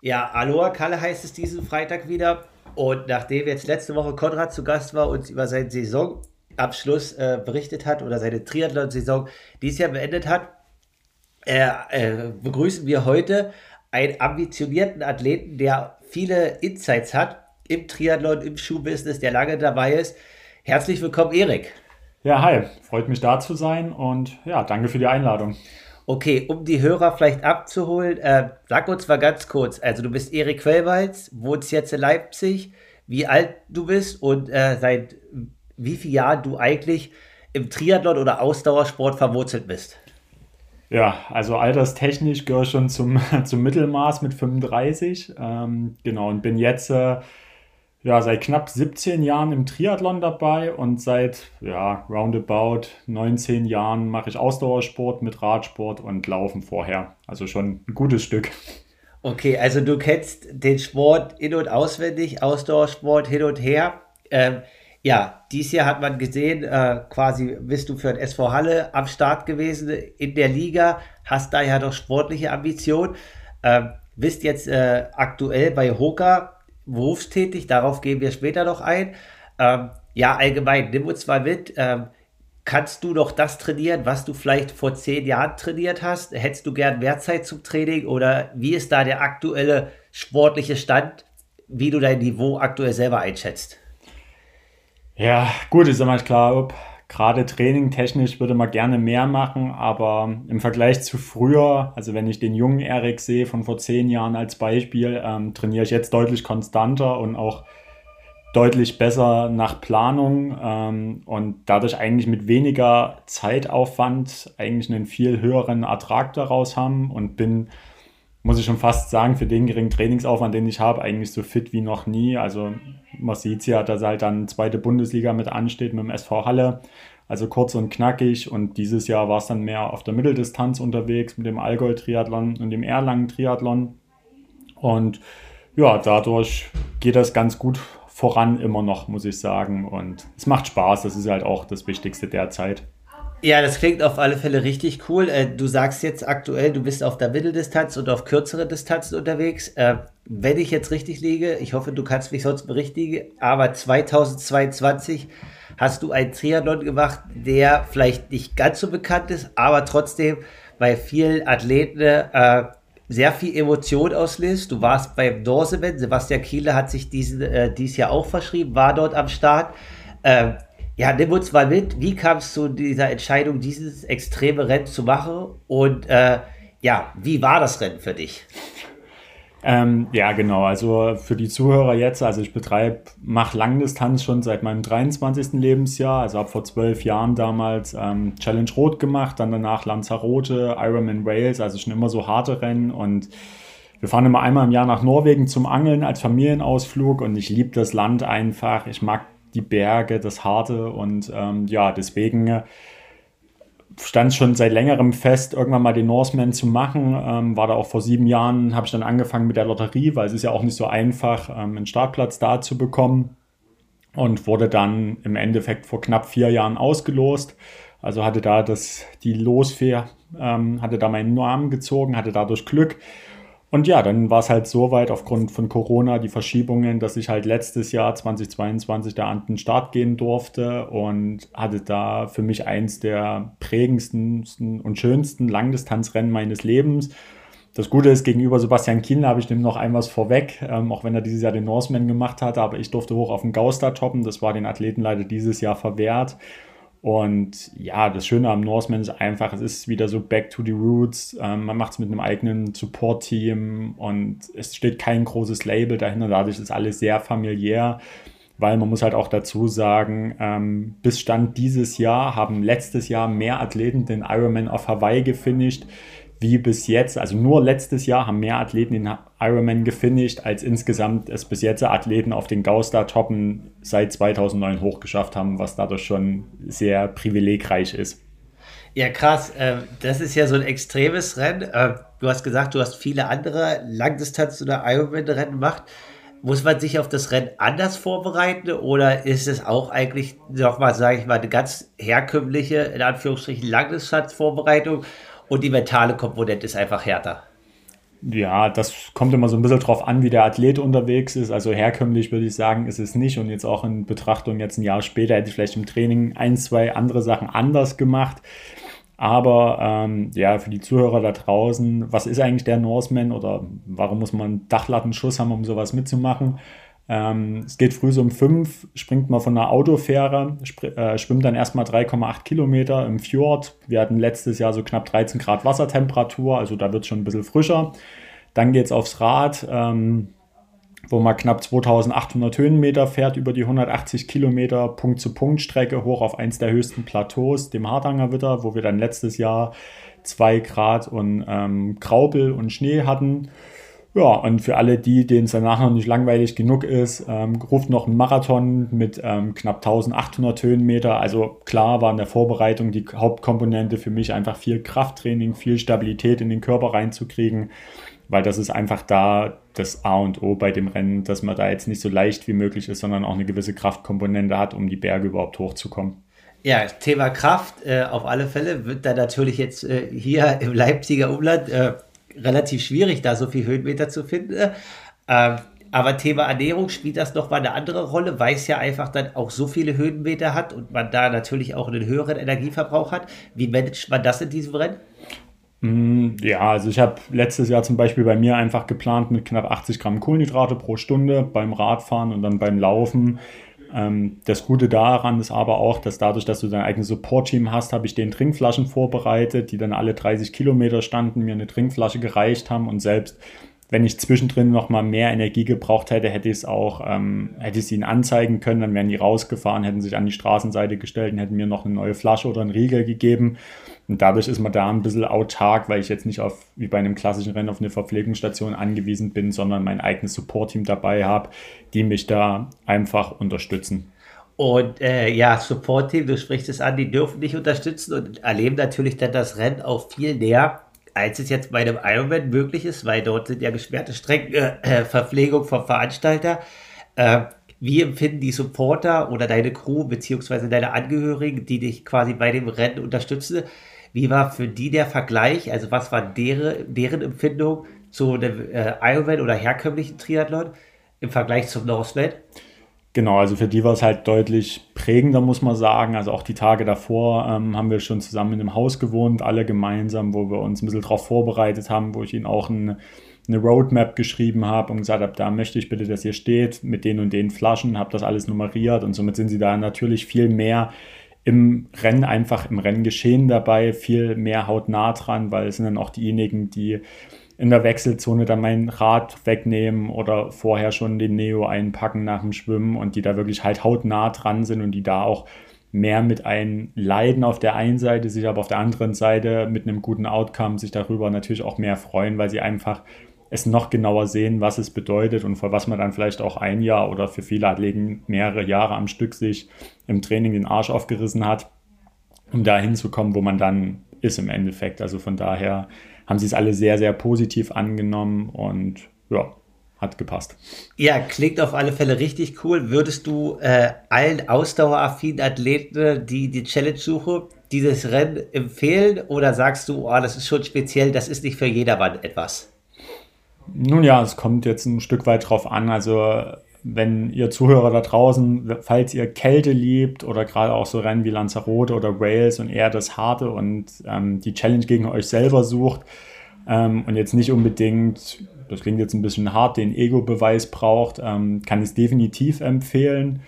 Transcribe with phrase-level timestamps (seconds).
[0.00, 2.44] Ja, Aloha Kalle heißt es diesen Freitag wieder.
[2.74, 7.86] Und nachdem jetzt letzte Woche Konrad zu Gast war und über seinen Saisonabschluss äh, berichtet
[7.86, 9.28] hat oder seine Triathlon-Saison
[9.60, 10.48] dieses Jahr beendet hat,
[11.44, 13.52] äh, äh, begrüßen wir heute
[13.90, 17.41] einen ambitionierten Athleten, der viele Insights hat
[17.72, 20.16] im Triathlon, im Schuhbusiness, der lange dabei ist.
[20.62, 21.72] Herzlich willkommen, Erik.
[22.22, 25.56] Ja, hi, freut mich da zu sein und ja, danke für die Einladung.
[26.06, 29.80] Okay, um die Hörer vielleicht abzuholen, äh, sag uns mal ganz kurz.
[29.80, 32.72] Also, du bist Erik Quellweiz, wohnst jetzt in Leipzig,
[33.06, 35.16] wie alt du bist und äh, seit
[35.76, 37.12] wie vielen Jahren du eigentlich
[37.52, 39.98] im Triathlon oder Ausdauersport verwurzelt bist.
[40.90, 45.34] Ja, also alterstechnisch gehöre ich schon zum, zum Mittelmaß mit 35.
[45.38, 47.16] Ähm, genau, und bin jetzt äh,
[48.04, 54.28] ja, seit knapp 17 Jahren im Triathlon dabei und seit ja, roundabout 19 Jahren mache
[54.28, 57.14] ich Ausdauersport mit Radsport und Laufen vorher.
[57.26, 58.50] Also schon ein gutes Stück.
[59.22, 64.00] Okay, also du kennst den Sport in- und auswendig, Ausdauersport hin und her.
[64.32, 64.62] Ähm,
[65.02, 69.06] ja, dieses Jahr hat man gesehen, äh, quasi bist du für den SV Halle am
[69.06, 73.14] Start gewesen in der Liga, hast da ja doch sportliche Ambitionen,
[73.62, 79.14] ähm, bist jetzt äh, aktuell bei Hoka berufstätig, darauf gehen wir später noch ein.
[79.58, 81.74] Ähm, ja, allgemein, nimm uns mal mit.
[81.76, 82.08] Ähm,
[82.64, 86.32] kannst du doch das trainieren, was du vielleicht vor zehn Jahren trainiert hast?
[86.32, 91.24] Hättest du gern mehr Zeit zum Training oder wie ist da der aktuelle sportliche Stand,
[91.68, 93.78] wie du dein Niveau aktuell selber einschätzt?
[95.16, 96.68] Ja, gut, ist immer klar,
[97.12, 102.38] gerade trainingtechnisch würde man gerne mehr machen, aber im Vergleich zu früher, also wenn ich
[102.38, 106.42] den jungen Erik sehe von vor zehn Jahren als Beispiel, ähm, trainiere ich jetzt deutlich
[106.42, 107.64] konstanter und auch
[108.54, 115.82] deutlich besser nach Planung ähm, und dadurch eigentlich mit weniger Zeitaufwand eigentlich einen viel höheren
[115.82, 117.68] Ertrag daraus haben und bin
[118.42, 121.72] muss ich schon fast sagen, für den geringen Trainingsaufwand, den ich habe, eigentlich so fit
[121.72, 122.36] wie noch nie.
[122.36, 122.72] Also
[123.18, 126.82] man sieht ja, dass halt dann zweite Bundesliga mit ansteht mit dem SV Halle.
[127.28, 128.50] Also kurz und knackig.
[128.50, 132.70] Und dieses Jahr war es dann mehr auf der Mitteldistanz unterwegs mit dem Allgäu-Triathlon und
[132.70, 133.94] dem Erlangen-Triathlon.
[134.74, 135.20] Und
[135.76, 139.88] ja, dadurch geht das ganz gut voran immer noch, muss ich sagen.
[139.88, 141.02] Und es macht Spaß.
[141.02, 142.88] Das ist halt auch das Wichtigste derzeit.
[143.44, 145.28] Ja, das klingt auf alle Fälle richtig cool.
[145.28, 149.66] Äh, du sagst jetzt aktuell, du bist auf der Mitteldistanz und auf kürzere Distanzen unterwegs.
[149.70, 155.26] Äh, wenn ich jetzt richtig liege, ich hoffe, du kannst mich sonst berichtigen, aber 2022
[155.76, 160.36] hast du einen Triathlon gemacht, der vielleicht nicht ganz so bekannt ist, aber trotzdem
[160.78, 162.64] bei vielen Athleten äh,
[163.08, 164.70] sehr viel Emotion auslöst.
[164.70, 169.14] Du warst beim Dorseman, Sebastian Kiele hat sich diesen, dieses Jahr auch verschrieben, war dort
[169.14, 169.74] am Start.
[170.96, 172.00] Ja, nimm uns mal mit.
[172.00, 175.54] Wie kam es zu dieser Entscheidung, dieses extreme Rennen zu machen?
[175.66, 176.40] Und äh,
[176.80, 178.46] ja, wie war das Rennen für dich?
[179.64, 180.64] Ähm, ja, genau.
[180.64, 185.52] Also für die Zuhörer jetzt, also ich betreibe, mache Langdistanz schon seit meinem 23.
[185.52, 186.22] Lebensjahr.
[186.22, 191.60] Also habe vor zwölf Jahren damals ähm, Challenge Rot gemacht, dann danach Lanzarote, Ironman Wales,
[191.60, 193.28] also schon immer so harte Rennen und
[194.00, 197.70] wir fahren immer einmal im Jahr nach Norwegen zum Angeln als Familienausflug und ich liebe
[197.70, 198.88] das Land einfach.
[198.88, 202.62] Ich mag die Berge, das Harte und ähm, ja, deswegen äh,
[204.00, 207.14] stand schon seit längerem fest, irgendwann mal den Norseman zu machen.
[207.14, 210.26] Ähm, war da auch vor sieben Jahren, habe ich dann angefangen mit der Lotterie, weil
[210.26, 213.36] es ist ja auch nicht so einfach, ähm, einen Startplatz da zu bekommen
[214.14, 217.56] und wurde dann im Endeffekt vor knapp vier Jahren ausgelost.
[218.00, 220.02] Also hatte da das, die Losfee,
[220.38, 222.96] ähm, hatte da meinen Namen gezogen, hatte dadurch Glück
[223.72, 227.30] und ja, dann war es halt so weit aufgrund von Corona, die Verschiebungen, dass ich
[227.30, 232.66] halt letztes Jahr 2022 da an den Start gehen durfte und hatte da für mich
[232.66, 234.44] eins der prägendsten
[234.82, 237.14] und schönsten Langdistanzrennen meines Lebens.
[237.72, 241.02] Das Gute ist, gegenüber Sebastian Kienle habe ich dem noch ein was vorweg, ähm, auch
[241.02, 243.94] wenn er dieses Jahr den Norseman gemacht hat, aber ich durfte hoch auf den Gauster
[243.94, 244.22] toppen.
[244.22, 246.36] Das war den Athleten leider dieses Jahr verwehrt.
[247.02, 250.70] Und ja, das Schöne am Norseman ist einfach, es ist wieder so back to the
[250.70, 251.36] roots.
[251.40, 256.28] Ähm, man macht es mit einem eigenen Support-Team und es steht kein großes Label dahinter.
[256.28, 257.98] Dadurch ist alles sehr familiär,
[258.58, 263.26] weil man muss halt auch dazu sagen, ähm, bis Stand dieses Jahr haben letztes Jahr
[263.26, 265.86] mehr Athleten den Ironman auf Hawaii gefinisht
[266.42, 271.30] wie bis jetzt, also nur letztes Jahr haben mehr Athleten den Ironman gefinisht, als insgesamt
[271.30, 277.08] es bis jetzt Athleten auf den Gaustar-Toppen seit 2009 hochgeschafft haben, was dadurch schon sehr
[277.08, 278.20] privilegreich ist.
[278.94, 279.52] Ja, krass.
[279.58, 281.70] Ähm, das ist ja so ein extremes Rennen.
[281.72, 285.84] Ähm, du hast gesagt, du hast viele andere Langdistanz- oder Ironman-Rennen gemacht.
[286.42, 291.18] muss man sich auf das Rennen anders vorbereiten oder ist es auch eigentlich nochmal, sage
[291.18, 295.04] ich mal, eine ganz herkömmliche, in Anführungsstrichen, Langdistanzvorbereitung
[295.48, 297.44] und die mentale Komponente ist einfach härter?
[298.22, 301.50] Ja, das kommt immer so ein bisschen drauf an, wie der Athlet unterwegs ist.
[301.50, 303.38] Also herkömmlich würde ich sagen, ist es nicht.
[303.38, 306.56] Und jetzt auch in Betrachtung, jetzt ein Jahr später hätte ich vielleicht im Training ein,
[306.56, 308.40] zwei andere Sachen anders gemacht.
[309.16, 314.20] Aber ähm, ja, für die Zuhörer da draußen, was ist eigentlich der Norseman oder warum
[314.20, 316.60] muss man Dachlattenschuss haben, um sowas mitzumachen?
[317.08, 321.54] Ähm, es geht früh so um fünf, springt man von einer Autofähre, äh, schwimmt dann
[321.54, 323.76] erstmal 3,8 Kilometer im Fjord.
[323.86, 327.24] Wir hatten letztes Jahr so knapp 13 Grad Wassertemperatur, also da wird es schon ein
[327.24, 327.92] bisschen frischer.
[328.54, 329.66] Dann geht es aufs Rad.
[329.70, 330.28] Ähm,
[331.08, 336.70] wo man knapp 2800 Höhenmeter fährt über die 180 Kilometer Punkt-zu-Punkt-Strecke hoch auf eins der
[336.70, 339.74] höchsten Plateaus, dem Hardanger Witter, wo wir dann letztes Jahr
[340.22, 343.48] zwei Grad und ähm, Graupel und Schnee hatten.
[344.14, 347.88] Ja, und für alle die, denen es danach noch nicht langweilig genug ist, ähm, ruft
[347.88, 351.18] noch ein Marathon mit ähm, knapp 1800 Höhenmeter.
[351.18, 356.42] Also klar war in der Vorbereitung die Hauptkomponente für mich einfach viel Krafttraining, viel Stabilität
[356.42, 357.70] in den Körper reinzukriegen
[358.32, 361.68] weil das ist einfach da das A und O bei dem Rennen, dass man da
[361.68, 364.96] jetzt nicht so leicht wie möglich ist, sondern auch eine gewisse Kraftkomponente hat, um die
[364.96, 366.16] Berge überhaupt hochzukommen.
[366.62, 371.30] Ja, Thema Kraft äh, auf alle Fälle wird da natürlich jetzt äh, hier im Leipziger
[371.30, 371.92] Umland äh,
[372.36, 374.72] relativ schwierig, da so viel Höhenmeter zu finden.
[375.28, 375.56] Ähm,
[375.92, 379.50] aber Thema Ernährung spielt das nochmal eine andere Rolle, weil es ja einfach dann auch
[379.50, 383.30] so viele Höhenmeter hat und man da natürlich auch einen höheren Energieverbrauch hat.
[383.54, 384.96] Wie managt man das in diesem Rennen?
[385.82, 389.70] Mm, ja, also ich habe letztes Jahr zum Beispiel bei mir einfach geplant mit knapp
[389.70, 393.38] 80 Gramm Kohlenhydrate pro Stunde beim Radfahren und dann beim Laufen.
[393.92, 397.92] Ähm, das Gute daran ist aber auch, dass dadurch, dass du dein eigenes Support-Team hast,
[397.92, 402.70] habe ich den Trinkflaschen vorbereitet, die dann alle 30 Kilometer standen, mir eine Trinkflasche gereicht
[402.70, 403.38] haben und selbst
[403.92, 407.78] wenn ich zwischendrin noch mal mehr Energie gebraucht hätte, hätte ich es auch, ähm, hätte
[407.78, 411.34] ich es ihnen anzeigen können, dann wären die rausgefahren, hätten sich an die Straßenseite gestellt
[411.34, 413.58] und hätten mir noch eine neue Flasche oder einen Riegel gegeben.
[414.08, 417.00] Und dadurch ist man da ein bisschen autark, weil ich jetzt nicht auf, wie bei
[417.00, 421.50] einem klassischen Rennen auf eine Verpflegungsstation angewiesen bin, sondern mein eigenes Support-Team dabei habe,
[421.92, 424.10] die mich da einfach unterstützen.
[424.56, 429.18] Und äh, ja, Support-Team, du sprichst es an, die dürfen dich unterstützen und erleben natürlich
[429.18, 430.80] dann das Rennen auch viel näher
[431.14, 435.02] als es jetzt bei einem Ironman möglich ist, weil dort sind ja gesperrte Strecken, äh,
[435.02, 436.60] äh, vom Veranstalter.
[437.16, 437.42] Äh,
[437.80, 442.68] wie empfinden die Supporter oder deine Crew beziehungsweise deine Angehörigen, die dich quasi bei dem
[442.68, 443.64] Rennen unterstützen?
[444.12, 445.72] Wie war für die der Vergleich?
[445.72, 450.70] Also was war deren, deren Empfindung zu einem äh, Ironman oder herkömmlichen Triathlon
[451.20, 452.30] im Vergleich zum Norseman?
[453.14, 456.16] Genau, also für die war es halt deutlich prägender, muss man sagen.
[456.16, 459.66] Also auch die Tage davor ähm, haben wir schon zusammen in einem Haus gewohnt, alle
[459.66, 462.96] gemeinsam, wo wir uns ein bisschen darauf vorbereitet haben, wo ich ihnen auch ein,
[463.46, 467.04] eine Roadmap geschrieben habe und gesagt habe, da möchte ich bitte, dass ihr steht mit
[467.04, 470.48] den und den Flaschen, habe das alles nummeriert und somit sind sie da natürlich viel
[470.48, 470.90] mehr
[471.44, 476.10] im Rennen einfach im Renngeschehen dabei, viel mehr hautnah dran, weil es sind dann auch
[476.10, 477.00] diejenigen, die
[477.62, 482.52] in der Wechselzone dann mein Rad wegnehmen oder vorher schon den Neo einpacken nach dem
[482.52, 485.46] Schwimmen und die da wirklich halt hautnah dran sind und die da auch
[485.92, 489.86] mehr mit einem Leiden auf der einen Seite, sich aber auf der anderen Seite mit
[489.86, 493.02] einem guten Outcome sich darüber natürlich auch mehr freuen, weil sie einfach
[493.48, 496.82] es noch genauer sehen, was es bedeutet und vor was man dann vielleicht auch ein
[496.82, 499.68] Jahr oder für viele Athleten mehrere Jahre am Stück sich
[500.08, 501.70] im Training den Arsch aufgerissen hat,
[502.52, 505.00] um da hinzukommen, wo man dann ist im Endeffekt.
[505.00, 505.86] Also von daher
[506.26, 509.00] haben sie es alle sehr, sehr positiv angenommen und
[509.30, 509.54] ja,
[509.98, 510.56] hat gepasst.
[510.96, 512.90] Ja, klingt auf alle Fälle richtig cool.
[512.90, 519.88] Würdest du äh, allen ausdaueraffinen Athleten, die die Challenge suchen, dieses Rennen empfehlen oder sagst
[519.88, 522.68] du, oh, das ist schon speziell, das ist nicht für jedermann etwas?
[523.72, 525.88] Nun ja, es kommt jetzt ein Stück weit drauf an.
[525.88, 526.42] Also
[526.84, 531.30] wenn ihr Zuhörer da draußen, falls ihr Kälte liebt oder gerade auch so Rennen wie
[531.30, 536.00] Lanzarote oder Wales und eher das Harte und ähm, die Challenge gegen euch selber sucht
[536.68, 541.62] ähm, und jetzt nicht unbedingt, das klingt jetzt ein bisschen hart, den Ego-Beweis braucht, ähm,
[541.64, 543.42] kann ich es definitiv empfehlen.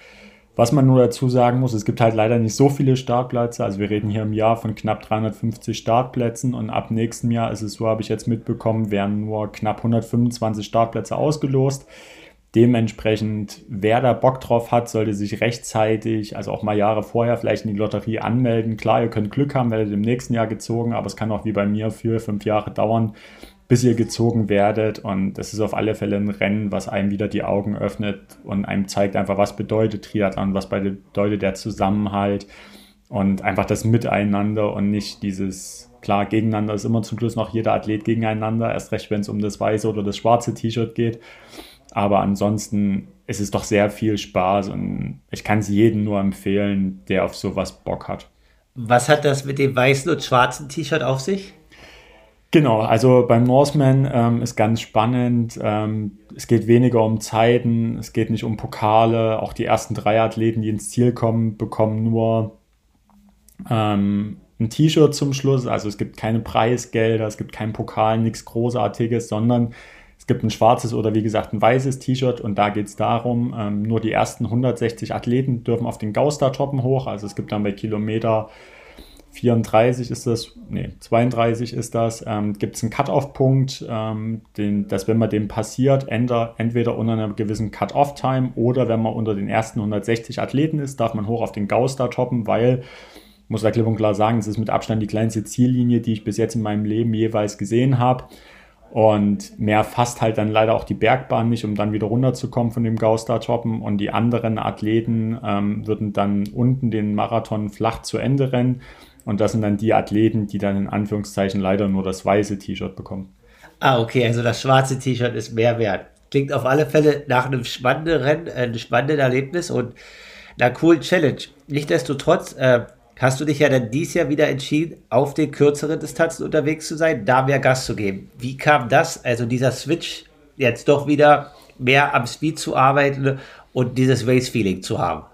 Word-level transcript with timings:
Was 0.57 0.71
man 0.71 0.87
nur 0.87 1.01
dazu 1.01 1.29
sagen 1.29 1.59
muss, 1.59 1.73
es 1.73 1.85
gibt 1.85 2.01
halt 2.01 2.15
leider 2.15 2.39
nicht 2.39 2.55
so 2.55 2.69
viele 2.69 2.97
Startplätze. 2.97 3.65
Also 3.65 3.81
wir 3.81 3.91
reden 3.91 4.09
hier 4.09 4.23
im 4.23 4.33
Jahr 4.33 4.57
von 4.57 4.77
knapp 4.77 5.03
350 5.03 5.77
Startplätzen 5.77 6.55
und 6.55 6.71
ab 6.71 6.93
nächstem 6.93 7.33
Jahr 7.33 7.51
ist 7.51 7.63
es 7.63 7.73
so, 7.73 7.89
habe 7.89 8.03
ich 8.03 8.09
jetzt 8.09 8.29
mitbekommen, 8.29 8.93
werden 8.93 9.25
nur 9.25 9.51
knapp 9.51 9.79
125 9.79 10.65
Startplätze 10.65 11.17
ausgelost. 11.17 11.89
Dementsprechend, 12.55 13.63
wer 13.69 14.01
da 14.01 14.13
Bock 14.13 14.41
drauf 14.41 14.71
hat, 14.71 14.89
sollte 14.89 15.13
sich 15.13 15.41
rechtzeitig, 15.41 16.37
also 16.37 16.53
auch 16.53 16.63
mal 16.63 16.77
Jahre 16.77 17.03
vorher, 17.03 17.37
vielleicht 17.37 17.65
in 17.65 17.73
die 17.73 17.79
Lotterie 17.79 18.21
anmelden. 18.21 18.77
Klar, 18.77 19.03
ihr 19.03 19.11
könnt 19.11 19.33
Glück 19.33 19.57
haben, 19.57 19.73
werdet 19.73 19.93
im 19.93 20.03
nächsten 20.03 20.35
Jahr 20.35 20.47
gezogen, 20.47 20.93
aber 20.93 21.07
es 21.07 21.17
kann 21.17 21.33
auch 21.33 21.45
wie 21.45 21.53
bei 21.53 21.67
mir 21.67 21.91
vier, 21.91 22.21
fünf 22.21 22.45
Jahre 22.45 22.71
dauern, 22.71 23.15
bis 23.67 23.83
ihr 23.83 23.95
gezogen 23.95 24.49
werdet. 24.49 25.01
Und 25.01 25.35
das 25.35 25.53
ist 25.53 25.59
auf 25.59 25.75
alle 25.75 25.97
Fälle 25.97 26.17
ein 26.17 26.31
Rennen, 26.31 26.71
was 26.71 26.89
einem 26.89 27.11
wieder 27.11 27.27
die 27.27 27.43
Augen 27.43 27.77
öffnet 27.77 28.21
und 28.45 28.65
einem 28.65 28.87
zeigt 28.87 29.17
einfach, 29.17 29.37
was 29.37 29.57
bedeutet 29.57 30.05
Triathlon, 30.05 30.55
was 30.55 30.69
bedeutet 30.69 31.43
der 31.43 31.55
Zusammenhalt 31.55 32.47
und 33.09 33.43
einfach 33.43 33.65
das 33.65 33.85
Miteinander 33.85 34.73
und 34.75 34.91
nicht 34.93 35.23
dieses, 35.25 35.91
klar, 36.03 36.27
gegeneinander 36.27 36.75
ist 36.75 36.85
immer 36.85 37.03
zum 37.03 37.19
Schluss 37.19 37.37
noch 37.37 37.53
jeder 37.53 37.73
Athlet 37.73 38.05
gegeneinander, 38.05 38.73
erst 38.73 38.93
recht, 38.93 39.11
wenn 39.11 39.23
es 39.23 39.29
um 39.29 39.41
das 39.41 39.59
weiße 39.61 39.89
oder 39.89 40.03
das 40.03 40.17
schwarze 40.17 40.55
T-Shirt 40.55 40.95
geht. 40.95 41.19
Aber 41.93 42.21
ansonsten 42.21 43.09
ist 43.27 43.41
es 43.41 43.51
doch 43.51 43.65
sehr 43.65 43.91
viel 43.91 44.19
Spaß 44.19 44.69
und 44.69 45.21
ich 45.31 45.45
kann 45.45 45.61
es 45.61 45.69
jedem 45.69 46.05
nur 46.05 46.21
empfehlen, 46.21 47.03
der 47.09 47.25
auf 47.25 47.35
sowas 47.35 47.85
Bock 47.85 48.09
hat. 48.09 48.29
Was 48.75 49.09
hat 49.09 49.25
das 49.25 49.45
mit 49.45 49.59
dem 49.59 49.75
weißen 49.75 50.11
und 50.11 50.23
schwarzen 50.23 50.69
T-Shirt 50.69 51.03
auf 51.03 51.21
sich? 51.21 51.55
Genau, 52.51 52.83
also 52.83 53.25
beim 53.27 53.45
Norseman 53.45 54.09
ähm, 54.13 54.43
ist 54.43 54.55
ganz 54.55 54.81
spannend. 54.81 55.59
Ähm, 55.61 56.19
es 56.37 56.47
geht 56.47 56.67
weniger 56.67 57.03
um 57.03 57.21
Zeiten, 57.21 57.99
es 57.99 58.13
geht 58.13 58.31
nicht 58.31 58.45
um 58.45 58.57
Pokale. 58.57 59.41
Auch 59.43 59.53
die 59.53 59.65
ersten 59.65 59.95
drei 59.95 60.21
Athleten, 60.21 60.63
die 60.63 60.69
ins 60.69 60.91
Ziel 60.91 61.13
kommen, 61.13 61.57
bekommen 61.57 62.05
nur 62.05 62.59
ähm, 63.69 64.37
ein 64.61 64.71
T-Shirt 64.71 65.15
zum 65.15 65.33
Schluss. 65.33 65.67
Also 65.67 65.89
es 65.89 65.99
gibt 65.99 66.17
keine 66.17 66.41
Preisgelder, 66.41 67.27
es 67.27 67.37
gibt 67.37 67.53
keinen 67.53 67.73
Pokal, 67.73 68.19
nichts 68.19 68.45
Großartiges, 68.45 69.29
sondern 69.29 69.75
es 70.25 70.27
gibt 70.27 70.43
ein 70.43 70.49
schwarzes 70.49 70.95
oder 70.95 71.13
wie 71.13 71.23
gesagt 71.23 71.53
ein 71.53 71.61
weißes 71.61 71.99
T-Shirt 71.99 72.41
und 72.41 72.55
da 72.57 72.71
geht 72.71 72.87
es 72.87 72.97
darum, 72.97 73.55
ähm, 73.55 73.83
nur 73.83 74.01
die 74.01 74.11
ersten 74.11 74.47
160 74.47 75.15
Athleten 75.15 75.65
dürfen 75.65 75.87
auf 75.87 75.99
den 75.99 76.15
Gauster-Toppen 76.15 76.83
hoch. 76.83 77.07
Also 77.07 77.27
es 77.27 77.35
gibt 77.35 77.53
dann 77.53 77.63
bei 77.63 77.73
Kilometer 77.73 78.49
34 79.33 80.11
ist 80.11 80.27
das, 80.27 80.57
nee, 80.71 80.93
32 80.99 81.75
ist 81.75 81.95
das, 81.95 82.25
ähm, 82.27 82.55
gibt 82.55 82.77
es 82.77 82.83
einen 82.83 82.91
Cut-Off-Punkt, 82.91 83.85
ähm, 83.87 84.41
dass 84.89 85.09
wenn 85.09 85.19
man 85.19 85.29
den 85.29 85.47
passiert, 85.47 86.09
enter, 86.09 86.55
entweder 86.57 86.97
unter 86.97 87.13
einer 87.13 87.35
gewissen 87.35 87.71
Cut-Off-Time 87.71 88.53
oder 88.55 88.89
wenn 88.89 89.03
man 89.03 89.13
unter 89.13 89.35
den 89.35 89.51
ersten 89.51 89.81
160 89.81 90.41
Athleten 90.41 90.79
ist, 90.79 91.01
darf 91.01 91.13
man 91.13 91.27
hoch 91.27 91.43
auf 91.43 91.53
den 91.53 91.69
Gauster 91.69 92.09
toppen, 92.09 92.47
weil, 92.47 92.83
muss 93.49 93.61
da 93.61 93.71
klipp 93.71 93.87
und 93.87 93.97
klar 93.97 94.15
sagen, 94.15 94.39
es 94.39 94.47
ist 94.47 94.57
mit 94.57 94.71
Abstand 94.71 95.03
die 95.03 95.07
kleinste 95.07 95.45
Ziellinie, 95.45 96.01
die 96.01 96.15
ich 96.15 96.25
bis 96.25 96.39
jetzt 96.39 96.55
in 96.55 96.63
meinem 96.63 96.87
Leben 96.87 97.13
jeweils 97.13 97.59
gesehen 97.59 97.99
habe. 97.99 98.25
Und 98.95 99.59
mehr 99.59 99.83
fasst 99.83 100.23
halt 100.23 100.39
dann 100.39 100.53
leider 100.53 100.73
auch 100.73 100.85
die 100.85 100.95
Bergbahn 100.95 101.49
nicht, 101.49 101.65
um 101.65 101.75
dann 101.75 101.93
wieder 101.93 102.07
runterzukommen 102.07 102.71
von 102.71 102.85
dem 102.85 102.95
Gauster-Toppen. 102.95 103.83
Und 103.83 103.99
die 103.99 104.11
anderen 104.11 104.57
Athleten 104.57 105.37
ähm, 105.45 105.85
würden 105.85 106.13
dann 106.13 106.45
unten 106.55 106.93
den 106.93 107.17
Marathon 107.17 107.71
flach 107.71 108.03
zu 108.03 108.19
Ende 108.19 108.53
rennen. 108.53 108.83
Und 109.25 109.41
das 109.41 109.51
sind 109.51 109.63
dann 109.63 109.79
die 109.79 109.93
Athleten, 109.93 110.47
die 110.47 110.59
dann 110.59 110.77
in 110.77 110.89
Anführungszeichen 110.89 111.61
leider 111.61 111.89
nur 111.89 112.05
das 112.05 112.25
weiße 112.25 112.61
T-Shirt 112.61 112.95
bekommen. 112.95 113.35
Ah, 113.81 114.01
okay, 114.01 114.25
also 114.25 114.45
das 114.45 114.63
schwarze 114.63 114.97
T-Shirt 114.97 115.35
ist 115.35 115.55
mehr 115.55 115.81
wert. 115.81 116.07
Klingt 116.31 116.53
auf 116.53 116.65
alle 116.65 116.87
Fälle 116.87 117.25
nach 117.27 117.47
einem 117.47 117.65
spannenden 117.65 118.23
Rennen, 118.23 118.47
äh, 118.47 118.53
einem 118.53 118.79
spannenden 118.79 119.19
Erlebnis 119.19 119.73
und 119.73 119.95
einer 120.57 120.71
coolen 120.71 121.01
Challenge. 121.01 121.41
Nichtsdestotrotz 121.67 122.53
äh, 122.53 122.83
hast 123.19 123.41
du 123.41 123.45
dich 123.45 123.61
ja 123.61 123.69
dann 123.69 123.91
dieses 123.91 124.15
Jahr 124.15 124.29
wieder 124.29 124.49
entschieden, 124.49 124.97
auf 125.11 125.35
den 125.35 125.51
kürzeren 125.51 126.01
Distanzen 126.01 126.45
unterwegs 126.45 126.89
zu 126.89 126.97
sein, 126.97 127.25
da 127.25 127.43
mehr 127.43 127.59
Gas 127.59 127.87
zu 127.87 127.95
geben. 127.97 128.31
Wie 128.39 128.57
kam 128.57 128.89
das, 128.89 129.25
also 129.25 129.47
dieser 129.47 129.73
Switch, 129.73 130.25
jetzt 130.57 130.89
doch 130.89 131.07
wieder 131.07 131.53
mehr 131.79 132.15
am 132.15 132.27
Speed 132.27 132.59
zu 132.59 132.77
arbeiten 132.77 133.39
und 133.73 133.99
dieses 133.99 134.27
Race-Feeling 134.27 134.83
zu 134.83 134.99
haben? 134.99 135.25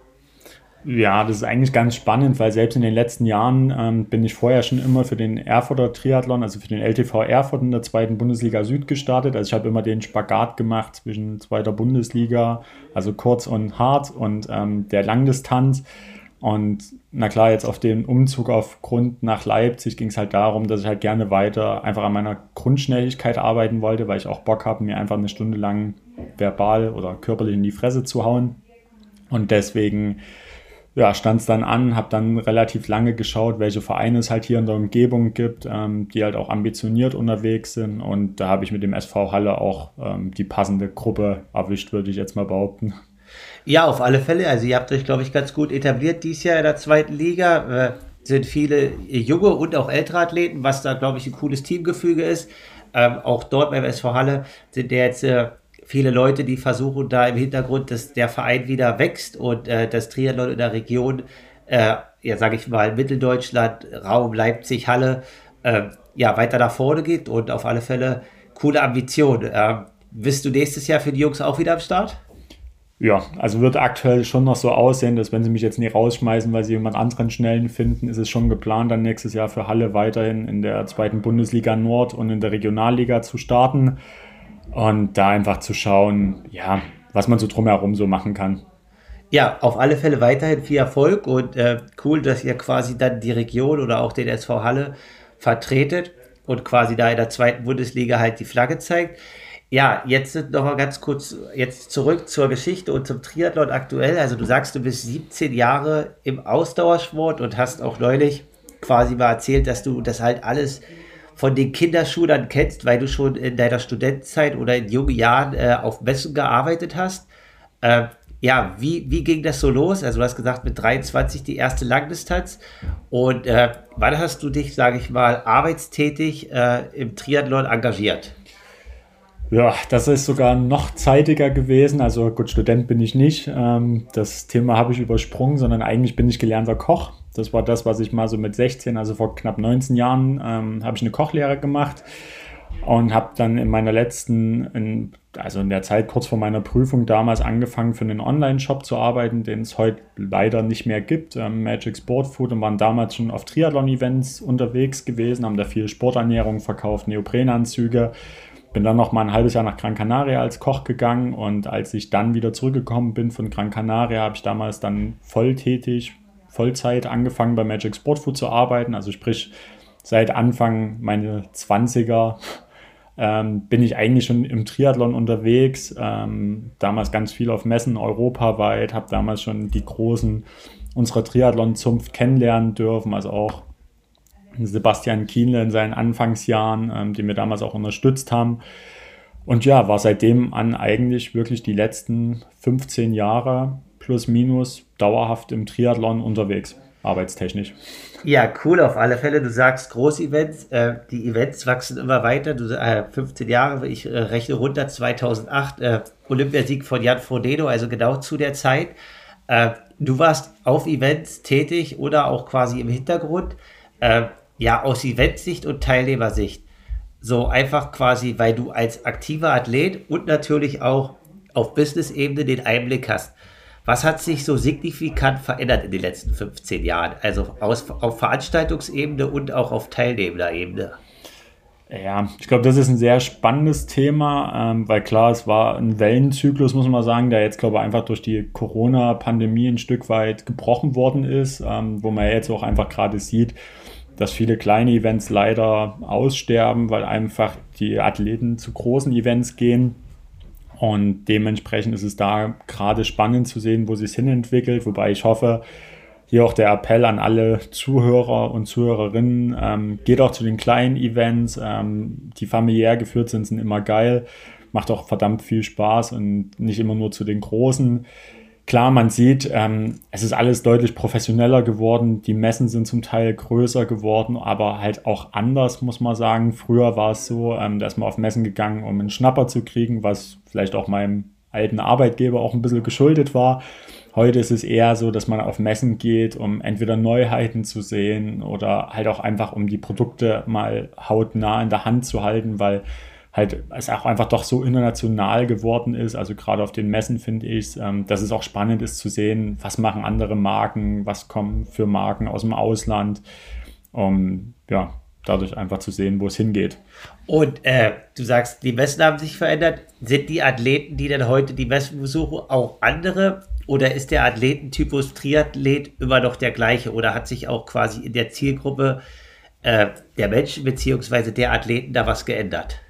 Ja, 0.84 1.24
das 1.24 1.36
ist 1.36 1.44
eigentlich 1.44 1.74
ganz 1.74 1.94
spannend, 1.94 2.38
weil 2.38 2.52
selbst 2.52 2.74
in 2.74 2.80
den 2.80 2.94
letzten 2.94 3.26
Jahren 3.26 3.74
ähm, 3.76 4.04
bin 4.06 4.24
ich 4.24 4.32
vorher 4.32 4.62
schon 4.62 4.82
immer 4.82 5.04
für 5.04 5.16
den 5.16 5.36
Erfurter 5.36 5.92
Triathlon, 5.92 6.42
also 6.42 6.58
für 6.58 6.68
den 6.68 6.80
LTV 6.80 7.22
Erfurt 7.22 7.60
in 7.60 7.70
der 7.70 7.82
zweiten 7.82 8.16
Bundesliga 8.16 8.64
Süd 8.64 8.88
gestartet. 8.88 9.36
Also 9.36 9.48
ich 9.48 9.52
habe 9.52 9.68
immer 9.68 9.82
den 9.82 10.00
Spagat 10.00 10.56
gemacht 10.56 10.96
zwischen 10.96 11.38
zweiter 11.38 11.72
Bundesliga, 11.72 12.62
also 12.94 13.12
kurz 13.12 13.46
und 13.46 13.78
hart 13.78 14.10
und 14.10 14.46
ähm, 14.50 14.88
der 14.88 15.02
Langdistanz. 15.02 15.82
Und 16.40 16.82
na 17.12 17.28
klar, 17.28 17.50
jetzt 17.50 17.64
auf 17.64 17.80
den 17.80 18.04
Umzug 18.04 18.48
auf 18.48 18.82
Grund 18.82 19.22
nach 19.22 19.44
Leipzig 19.44 19.96
ging 19.96 20.08
es 20.08 20.16
halt 20.16 20.32
darum, 20.32 20.68
dass 20.68 20.80
ich 20.80 20.86
halt 20.86 21.00
gerne 21.00 21.30
weiter 21.30 21.82
einfach 21.82 22.04
an 22.04 22.12
meiner 22.12 22.40
Grundschnelligkeit 22.54 23.36
arbeiten 23.36 23.82
wollte, 23.82 24.06
weil 24.06 24.18
ich 24.18 24.28
auch 24.28 24.40
Bock 24.40 24.64
habe, 24.64 24.84
mir 24.84 24.96
einfach 24.96 25.18
eine 25.18 25.28
Stunde 25.28 25.58
lang 25.58 25.94
verbal 26.38 26.90
oder 26.90 27.14
körperlich 27.14 27.54
in 27.54 27.64
die 27.64 27.72
Fresse 27.72 28.04
zu 28.04 28.24
hauen. 28.24 28.56
Und 29.28 29.50
deswegen 29.50 30.20
ja, 30.94 31.14
stand 31.14 31.40
es 31.40 31.46
dann 31.46 31.62
an, 31.64 31.96
habe 31.96 32.08
dann 32.10 32.38
relativ 32.38 32.88
lange 32.88 33.14
geschaut, 33.14 33.58
welche 33.58 33.80
Vereine 33.80 34.18
es 34.18 34.30
halt 34.30 34.44
hier 34.44 34.58
in 34.58 34.66
der 34.66 34.74
Umgebung 34.74 35.34
gibt, 35.34 35.66
ähm, 35.70 36.08
die 36.08 36.22
halt 36.24 36.36
auch 36.36 36.48
ambitioniert 36.48 37.14
unterwegs 37.14 37.74
sind. 37.74 38.00
Und 38.00 38.36
da 38.40 38.48
habe 38.48 38.64
ich 38.64 38.72
mit 38.72 38.82
dem 38.82 38.92
SV 38.92 39.32
Halle 39.32 39.60
auch 39.60 39.92
ähm, 40.00 40.32
die 40.32 40.44
passende 40.44 40.88
Gruppe 40.88 41.42
erwischt, 41.52 41.92
würde 41.92 42.10
ich 42.10 42.16
jetzt 42.16 42.34
mal 42.34 42.44
behaupten. 42.44 42.94
Ja, 43.64 43.86
auf 43.86 44.00
alle 44.00 44.20
Fälle. 44.20 44.48
Also 44.48 44.66
ihr 44.66 44.76
habt 44.76 44.90
euch, 44.92 45.04
glaube 45.04 45.22
ich, 45.22 45.32
ganz 45.32 45.54
gut 45.54 45.72
etabliert 45.72 46.24
dieses 46.24 46.44
Jahr 46.44 46.56
in 46.58 46.64
der 46.64 46.76
zweiten 46.76 47.12
Liga. 47.12 47.86
Äh, 47.86 47.92
sind 48.22 48.46
viele 48.46 48.92
junge 49.08 49.48
und 49.48 49.74
auch 49.74 49.90
ältere 49.90 50.18
Athleten, 50.18 50.62
was 50.62 50.82
da, 50.82 50.94
glaube 50.94 51.18
ich, 51.18 51.26
ein 51.26 51.32
cooles 51.32 51.62
Teamgefüge 51.62 52.22
ist. 52.22 52.50
Ähm, 52.92 53.18
auch 53.18 53.44
dort 53.44 53.70
beim 53.70 53.84
SV 53.84 54.14
Halle 54.14 54.44
sind 54.70 54.90
der 54.90 55.06
jetzt 55.06 55.24
äh, 55.24 55.50
viele 55.84 56.10
Leute, 56.10 56.44
die 56.44 56.56
versuchen 56.56 57.08
da 57.08 57.26
im 57.26 57.36
Hintergrund, 57.36 57.90
dass 57.90 58.12
der 58.12 58.28
Verein 58.28 58.68
wieder 58.68 58.98
wächst 58.98 59.36
und 59.36 59.68
äh, 59.68 59.88
das 59.88 60.08
Triathlon 60.08 60.52
in 60.52 60.58
der 60.58 60.72
Region, 60.72 61.22
äh, 61.66 61.96
ja, 62.22 62.36
sage 62.36 62.56
ich 62.56 62.68
mal, 62.68 62.94
Mitteldeutschland, 62.94 63.86
Raum 64.04 64.32
Leipzig, 64.32 64.88
Halle, 64.88 65.22
äh, 65.62 65.82
ja, 66.14 66.36
weiter 66.36 66.58
nach 66.58 66.72
vorne 66.72 67.02
geht 67.02 67.28
und 67.28 67.50
auf 67.50 67.64
alle 67.64 67.80
Fälle 67.80 68.22
coole 68.54 68.82
Ambition. 68.82 69.44
Äh, 69.44 69.76
bist 70.10 70.44
du 70.44 70.50
nächstes 70.50 70.86
Jahr 70.86 71.00
für 71.00 71.12
die 71.12 71.20
Jungs 71.20 71.40
auch 71.40 71.58
wieder 71.58 71.72
am 71.74 71.80
Start? 71.80 72.16
Ja, 73.02 73.22
also 73.38 73.62
wird 73.62 73.76
aktuell 73.76 74.24
schon 74.24 74.44
noch 74.44 74.56
so 74.56 74.70
aussehen, 74.70 75.16
dass 75.16 75.32
wenn 75.32 75.42
sie 75.42 75.48
mich 75.48 75.62
jetzt 75.62 75.78
nicht 75.78 75.94
rausschmeißen, 75.94 76.52
weil 76.52 76.64
sie 76.64 76.74
jemand 76.74 76.96
anderen 76.96 77.30
Schnellen 77.30 77.70
finden, 77.70 78.08
ist 78.08 78.18
es 78.18 78.28
schon 78.28 78.50
geplant, 78.50 78.90
dann 78.90 79.00
nächstes 79.00 79.32
Jahr 79.32 79.48
für 79.48 79.66
Halle 79.66 79.94
weiterhin 79.94 80.46
in 80.46 80.60
der 80.60 80.84
zweiten 80.84 81.22
Bundesliga 81.22 81.76
Nord 81.76 82.12
und 82.12 82.28
in 82.28 82.40
der 82.40 82.52
Regionalliga 82.52 83.22
zu 83.22 83.38
starten. 83.38 83.96
Und 84.70 85.16
da 85.16 85.30
einfach 85.30 85.60
zu 85.60 85.72
schauen, 85.72 86.42
ja, 86.50 86.82
was 87.14 87.26
man 87.26 87.38
so 87.38 87.46
drumherum 87.46 87.94
so 87.94 88.06
machen 88.06 88.34
kann. 88.34 88.60
Ja, 89.30 89.56
auf 89.62 89.78
alle 89.78 89.96
Fälle 89.96 90.20
weiterhin 90.20 90.62
viel 90.62 90.76
Erfolg 90.76 91.26
und 91.26 91.56
äh, 91.56 91.78
cool, 92.04 92.20
dass 92.20 92.44
ihr 92.44 92.58
quasi 92.58 92.98
dann 92.98 93.20
die 93.20 93.32
Region 93.32 93.80
oder 93.80 94.02
auch 94.02 94.12
den 94.12 94.28
SV 94.28 94.62
Halle 94.62 94.94
vertretet 95.38 96.12
und 96.44 96.66
quasi 96.66 96.96
da 96.96 97.08
in 97.08 97.16
der 97.16 97.30
zweiten 97.30 97.64
Bundesliga 97.64 98.18
halt 98.18 98.40
die 98.40 98.44
Flagge 98.44 98.76
zeigt. 98.76 99.18
Ja, 99.72 100.02
jetzt 100.04 100.34
noch 100.50 100.64
mal 100.64 100.76
ganz 100.76 101.00
kurz 101.00 101.36
jetzt 101.54 101.92
zurück 101.92 102.28
zur 102.28 102.48
Geschichte 102.48 102.92
und 102.92 103.06
zum 103.06 103.22
Triathlon 103.22 103.70
aktuell. 103.70 104.18
Also 104.18 104.34
du 104.34 104.44
sagst, 104.44 104.74
du 104.74 104.80
bist 104.80 105.04
17 105.04 105.54
Jahre 105.54 106.16
im 106.24 106.44
Ausdauersport 106.44 107.40
und 107.40 107.56
hast 107.56 107.80
auch 107.80 108.00
neulich 108.00 108.44
quasi 108.80 109.14
mal 109.14 109.30
erzählt, 109.30 109.68
dass 109.68 109.84
du 109.84 110.00
das 110.00 110.20
halt 110.20 110.42
alles 110.42 110.80
von 111.36 111.54
den 111.54 111.70
Kinderschulern 111.70 112.48
kennst, 112.48 112.84
weil 112.84 112.98
du 112.98 113.06
schon 113.06 113.36
in 113.36 113.56
deiner 113.56 113.78
Studentenzeit 113.78 114.56
oder 114.56 114.74
in 114.76 114.88
jungen 114.88 115.14
Jahren 115.14 115.54
äh, 115.54 115.76
auf 115.80 116.00
Messen 116.00 116.34
gearbeitet 116.34 116.96
hast. 116.96 117.28
Äh, 117.80 118.06
ja, 118.40 118.74
wie, 118.78 119.08
wie 119.08 119.22
ging 119.22 119.44
das 119.44 119.60
so 119.60 119.70
los? 119.70 120.02
Also 120.02 120.18
du 120.18 120.24
hast 120.24 120.34
gesagt, 120.34 120.64
mit 120.64 120.78
23 120.82 121.44
die 121.44 121.56
erste 121.56 121.84
Langdistanz. 121.84 122.58
Und 123.08 123.46
äh, 123.46 123.70
wann 123.96 124.18
hast 124.18 124.42
du 124.42 124.50
dich, 124.50 124.74
sage 124.74 124.98
ich 124.98 125.10
mal, 125.10 125.42
arbeitstätig 125.44 126.50
äh, 126.50 126.86
im 126.92 127.14
Triathlon 127.14 127.66
engagiert? 127.66 128.34
Ja, 129.50 129.74
das 129.88 130.06
ist 130.06 130.26
sogar 130.26 130.54
noch 130.54 130.94
zeitiger 130.94 131.50
gewesen. 131.50 132.00
Also 132.00 132.30
gut, 132.30 132.50
Student 132.50 132.86
bin 132.86 133.00
ich 133.00 133.16
nicht. 133.16 133.50
Ähm, 133.52 134.06
das 134.12 134.46
Thema 134.46 134.76
habe 134.76 134.92
ich 134.92 135.00
übersprungen, 135.00 135.58
sondern 135.58 135.82
eigentlich 135.82 136.14
bin 136.14 136.28
ich 136.28 136.38
gelernter 136.38 136.76
Koch. 136.76 137.12
Das 137.34 137.52
war 137.52 137.64
das, 137.64 137.84
was 137.84 137.98
ich 137.98 138.12
mal 138.12 138.28
so 138.28 138.38
mit 138.38 138.54
16, 138.54 138.96
also 138.96 139.14
vor 139.16 139.34
knapp 139.34 139.58
19 139.58 139.96
Jahren, 139.96 140.40
ähm, 140.44 140.84
habe 140.84 140.96
ich 140.96 141.02
eine 141.02 141.10
Kochlehre 141.10 141.58
gemacht 141.58 142.04
und 142.86 143.12
habe 143.12 143.30
dann 143.36 143.58
in 143.58 143.68
meiner 143.68 143.92
letzten, 143.92 145.12
also 145.36 145.60
in 145.60 145.70
der 145.70 145.82
Zeit 145.82 146.08
kurz 146.08 146.26
vor 146.26 146.38
meiner 146.38 146.60
Prüfung 146.60 147.06
damals 147.06 147.40
angefangen 147.40 147.94
für 147.94 148.04
einen 148.04 148.20
Online-Shop 148.20 148.84
zu 148.84 148.96
arbeiten, 148.96 149.42
den 149.42 149.60
es 149.60 149.78
heute 149.78 149.98
leider 150.16 150.62
nicht 150.62 150.86
mehr 150.86 151.00
gibt, 151.00 151.36
ähm, 151.36 151.62
Magic 151.62 151.96
Sport 151.96 152.28
Food 152.28 152.52
und 152.52 152.60
waren 152.60 152.78
damals 152.78 153.16
schon 153.16 153.30
auf 153.30 153.44
Triathlon-Events 153.44 154.40
unterwegs 154.40 155.04
gewesen, 155.04 155.44
haben 155.44 155.56
da 155.56 155.64
viel 155.64 155.88
Sporternährung 155.88 156.60
verkauft, 156.60 157.08
Neoprenanzüge. 157.08 158.12
Bin 158.72 158.84
dann 158.84 158.96
noch 158.96 159.10
mal 159.10 159.22
ein 159.22 159.32
halbes 159.32 159.54
Jahr 159.54 159.64
nach 159.64 159.76
Gran 159.76 159.94
Canaria 159.94 160.40
als 160.40 160.60
Koch 160.60 160.84
gegangen 160.84 161.34
und 161.34 161.66
als 161.66 161.92
ich 161.92 162.10
dann 162.10 162.34
wieder 162.34 162.52
zurückgekommen 162.52 163.14
bin 163.14 163.30
von 163.32 163.50
Gran 163.50 163.70
Canaria, 163.70 164.22
habe 164.22 164.36
ich 164.36 164.42
damals 164.42 164.78
dann 164.78 165.14
volltätig 165.22 166.12
Vollzeit 166.48 167.06
angefangen 167.06 167.54
bei 167.54 167.64
Magic 167.64 167.96
Sport 167.96 168.20
Food 168.20 168.36
zu 168.36 168.48
arbeiten. 168.48 168.94
Also 168.94 169.12
sprich, 169.12 169.52
seit 170.02 170.30
Anfang 170.30 171.00
meiner 171.00 171.42
20er 171.52 172.36
ähm, 173.16 173.66
bin 173.66 173.82
ich 173.82 173.96
eigentlich 173.96 174.26
schon 174.26 174.44
im 174.44 174.64
Triathlon 174.64 175.14
unterwegs. 175.14 175.94
Ähm, 175.98 176.72
damals 176.78 177.12
ganz 177.12 177.32
viel 177.32 177.50
auf 177.50 177.64
Messen 177.64 177.96
europaweit, 177.96 178.94
habe 178.94 179.06
damals 179.10 179.42
schon 179.42 179.70
die 179.70 179.84
großen 179.84 180.44
unserer 180.94 181.22
Triathlon-Zunft 181.22 182.12
kennenlernen 182.12 182.74
dürfen, 182.74 183.14
also 183.14 183.30
auch 183.30 183.62
Sebastian 184.58 185.26
Kienle 185.26 185.62
in 185.62 185.70
seinen 185.70 185.94
Anfangsjahren, 185.94 186.92
ähm, 186.94 187.12
die 187.14 187.22
mir 187.22 187.34
damals 187.34 187.62
auch 187.62 187.74
unterstützt 187.74 188.32
haben. 188.32 188.60
Und 189.46 189.64
ja, 189.64 189.88
war 189.88 189.98
seitdem 189.98 190.54
an 190.54 190.74
eigentlich 190.74 191.34
wirklich 191.34 191.62
die 191.62 191.72
letzten 191.72 192.42
15 192.60 193.14
Jahre 193.14 193.80
plus 193.98 194.28
minus 194.28 194.86
dauerhaft 194.98 195.52
im 195.52 195.66
Triathlon 195.66 196.20
unterwegs. 196.20 196.76
arbeitstechnisch. 197.02 197.72
Ja, 198.24 198.52
cool 198.64 198.80
auf 198.80 198.98
alle 198.98 199.16
Fälle. 199.16 199.40
Du 199.40 199.48
sagst 199.48 199.90
Großevents, 199.90 200.64
äh, 200.64 200.96
die 201.10 201.26
Events 201.26 201.66
wachsen 201.66 201.96
immer 201.96 202.22
weiter. 202.22 202.52
Du, 202.52 202.68
äh, 202.68 203.04
15 203.10 203.48
Jahre, 203.48 203.88
ich 203.88 204.04
äh, 204.04 204.18
rechne 204.18 204.56
runter, 204.56 204.86
2008, 204.86 205.80
äh, 205.80 206.00
Olympiasieg 206.28 206.84
von 206.84 207.02
Jan 207.02 207.20
Frodeno, 207.20 207.68
also 207.68 207.88
genau 207.88 208.16
zu 208.16 208.36
der 208.36 208.52
Zeit. 208.52 208.88
Äh, 209.46 209.70
du 209.98 210.18
warst 210.18 210.52
auf 210.64 210.86
Events 210.86 211.40
tätig 211.42 211.98
oder 211.98 212.26
auch 212.26 212.44
quasi 212.44 212.80
im 212.80 212.88
Hintergrund. 212.88 213.56
Ja, 214.60 214.82
aus 214.82 215.06
Eventsicht 215.06 215.64
und 215.64 215.82
Teilnehmersicht. 215.82 216.62
So 217.18 217.46
einfach 217.46 217.92
quasi, 217.92 218.34
weil 218.36 218.52
du 218.52 218.70
als 218.70 219.06
aktiver 219.06 219.54
Athlet 219.54 220.10
und 220.10 220.26
natürlich 220.26 220.82
auch 220.82 221.14
auf 221.54 221.74
Business-Ebene 221.74 222.44
den 222.44 222.66
Einblick 222.66 223.08
hast. 223.08 223.32
Was 223.86 224.04
hat 224.04 224.20
sich 224.20 224.44
so 224.44 224.58
signifikant 224.58 225.38
verändert 225.38 225.86
in 225.86 225.90
den 225.90 226.02
letzten 226.02 226.34
15 226.34 226.84
Jahren? 226.84 227.14
Also 227.22 227.56
aus, 227.60 227.90
auf 227.90 228.18
Veranstaltungsebene 228.18 229.28
und 229.28 229.50
auch 229.50 229.72
auf 229.72 229.88
Teilnehmerebene? 229.88 230.92
Ja, 231.88 232.28
ich 232.38 232.46
glaube, 232.46 232.62
das 232.62 232.76
ist 232.76 232.88
ein 232.90 232.98
sehr 232.98 233.18
spannendes 233.18 233.86
Thema, 233.86 234.72
ähm, 234.72 234.86
weil 234.88 235.02
klar, 235.02 235.30
es 235.30 235.46
war 235.46 235.78
ein 235.78 235.98
Wellenzyklus, 235.98 236.74
muss 236.74 236.86
man 236.86 237.02
sagen, 237.02 237.30
der 237.30 237.42
jetzt, 237.42 237.58
glaube 237.58 237.78
ich, 237.78 237.82
einfach 237.82 238.04
durch 238.04 238.20
die 238.20 238.50
Corona-Pandemie 238.52 239.68
ein 239.68 239.78
Stück 239.78 240.10
weit 240.10 240.44
gebrochen 240.44 240.94
worden 240.94 241.24
ist, 241.24 241.60
ähm, 241.66 242.02
wo 242.02 242.10
man 242.10 242.26
jetzt 242.26 242.50
auch 242.50 242.62
einfach 242.62 242.90
gerade 242.90 243.18
sieht, 243.18 243.54
dass 244.20 244.32
viele 244.32 244.58
kleine 244.58 244.90
Events 244.90 245.30
leider 245.30 245.96
aussterben, 246.02 246.90
weil 246.90 247.04
einfach 247.04 247.56
die 247.78 247.98
Athleten 247.98 248.58
zu 248.58 248.70
großen 248.70 249.14
Events 249.14 249.56
gehen. 249.56 249.94
Und 250.78 251.24
dementsprechend 251.24 251.94
ist 251.94 252.02
es 252.02 252.16
da 252.16 252.54
gerade 252.66 253.06
spannend 253.06 253.48
zu 253.48 253.60
sehen, 253.60 253.88
wo 253.88 253.94
sich 253.94 254.12
hin 254.12 254.28
entwickelt, 254.28 254.84
wobei 254.84 255.10
ich 255.10 255.24
hoffe, 255.24 255.62
hier 256.26 256.44
auch 256.44 256.52
der 256.52 256.70
Appell 256.70 257.06
an 257.06 257.18
alle 257.18 257.60
Zuhörer 257.70 258.52
und 258.52 258.66
Zuhörerinnen, 258.66 259.56
ähm, 259.58 259.98
geht 260.04 260.20
auch 260.20 260.32
zu 260.32 260.44
den 260.44 260.58
kleinen 260.58 260.98
Events, 260.98 261.58
ähm, 261.62 262.30
die 262.36 262.44
familiär 262.44 262.98
geführt 262.98 263.30
sind, 263.30 263.46
sind 263.46 263.58
immer 263.58 263.80
geil, 263.80 264.26
macht 264.72 264.90
auch 264.90 265.08
verdammt 265.08 265.40
viel 265.40 265.62
Spaß 265.62 266.12
und 266.12 266.60
nicht 266.60 266.78
immer 266.78 266.94
nur 266.94 267.10
zu 267.10 267.24
den 267.24 267.40
großen. 267.40 268.04
Klar, 268.66 268.92
man 268.92 269.10
sieht, 269.10 269.50
ähm, 269.52 269.96
es 270.12 270.22
ist 270.22 270.32
alles 270.32 270.62
deutlich 270.62 270.94
professioneller 270.94 271.62
geworden, 271.62 272.22
die 272.22 272.34
Messen 272.34 272.68
sind 272.68 272.86
zum 272.86 273.02
Teil 273.02 273.34
größer 273.34 273.84
geworden, 273.84 274.36
aber 274.36 274.80
halt 274.80 275.06
auch 275.06 275.32
anders, 275.32 275.82
muss 275.82 276.00
man 276.00 276.14
sagen. 276.14 276.52
Früher 276.52 276.96
war 276.96 277.10
es 277.10 277.26
so, 277.26 277.54
ähm, 277.56 277.80
da 277.80 277.86
ist 277.86 277.98
man 277.98 278.08
auf 278.08 278.16
Messen 278.16 278.44
gegangen, 278.44 278.84
um 278.84 279.00
einen 279.00 279.10
Schnapper 279.10 279.48
zu 279.48 279.64
kriegen, 279.64 280.04
was 280.04 280.38
vielleicht 280.46 280.76
auch 280.76 280.86
meinem 280.86 281.24
alten 281.50 281.80
Arbeitgeber 281.80 282.40
auch 282.40 282.54
ein 282.54 282.62
bisschen 282.62 282.84
geschuldet 282.84 283.34
war. 283.34 283.62
Heute 284.14 284.40
ist 284.40 284.50
es 284.50 284.64
eher 284.64 284.96
so, 284.96 285.10
dass 285.10 285.28
man 285.28 285.40
auf 285.40 285.58
Messen 285.58 285.98
geht, 285.98 286.36
um 286.36 286.60
entweder 286.60 286.96
Neuheiten 286.96 287.64
zu 287.64 287.80
sehen 287.80 288.42
oder 288.42 288.90
halt 288.90 289.06
auch 289.06 289.20
einfach, 289.20 289.52
um 289.52 289.68
die 289.68 289.78
Produkte 289.78 290.42
mal 290.46 290.90
hautnah 290.96 291.62
in 291.62 291.70
der 291.70 291.84
Hand 291.84 292.04
zu 292.06 292.22
halten, 292.22 292.58
weil 292.58 292.82
halt 293.40 293.64
es 293.70 293.88
auch 293.88 294.06
einfach 294.06 294.28
doch 294.28 294.44
so 294.44 294.62
international 294.62 295.46
geworden 295.46 295.94
ist. 295.94 296.14
Also 296.14 296.34
gerade 296.34 296.62
auf 296.62 296.72
den 296.72 296.88
Messen 296.88 297.18
finde 297.18 297.46
ich, 297.46 297.76
ähm, 297.76 298.06
dass 298.06 298.20
es 298.20 298.32
auch 298.32 298.42
spannend 298.42 298.82
ist 298.82 298.98
zu 298.98 299.08
sehen, 299.08 299.58
was 299.60 299.78
machen 299.78 300.04
andere 300.04 300.36
Marken, 300.36 301.06
was 301.06 301.28
kommen 301.28 301.66
für 301.66 301.86
Marken 301.86 302.28
aus 302.28 302.42
dem 302.42 302.52
Ausland, 302.52 303.22
um 303.92 304.54
ja 304.68 304.94
dadurch 305.24 305.56
einfach 305.56 305.78
zu 305.78 305.90
sehen, 305.90 306.20
wo 306.20 306.26
es 306.26 306.36
hingeht. 306.36 306.78
Und 307.26 307.64
äh, 307.64 307.92
du 308.16 308.24
sagst, 308.24 308.62
die 308.62 308.72
Messen 308.72 309.02
haben 309.02 309.18
sich 309.18 309.36
verändert. 309.36 309.80
Sind 310.00 310.28
die 310.28 310.42
Athleten, 310.42 310.96
die 310.96 311.08
dann 311.08 311.28
heute 311.28 311.54
die 311.54 311.66
Messen 311.66 312.00
besuchen, 312.00 312.38
auch 312.48 312.78
andere? 312.80 313.42
Oder 313.66 313.94
ist 313.94 314.10
der 314.10 314.24
Athletentypus 314.24 315.14
Triathlet 315.14 315.92
immer 316.00 316.20
noch 316.20 316.36
der 316.36 316.50
gleiche? 316.50 316.92
Oder 316.92 317.14
hat 317.14 317.28
sich 317.28 317.48
auch 317.48 317.66
quasi 317.66 318.00
in 318.00 318.12
der 318.14 318.30
Zielgruppe 318.30 319.02
äh, 319.62 319.88
der 320.16 320.28
Menschen 320.28 320.64
bzw. 320.64 321.30
der 321.30 321.52
Athleten 321.52 321.92
da 321.92 322.06
was 322.06 322.24
geändert? 322.24 322.80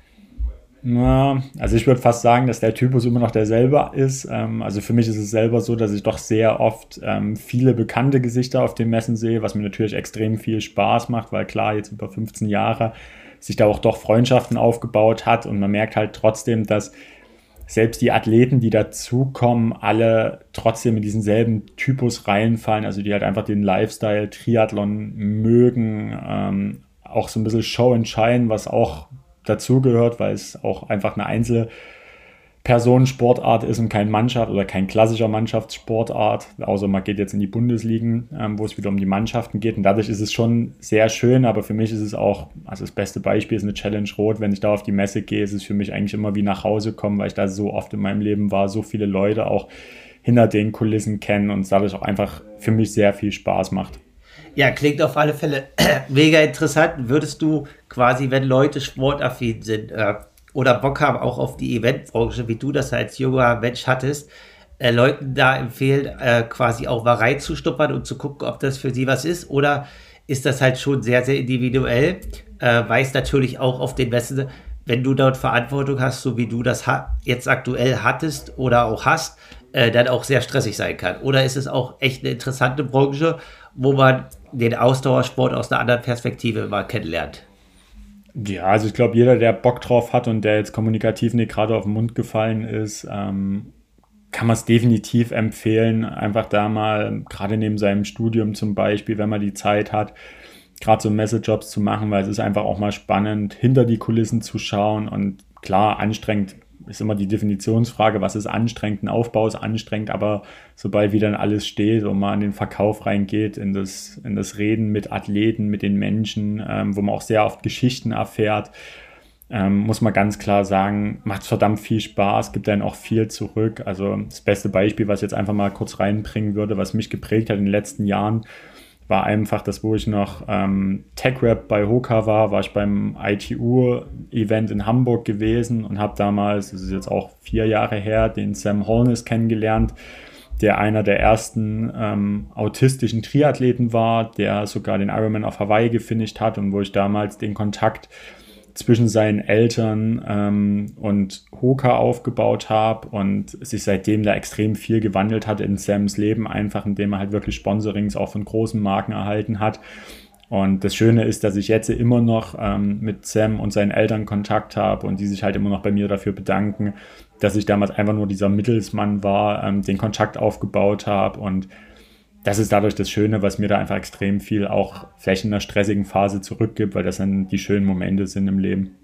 Na, 0.83 1.43
also 1.59 1.77
ich 1.77 1.87
würde 1.87 2.01
fast 2.01 2.23
sagen, 2.23 2.47
dass 2.47 2.61
der 2.61 2.75
Typus 2.75 3.05
immer 3.05 3.21
noch 3.21 3.31
derselbe 3.31 3.91
ist. 3.95 4.27
Ähm, 4.31 4.63
also 4.63 4.81
für 4.81 4.95
mich 4.95 5.09
ist 5.09 5.19
es 5.19 5.31
selber 5.31 5.61
so, 5.61 5.77
dass 5.77 5.93
ich 5.93 6.03
doch 6.03 6.17
sehr 6.17 6.59
oft 6.61 7.01
ähm, 7.03 7.37
viele 7.37 7.75
bekannte 7.75 8.21
Gesichter 8.21 8.63
auf 8.63 8.75
den 8.75 8.89
Messen 8.89 9.17
sehe, 9.17 9.43
was 9.43 9.55
mir 9.55 9.63
natürlich 9.63 9.93
extrem 9.93 10.39
viel 10.39 10.61
Spaß 10.61 11.11
macht, 11.11 11.33
weil 11.33 11.45
klar, 11.45 11.75
jetzt 11.75 11.93
über 11.93 12.09
15 12.09 12.49
Jahre 12.49 12.95
sich 13.40 13.57
da 13.57 13.66
auch 13.66 13.79
doch 13.79 13.99
Freundschaften 13.99 14.57
aufgebaut 14.57 15.27
hat 15.27 15.47
und 15.47 15.61
man 15.61 15.71
merkt 15.71 15.97
halt 15.97 16.14
trotzdem, 16.14 16.64
dass 16.66 16.93
selbst 17.66 18.01
die 18.03 18.11
Athleten, 18.11 18.61
die 18.61 18.71
dazukommen, 18.71 19.73
alle 19.73 20.40
trotzdem 20.53 20.97
in 20.97 21.03
diesen 21.03 21.23
selben 21.23 21.66
Typus 21.77 22.27
reinfallen, 22.27 22.85
also 22.85 23.01
die 23.01 23.12
halt 23.12 23.23
einfach 23.23 23.45
den 23.45 23.62
Lifestyle 23.62 24.29
Triathlon 24.29 25.14
mögen, 25.14 26.19
ähm, 26.27 26.81
auch 27.05 27.29
so 27.29 27.38
ein 27.38 27.45
bisschen 27.45 27.62
Show 27.62 27.93
and 27.93 28.09
Shine, 28.09 28.49
was 28.49 28.66
auch 28.66 29.09
dazugehört, 29.51 30.21
weil 30.21 30.33
es 30.33 30.63
auch 30.63 30.89
einfach 30.89 31.17
eine 31.17 31.27
Einzel- 31.27 31.69
Personensportart 32.63 33.65
ist 33.65 33.79
und 33.79 33.89
kein 33.89 34.11
Mannschaft 34.11 34.51
oder 34.51 34.67
kein 34.67 34.87
klassischer 34.87 35.29
Mannschaftssportart, 35.29 36.47
außer 36.61 36.89
man 36.89 37.03
geht 37.05 37.19
jetzt 37.19 37.33
in 37.33 37.41
die 37.41 37.47
Bundesligen, 37.47 38.29
ähm, 38.39 38.59
wo 38.59 38.67
es 38.67 38.77
wieder 38.77 38.91
um 38.91 38.99
die 38.99 39.07
Mannschaften 39.07 39.61
geht. 39.61 39.79
Und 39.79 39.83
dadurch 39.83 40.11
ist 40.11 40.21
es 40.21 40.31
schon 40.31 40.75
sehr 40.79 41.09
schön, 41.09 41.47
aber 41.47 41.63
für 41.63 41.73
mich 41.73 41.91
ist 41.91 42.01
es 42.01 42.13
auch, 42.13 42.49
also 42.67 42.85
das 42.85 42.91
beste 42.91 43.21
Beispiel 43.21 43.57
ist 43.57 43.63
eine 43.63 43.73
Challenge 43.73 44.09
Rot. 44.19 44.41
Wenn 44.41 44.53
ich 44.53 44.61
da 44.61 44.75
auf 44.75 44.83
die 44.83 44.93
Messe 44.93 45.23
gehe, 45.23 45.43
ist 45.43 45.55
es 45.55 45.63
für 45.63 45.73
mich 45.73 45.95
eigentlich 45.95 46.13
immer 46.13 46.35
wie 46.35 46.43
nach 46.43 46.63
Hause 46.63 46.93
kommen, 46.93 47.19
weil 47.19 47.29
ich 47.29 47.35
da 47.35 47.49
so 47.49 47.73
oft 47.73 47.95
in 47.95 48.01
meinem 48.01 48.21
Leben 48.21 48.51
war, 48.51 48.69
so 48.69 48.83
viele 48.83 49.07
Leute 49.07 49.47
auch 49.47 49.69
hinter 50.21 50.47
den 50.47 50.71
Kulissen 50.71 51.19
kennen 51.19 51.49
und 51.49 51.71
dadurch 51.73 51.95
auch 51.95 52.03
einfach 52.03 52.43
für 52.59 52.73
mich 52.73 52.93
sehr 52.93 53.15
viel 53.15 53.33
Spaß 53.33 53.73
macht. 53.73 53.99
Ja, 54.55 54.70
klingt 54.70 55.00
auf 55.03 55.16
alle 55.16 55.35
Fälle 55.35 55.68
mega 56.09 56.40
interessant. 56.40 57.09
Würdest 57.09 57.40
du 57.42 57.66
quasi, 57.88 58.31
wenn 58.31 58.44
Leute 58.44 58.81
sportaffin 58.81 59.62
sind, 59.62 59.92
äh, 59.92 60.14
oder 60.53 60.74
Bock 60.74 61.00
haben 61.00 61.18
auch 61.18 61.38
auf 61.38 61.57
die 61.57 61.76
Eventbranche, 61.76 62.48
wie 62.48 62.57
du 62.57 62.72
das 62.72 62.92
als 62.92 63.18
junger 63.18 63.57
Mensch 63.61 63.87
hattest, 63.87 64.31
äh, 64.79 64.90
Leuten 64.90 65.35
da 65.35 65.57
empfehlen, 65.57 66.07
äh, 66.18 66.42
quasi 66.48 66.87
auch 66.88 67.05
mal 67.05 67.14
reinzustuppern 67.14 67.92
und 67.92 68.07
zu 68.07 68.18
gucken, 68.18 68.48
ob 68.48 68.59
das 68.61 68.79
für 68.79 68.92
sie 68.92 69.07
was 69.07 69.24
ist? 69.24 69.48
Oder 69.50 69.87
ist 70.26 70.46
das 70.46 70.61
halt 70.61 70.79
schon 70.79 71.03
sehr, 71.03 71.24
sehr 71.24 71.37
individuell? 71.37 72.20
Äh, 72.59 72.88
weiß 72.88 73.14
natürlich 73.14 73.59
auch 73.59 73.81
auf 73.81 73.94
den 73.94 74.11
Messen, 74.11 74.48
wenn 74.87 75.05
du 75.05 75.14
dort 75.14 75.37
Verantwortung 75.37 76.00
hast, 76.00 76.22
so 76.22 76.37
wie 76.37 76.46
du 76.46 76.62
das 76.62 76.85
jetzt 77.22 77.46
aktuell 77.46 77.98
hattest 77.98 78.59
oder 78.59 78.87
auch 78.87 79.05
hast, 79.05 79.38
äh, 79.72 79.90
dann 79.90 80.09
auch 80.09 80.24
sehr 80.24 80.40
stressig 80.40 80.76
sein 80.76 80.96
kann. 80.96 81.20
Oder 81.20 81.44
ist 81.44 81.57
es 81.57 81.68
auch 81.68 82.00
echt 82.00 82.24
eine 82.24 82.33
interessante 82.33 82.83
Branche, 82.83 83.38
wo 83.74 83.92
man 83.92 84.26
den 84.52 84.74
Ausdauersport 84.74 85.54
aus 85.54 85.70
einer 85.70 85.80
anderen 85.80 86.02
Perspektive 86.02 86.66
mal 86.68 86.85
kennenlernt? 86.85 87.46
Ja, 88.35 88.64
also 88.64 88.87
ich 88.87 88.94
glaube, 88.94 89.16
jeder, 89.16 89.37
der 89.37 89.52
Bock 89.52 89.80
drauf 89.80 90.12
hat 90.12 90.28
und 90.28 90.42
der 90.42 90.56
jetzt 90.56 90.72
kommunikativ 90.72 91.35
nicht 91.35 91.50
gerade 91.50 91.76
auf 91.76 91.85
den 91.85 91.92
Mund 91.92 92.14
gefallen 92.14 92.62
ist, 92.62 93.06
ähm, 93.11 93.72
kann 94.30 94.46
man 94.46 94.54
es 94.54 94.64
definitiv 94.64 95.33
empfehlen, 95.33 96.04
einfach 96.04 96.46
da 96.46 96.68
mal, 96.68 97.24
gerade 97.28 97.56
neben 97.56 97.78
seinem 97.78 98.04
Studium 98.04 98.54
zum 98.54 98.74
Beispiel, 98.76 99.18
wenn 99.18 99.28
man 99.28 99.40
die 99.40 99.54
Zeit 99.54 99.92
hat, 99.92 100.14
gerade 100.80 101.02
so 101.02 101.11
Messejobs 101.11 101.70
zu 101.70 101.80
machen, 101.80 102.11
weil 102.11 102.22
es 102.22 102.28
ist 102.28 102.40
einfach 102.40 102.62
auch 102.62 102.78
mal 102.78 102.92
spannend, 102.92 103.54
hinter 103.54 103.85
die 103.85 103.98
Kulissen 103.98 104.40
zu 104.40 104.59
schauen 104.59 105.09
und 105.09 105.44
klar, 105.62 105.98
anstrengend 105.98 106.56
ist 106.90 107.00
immer 107.00 107.14
die 107.14 107.29
Definitionsfrage, 107.29 108.20
was 108.20 108.37
ist 108.37 108.46
anstrengend, 108.46 109.05
ein 109.05 109.09
Aufbau 109.09 109.46
ist 109.46 109.55
anstrengend, 109.55 110.11
aber 110.11 110.42
sobald 110.74 111.12
wieder 111.12 111.38
alles 111.38 111.66
steht 111.66 112.05
und 112.05 112.18
man 112.18 112.35
in 112.35 112.40
den 112.40 112.53
Verkauf 112.53 113.07
reingeht, 113.07 113.57
in 113.57 113.72
das, 113.72 114.20
in 114.24 114.37
das 114.37 114.59
Reden 114.59 114.88
mit 114.88 115.12
Athleten, 115.12 115.68
mit 115.68 115.83
den 115.83 115.94
Menschen, 115.94 116.62
ähm, 116.68 116.96
wo 116.96 117.03
man 117.03 117.14
auch 117.14 117.22
sehr 117.22 117.44
oft 117.44 117.62
Geschichten 117.62 118.12
erfährt, 118.12 118.70
ähm, 119.50 119.79
muss 119.79 120.00
man 120.00 120.12
ganz 120.12 120.38
klar 120.38 120.64
sagen, 120.64 121.20
macht 121.24 121.44
verdammt 121.44 121.81
viel 121.81 122.00
Spaß, 122.00 122.53
gibt 122.53 122.68
dann 122.68 122.83
auch 122.83 122.94
viel 122.94 123.29
zurück. 123.29 123.83
Also 123.85 124.16
das 124.16 124.40
beste 124.40 124.68
Beispiel, 124.68 125.09
was 125.09 125.20
ich 125.20 125.22
jetzt 125.22 125.35
einfach 125.35 125.55
mal 125.55 125.70
kurz 125.70 125.98
reinbringen 125.98 126.55
würde, 126.55 126.76
was 126.76 126.94
mich 126.94 127.11
geprägt 127.11 127.50
hat 127.50 127.59
in 127.59 127.64
den 127.64 127.72
letzten 127.72 128.07
Jahren, 128.07 128.42
war 129.11 129.25
einfach 129.25 129.61
das, 129.61 129.83
wo 129.83 129.94
ich 129.94 130.07
noch 130.07 130.44
ähm, 130.49 131.05
Tech-Rap 131.16 131.68
bei 131.68 131.87
Hoka 131.87 132.27
war, 132.27 132.53
war 132.53 132.61
ich 132.61 132.73
beim 132.73 133.16
ITU-Event 133.20 134.70
in 134.70 134.87
Hamburg 134.87 135.25
gewesen 135.25 135.85
und 135.85 135.99
habe 135.99 136.14
damals, 136.16 136.70
das 136.70 136.81
ist 136.81 136.92
jetzt 136.92 137.09
auch 137.09 137.31
vier 137.40 137.66
Jahre 137.66 137.96
her, 137.96 138.29
den 138.29 138.55
Sam 138.55 138.87
Holness 138.87 139.25
kennengelernt, 139.25 139.92
der 140.62 140.79
einer 140.79 141.03
der 141.03 141.18
ersten 141.18 141.92
ähm, 141.94 142.46
autistischen 142.55 143.23
Triathleten 143.23 143.92
war, 143.92 144.31
der 144.31 144.66
sogar 144.66 144.99
den 144.99 145.09
Ironman 145.09 145.44
auf 145.44 145.59
Hawaii 145.59 145.90
gefinisht 145.90 146.40
hat 146.40 146.57
und 146.57 146.73
wo 146.73 146.81
ich 146.81 146.92
damals 146.92 147.37
den 147.37 147.53
Kontakt 147.53 148.09
zwischen 148.81 149.09
seinen 149.09 149.40
Eltern 149.40 150.25
ähm, 150.27 150.93
und 150.97 151.45
Hoka 151.61 151.97
aufgebaut 151.97 152.71
habe 152.71 153.09
und 153.09 153.51
sich 153.64 153.85
seitdem 153.85 154.23
da 154.23 154.35
extrem 154.35 154.75
viel 154.75 155.01
gewandelt 155.01 155.47
hat 155.47 155.61
in 155.61 155.77
Sams 155.77 156.16
Leben, 156.16 156.47
einfach 156.49 156.87
indem 156.87 157.12
er 157.12 157.19
halt 157.19 157.33
wirklich 157.33 157.57
Sponsorings 157.57 158.16
auch 158.16 158.33
von 158.33 158.45
großen 158.45 158.81
Marken 158.81 159.12
erhalten 159.12 159.61
hat. 159.61 159.81
Und 160.49 160.83
das 160.83 160.97
Schöne 160.97 161.25
ist, 161.25 161.45
dass 161.45 161.55
ich 161.55 161.69
jetzt 161.69 161.90
immer 161.90 162.21
noch 162.21 162.57
ähm, 162.59 162.99
mit 163.01 163.25
Sam 163.25 163.61
und 163.61 163.73
seinen 163.73 163.93
Eltern 163.93 164.27
Kontakt 164.27 164.77
habe 164.77 165.07
und 165.07 165.21
die 165.21 165.29
sich 165.29 165.45
halt 165.45 165.55
immer 165.55 165.71
noch 165.71 165.83
bei 165.83 165.93
mir 165.93 166.09
dafür 166.09 166.33
bedanken, 166.33 166.95
dass 167.38 167.55
ich 167.55 167.66
damals 167.66 167.93
einfach 167.93 168.14
nur 168.14 168.27
dieser 168.27 168.49
Mittelsmann 168.49 169.23
war, 169.23 169.62
ähm, 169.62 169.83
den 169.83 169.97
Kontakt 169.97 170.38
aufgebaut 170.38 171.07
habe 171.07 171.38
und 171.38 171.69
das 172.44 172.59
ist 172.59 172.72
dadurch 172.72 172.94
das 172.94 173.11
Schöne, 173.11 173.42
was 173.42 173.59
mir 173.59 173.68
da 173.68 173.79
einfach 173.79 173.96
extrem 173.96 174.40
viel 174.40 174.66
auch 174.66 175.07
vielleicht 175.18 175.44
in 175.44 175.53
einer 175.53 175.61
stressigen 175.61 176.05
Phase 176.05 176.40
zurückgibt, 176.40 176.94
weil 176.94 177.05
das 177.05 177.18
dann 177.18 177.48
die 177.48 177.59
schönen 177.59 177.85
Momente 177.85 178.26
sind 178.26 178.48
im 178.48 178.59
Leben. 178.59 178.96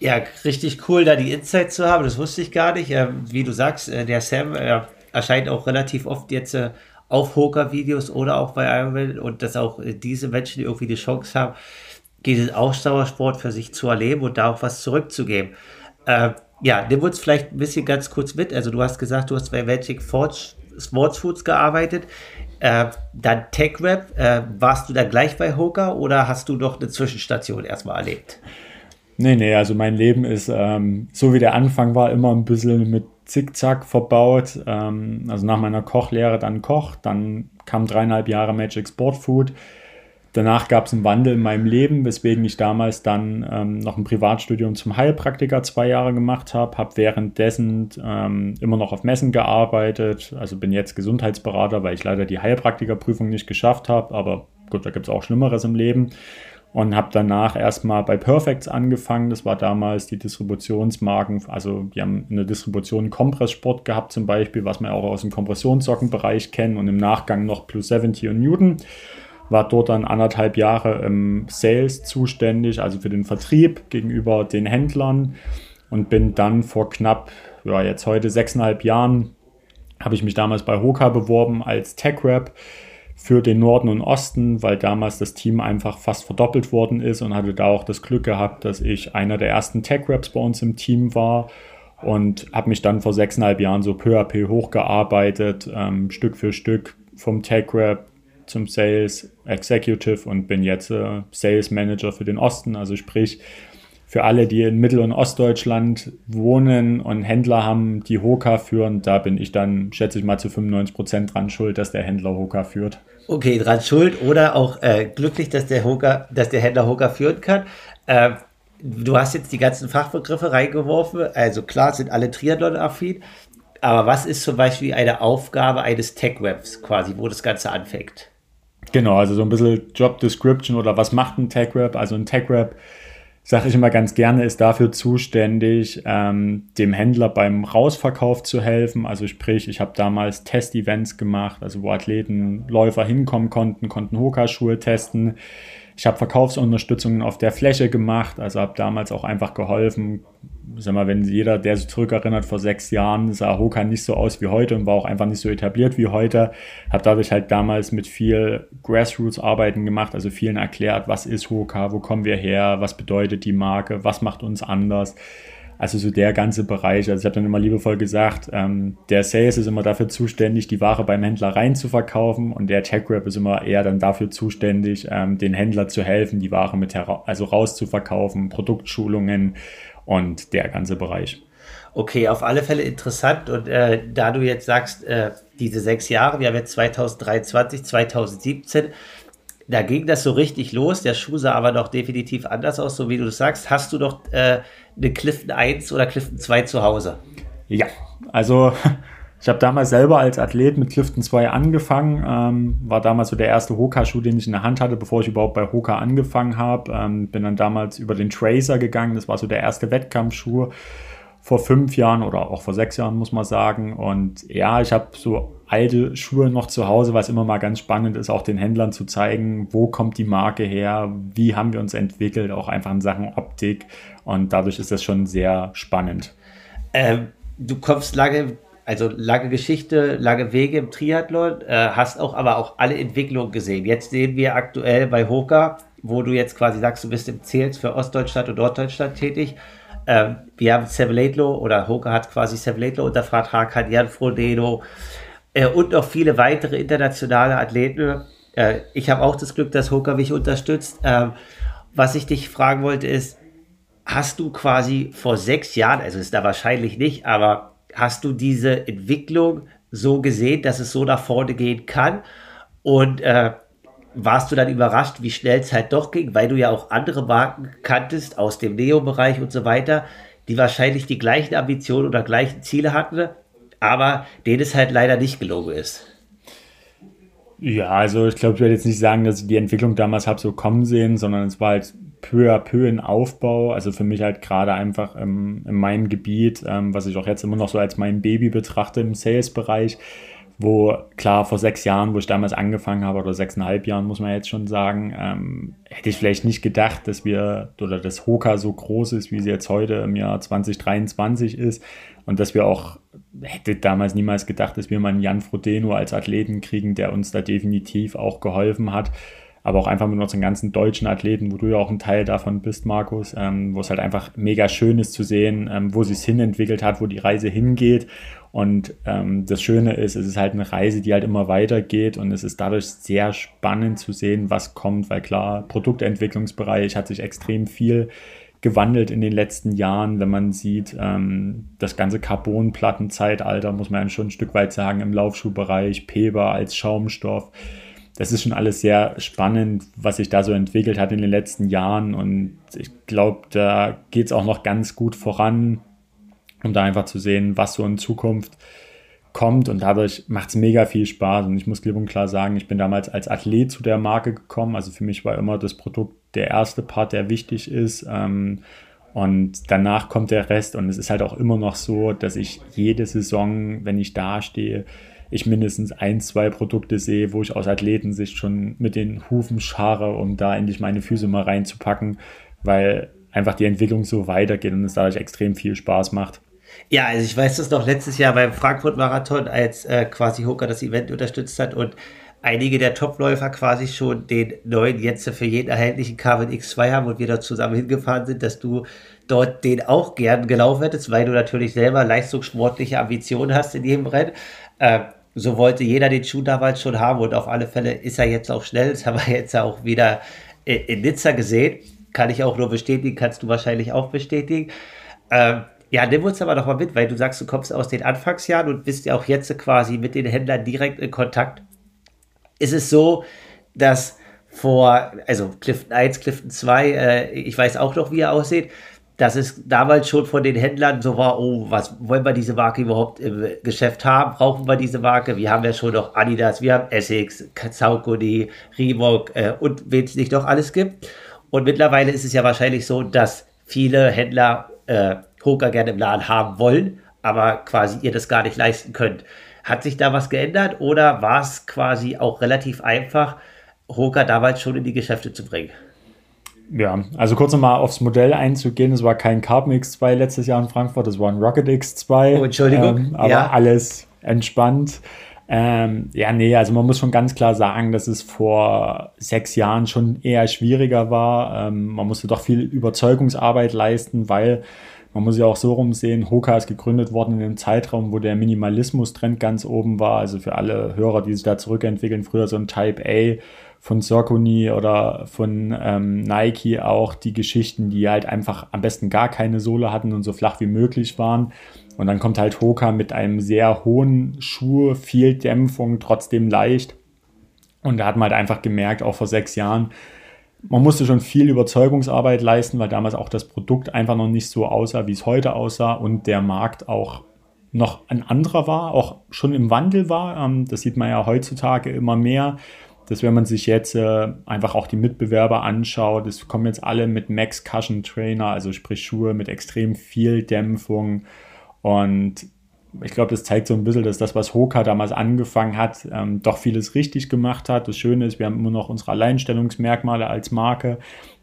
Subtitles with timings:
[0.00, 2.04] Ja, richtig cool, da die Insights zu haben.
[2.04, 2.90] Das wusste ich gar nicht.
[2.90, 4.54] wie du sagst, äh, der Sam
[5.12, 6.70] erscheint auch relativ oft jetzt äh,
[7.08, 11.38] auf Hoka-Videos oder auch bei Ironman und dass auch äh, diese Menschen irgendwie die Chance
[11.38, 11.54] haben,
[12.24, 15.54] diesen Ausdauersport für sich zu erleben und da auch was zurückzugeben.
[16.06, 16.30] Äh,
[16.62, 18.52] ja, nimm uns vielleicht ein bisschen ganz kurz mit.
[18.52, 20.56] Also du hast gesagt, du hast bei Magic Sports
[21.18, 22.04] Foods gearbeitet.
[22.60, 24.16] Äh, dann TechRap.
[24.16, 28.38] Äh, warst du da gleich bei Hoka oder hast du doch eine Zwischenstation erstmal erlebt?
[29.16, 32.90] Nee, nee, also mein Leben ist, ähm, so wie der Anfang war, immer ein bisschen
[32.90, 34.60] mit Zickzack verbaut.
[34.66, 39.52] Ähm, also nach meiner Kochlehre dann Koch, dann kam dreieinhalb Jahre Magic Sport Food.
[40.32, 44.04] Danach gab es einen Wandel in meinem Leben, weswegen ich damals dann ähm, noch ein
[44.04, 50.34] Privatstudium zum Heilpraktiker zwei Jahre gemacht habe, habe währenddessen ähm, immer noch auf Messen gearbeitet,
[50.38, 54.90] also bin jetzt Gesundheitsberater, weil ich leider die Heilpraktikerprüfung nicht geschafft habe, aber gut, da
[54.90, 56.10] gibt es auch Schlimmeres im Leben
[56.72, 59.30] und habe danach erstmal bei Perfects angefangen.
[59.30, 64.64] Das war damals die Distributionsmarken, also die haben in der Distribution Kompresssport gehabt zum Beispiel,
[64.64, 68.76] was man auch aus dem Kompressionssockenbereich kennt und im Nachgang noch Plus 70 und Newton.
[69.50, 75.34] War dort dann anderthalb Jahre im Sales zuständig, also für den Vertrieb gegenüber den Händlern
[75.90, 77.30] und bin dann vor knapp,
[77.64, 79.34] ja jetzt heute sechseinhalb Jahren,
[80.02, 82.52] habe ich mich damals bei Hoka beworben als Tech Rep
[83.16, 87.34] für den Norden und Osten, weil damals das Team einfach fast verdoppelt worden ist und
[87.34, 90.74] hatte da auch das Glück gehabt, dass ich einer der ersten Tech-Raps bei uns im
[90.76, 91.48] Team war
[92.00, 96.54] und habe mich dann vor sechseinhalb Jahren so peu à peu hochgearbeitet, ähm, Stück für
[96.54, 98.09] Stück vom Tech-Rap
[98.50, 103.40] zum Sales Executive und bin jetzt äh, Sales Manager für den Osten, also sprich
[104.10, 109.18] für alle, die in Mittel- und Ostdeutschland wohnen und Händler haben, die Hoka führen, da
[109.18, 112.64] bin ich dann, schätze ich mal, zu 95 Prozent dran schuld, dass der Händler Hoka
[112.64, 112.98] führt.
[113.28, 117.40] Okay, dran schuld oder auch äh, glücklich, dass der, Hoka, dass der Händler Hoka führen
[117.40, 117.66] kann.
[118.06, 118.30] Äh,
[118.82, 123.22] du hast jetzt die ganzen Fachbegriffe reingeworfen, also klar sind alle Triathlon-affin,
[123.80, 128.28] aber was ist zum Beispiel eine Aufgabe eines Tech-Webs quasi, wo das Ganze anfängt?
[128.92, 131.96] Genau, also so ein bisschen Job Description oder was macht ein Tech-Web?
[131.96, 132.76] Also ein Tech-Web
[133.42, 139.06] sage ich immer ganz gerne, ist dafür zuständig, ähm, dem Händler beim Rausverkauf zu helfen.
[139.06, 144.78] Also sprich, ich habe damals Test-Events gemacht, also wo Athleten, Läufer hinkommen konnten, konnten Hoka-Schuhe
[144.78, 145.36] testen.
[146.00, 150.24] Ich habe Verkaufsunterstützungen auf der Fläche gemacht, also habe damals auch einfach geholfen.
[150.78, 154.40] Sag mal, wenn jeder, der sich zurückerinnert, vor sechs Jahren sah Hoka nicht so aus
[154.40, 156.52] wie heute und war auch einfach nicht so etabliert wie heute.
[156.88, 162.00] Habe dadurch halt damals mit viel Grassroots-Arbeiten gemacht, also vielen erklärt, was ist Hoka, wo
[162.00, 165.16] kommen wir her, was bedeutet die Marke, was macht uns anders
[165.80, 167.10] also so der ganze Bereich.
[167.10, 170.78] Also ich habe dann immer liebevoll gesagt, ähm, der Sales ist immer dafür zuständig, die
[170.78, 174.30] Ware beim Händler rein zu verkaufen und der Tech Rep ist immer eher dann dafür
[174.30, 179.56] zuständig, ähm, den Händler zu helfen, die Ware mit also raus zu verkaufen, Produktschulungen
[180.04, 181.42] und der ganze Bereich.
[181.94, 183.48] Okay, auf alle Fälle interessant.
[183.48, 188.88] Und äh, da du jetzt sagst, äh, diese sechs Jahre, wir haben jetzt 2023, 2017,
[189.70, 191.02] da ging das so richtig los.
[191.02, 193.70] Der Schuh sah aber doch definitiv anders aus, so wie du sagst.
[193.70, 194.58] Hast du doch äh,
[194.96, 197.18] eine Clifton 1 oder Clifton 2 zu Hause?
[197.68, 197.86] Ja,
[198.32, 198.72] also
[199.40, 202.24] ich habe damals selber als Athlet mit Clifton 2 angefangen.
[202.26, 205.28] Ähm, war damals so der erste Hoka-Schuh, den ich in der Hand hatte, bevor ich
[205.28, 206.92] überhaupt bei Hoka angefangen habe.
[206.92, 209.14] Ähm, bin dann damals über den Tracer gegangen.
[209.14, 210.70] Das war so der erste Wettkampfschuh
[211.42, 213.92] vor fünf Jahren oder auch vor sechs Jahren, muss man sagen.
[213.92, 218.16] Und ja, ich habe so alte Schuhe noch zu Hause, was immer mal ganz spannend
[218.16, 221.94] ist, auch den Händlern zu zeigen, wo kommt die Marke her, wie haben wir uns
[221.94, 223.86] entwickelt, auch einfach in Sachen Optik.
[224.24, 226.34] Und dadurch ist das schon sehr spannend.
[226.92, 232.58] Ähm, du kommst lange, also lange Geschichte, lange Wege im Triathlon, äh, hast auch aber
[232.58, 233.86] auch alle Entwicklungen gesehen.
[233.86, 237.78] Jetzt sehen wir aktuell bei Hoka, wo du jetzt quasi sagst, du bist im Zähls
[237.78, 239.54] für Ostdeutschland und Norddeutschland tätig
[240.06, 244.82] ähm, wir haben Seveletlo oder Hoka hat quasi Seveletlo unter Vertrag, hat Jan Frodeno
[245.54, 248.22] äh, und noch viele weitere internationale Athleten.
[248.52, 251.00] Äh, ich habe auch das Glück, dass Hoka mich unterstützt.
[251.04, 251.32] Ähm,
[251.94, 253.38] was ich dich fragen wollte ist,
[254.04, 258.86] hast du quasi vor sechs Jahren, also ist da wahrscheinlich nicht, aber hast du diese
[258.86, 262.22] Entwicklung so gesehen, dass es so nach vorne gehen kann?
[262.82, 263.52] Und äh,
[264.14, 267.26] warst du dann überrascht, wie schnell es halt doch ging, weil du ja auch andere
[267.26, 270.04] Marken kanntest aus dem Neo-Bereich und so weiter,
[270.48, 273.28] die wahrscheinlich die gleichen Ambitionen oder gleichen Ziele hatten,
[273.80, 276.06] aber denen es halt leider nicht gelungen ist.
[277.58, 280.40] Ja, also ich glaube, ich werde jetzt nicht sagen, dass ich die Entwicklung damals habe
[280.40, 283.72] so kommen sehen, sondern es war halt peu à peu in Aufbau.
[283.72, 287.44] Also für mich halt gerade einfach ähm, in meinem Gebiet, ähm, was ich auch jetzt
[287.44, 289.98] immer noch so als mein Baby betrachte im Sales-Bereich,
[290.58, 294.32] wo klar vor sechs Jahren, wo ich damals angefangen habe, oder sechseinhalb Jahren, muss man
[294.32, 298.72] jetzt schon sagen, ähm, hätte ich vielleicht nicht gedacht, dass wir oder dass Hoka so
[298.72, 301.82] groß ist, wie sie jetzt heute im Jahr 2023 ist
[302.24, 302.99] und dass wir auch,
[303.42, 307.30] hätte damals niemals gedacht, dass wir mal einen Jan Frodeno als Athleten kriegen, der uns
[307.30, 309.10] da definitiv auch geholfen hat.
[309.62, 312.62] Aber auch einfach mit unseren ganzen deutschen Athleten, wo du ja auch ein Teil davon
[312.62, 316.14] bist, Markus, ähm, wo es halt einfach mega schön ist zu sehen, ähm, wo sie
[316.14, 318.06] es hinentwickelt hat, wo die Reise hingeht.
[318.52, 322.16] Und ähm, das Schöne ist, es ist halt eine Reise, die halt immer weitergeht.
[322.16, 327.20] Und es ist dadurch sehr spannend zu sehen, was kommt, weil klar, Produktentwicklungsbereich hat sich
[327.20, 328.08] extrem viel
[328.60, 334.28] gewandelt in den letzten Jahren, wenn man sieht, ähm, das ganze Carbonplattenzeitalter, muss man schon
[334.28, 337.50] ein Stück weit sagen, im Laufschuhbereich, Peber als Schaumstoff.
[338.16, 341.68] Das ist schon alles sehr spannend, was sich da so entwickelt hat in den letzten
[341.68, 342.14] Jahren.
[342.14, 345.80] Und ich glaube, da geht es auch noch ganz gut voran
[346.62, 348.56] um da einfach zu sehen, was so in Zukunft
[349.32, 349.68] kommt.
[349.68, 351.46] Und dadurch macht es mega viel Spaß.
[351.46, 354.34] Und ich muss klipp und klar sagen, ich bin damals als Athlet zu der Marke
[354.34, 358.60] gekommen, also für mich war immer das Produkt der erste Part, der wichtig ist ähm,
[359.12, 362.60] und danach kommt der Rest und es ist halt auch immer noch so, dass ich
[362.74, 364.84] jede Saison, wenn ich da stehe,
[365.30, 370.14] ich mindestens ein, zwei Produkte sehe, wo ich aus Athletensicht schon mit den Hufen schare,
[370.16, 372.18] um da endlich meine Füße mal reinzupacken,
[372.62, 376.40] weil einfach die Entwicklung so weitergeht und es dadurch extrem viel Spaß macht.
[376.88, 380.82] Ja, also ich weiß das noch letztes Jahr beim Frankfurt-Marathon, als äh, quasi Hooker das
[380.82, 381.96] Event unterstützt hat und
[382.42, 387.18] einige der Topläufer quasi schon den neuen jetzt für jeden erhältlichen Carbon X2 haben und
[387.18, 388.86] wir dort zusammen hingefahren sind, dass du
[389.26, 394.06] dort den auch gern gelaufen hättest, weil du natürlich selber leistungssportliche Ambitionen hast in jedem
[394.06, 394.32] Rennen.
[394.78, 395.00] Äh,
[395.34, 398.50] so wollte jeder den Schuh damals schon haben und auf alle Fälle ist er jetzt
[398.50, 398.90] auch schnell.
[398.90, 400.20] Das haben wir jetzt auch wieder
[400.64, 401.78] in Nizza gesehen.
[402.12, 404.72] Kann ich auch nur bestätigen, kannst du wahrscheinlich auch bestätigen.
[405.30, 408.02] Ähm, ja, nimm uns aber doch mal mit, weil du sagst, du kommst aus den
[408.02, 411.62] Anfangsjahren und bist ja auch jetzt quasi mit den Händlern direkt in Kontakt.
[412.60, 413.24] Ist es so,
[413.74, 418.70] dass vor, also Clifton 1, Clifton 2, äh, ich weiß auch noch, wie er aussieht,
[419.16, 422.82] dass es damals schon von den Händlern so war, oh, was wollen wir diese Marke
[422.82, 424.34] überhaupt im Geschäft haben?
[424.34, 425.36] Brauchen wir diese Marke?
[425.36, 430.14] Wir haben ja schon noch Adidas, wir haben Essex, Saucony, Reebok äh, und wen es
[430.14, 431.06] nicht noch alles gibt.
[431.50, 436.28] Und mittlerweile ist es ja wahrscheinlich so, dass viele Händler äh, Hoka gerne im Laden
[436.28, 439.24] haben wollen, aber quasi ihr das gar nicht leisten könnt.
[439.70, 443.36] Hat sich da was geändert oder war es quasi auch relativ einfach,
[443.88, 445.70] Hoka damals schon in die Geschäfte zu bringen?
[446.72, 448.90] Ja, also kurz nochmal aufs Modell einzugehen.
[448.90, 452.40] Es war kein Carbon X2 letztes Jahr in Frankfurt, es war ein Rocket X2.
[452.40, 452.98] Oh, Entschuldigung.
[452.98, 453.50] Ähm, aber ja.
[453.50, 455.00] alles entspannt.
[455.48, 459.86] Ähm, ja, nee, also man muss schon ganz klar sagen, dass es vor sechs Jahren
[459.86, 461.68] schon eher schwieriger war.
[461.68, 464.62] Ähm, man musste doch viel Überzeugungsarbeit leisten, weil
[465.12, 468.36] man muss ja auch so rumsehen, Hoka ist gegründet worden in einem Zeitraum, wo der
[468.36, 470.18] Minimalismus-Trend ganz oben war.
[470.18, 473.40] Also für alle Hörer, die sich da zurückentwickeln, früher so ein Type A
[473.80, 479.28] von Saucony oder von ähm, Nike auch die Geschichten, die halt einfach am besten gar
[479.28, 481.52] keine Sohle hatten und so flach wie möglich waren.
[481.96, 486.94] Und dann kommt halt Hoka mit einem sehr hohen Schuh, viel Dämpfung, trotzdem leicht.
[487.82, 489.90] Und da hat man halt einfach gemerkt, auch vor sechs Jahren,
[490.68, 494.66] man musste schon viel Überzeugungsarbeit leisten, weil damals auch das Produkt einfach noch nicht so
[494.66, 497.24] aussah, wie es heute aussah und der Markt auch
[497.72, 500.36] noch ein anderer war, auch schon im Wandel war.
[500.44, 502.56] Ähm, das sieht man ja heutzutage immer mehr,
[503.08, 507.06] dass wenn man sich jetzt äh, einfach auch die Mitbewerber anschaut, es kommen jetzt alle
[507.06, 511.24] mit Max Cushion Trainer, also sprich Schuhe mit extrem viel Dämpfung
[511.82, 512.46] und
[513.02, 516.42] ich glaube, das zeigt so ein bisschen, dass das, was Hoka damals angefangen hat, ähm,
[516.42, 517.88] doch vieles richtig gemacht hat.
[517.88, 520.98] Das Schöne ist, wir haben immer noch unsere Alleinstellungsmerkmale als Marke.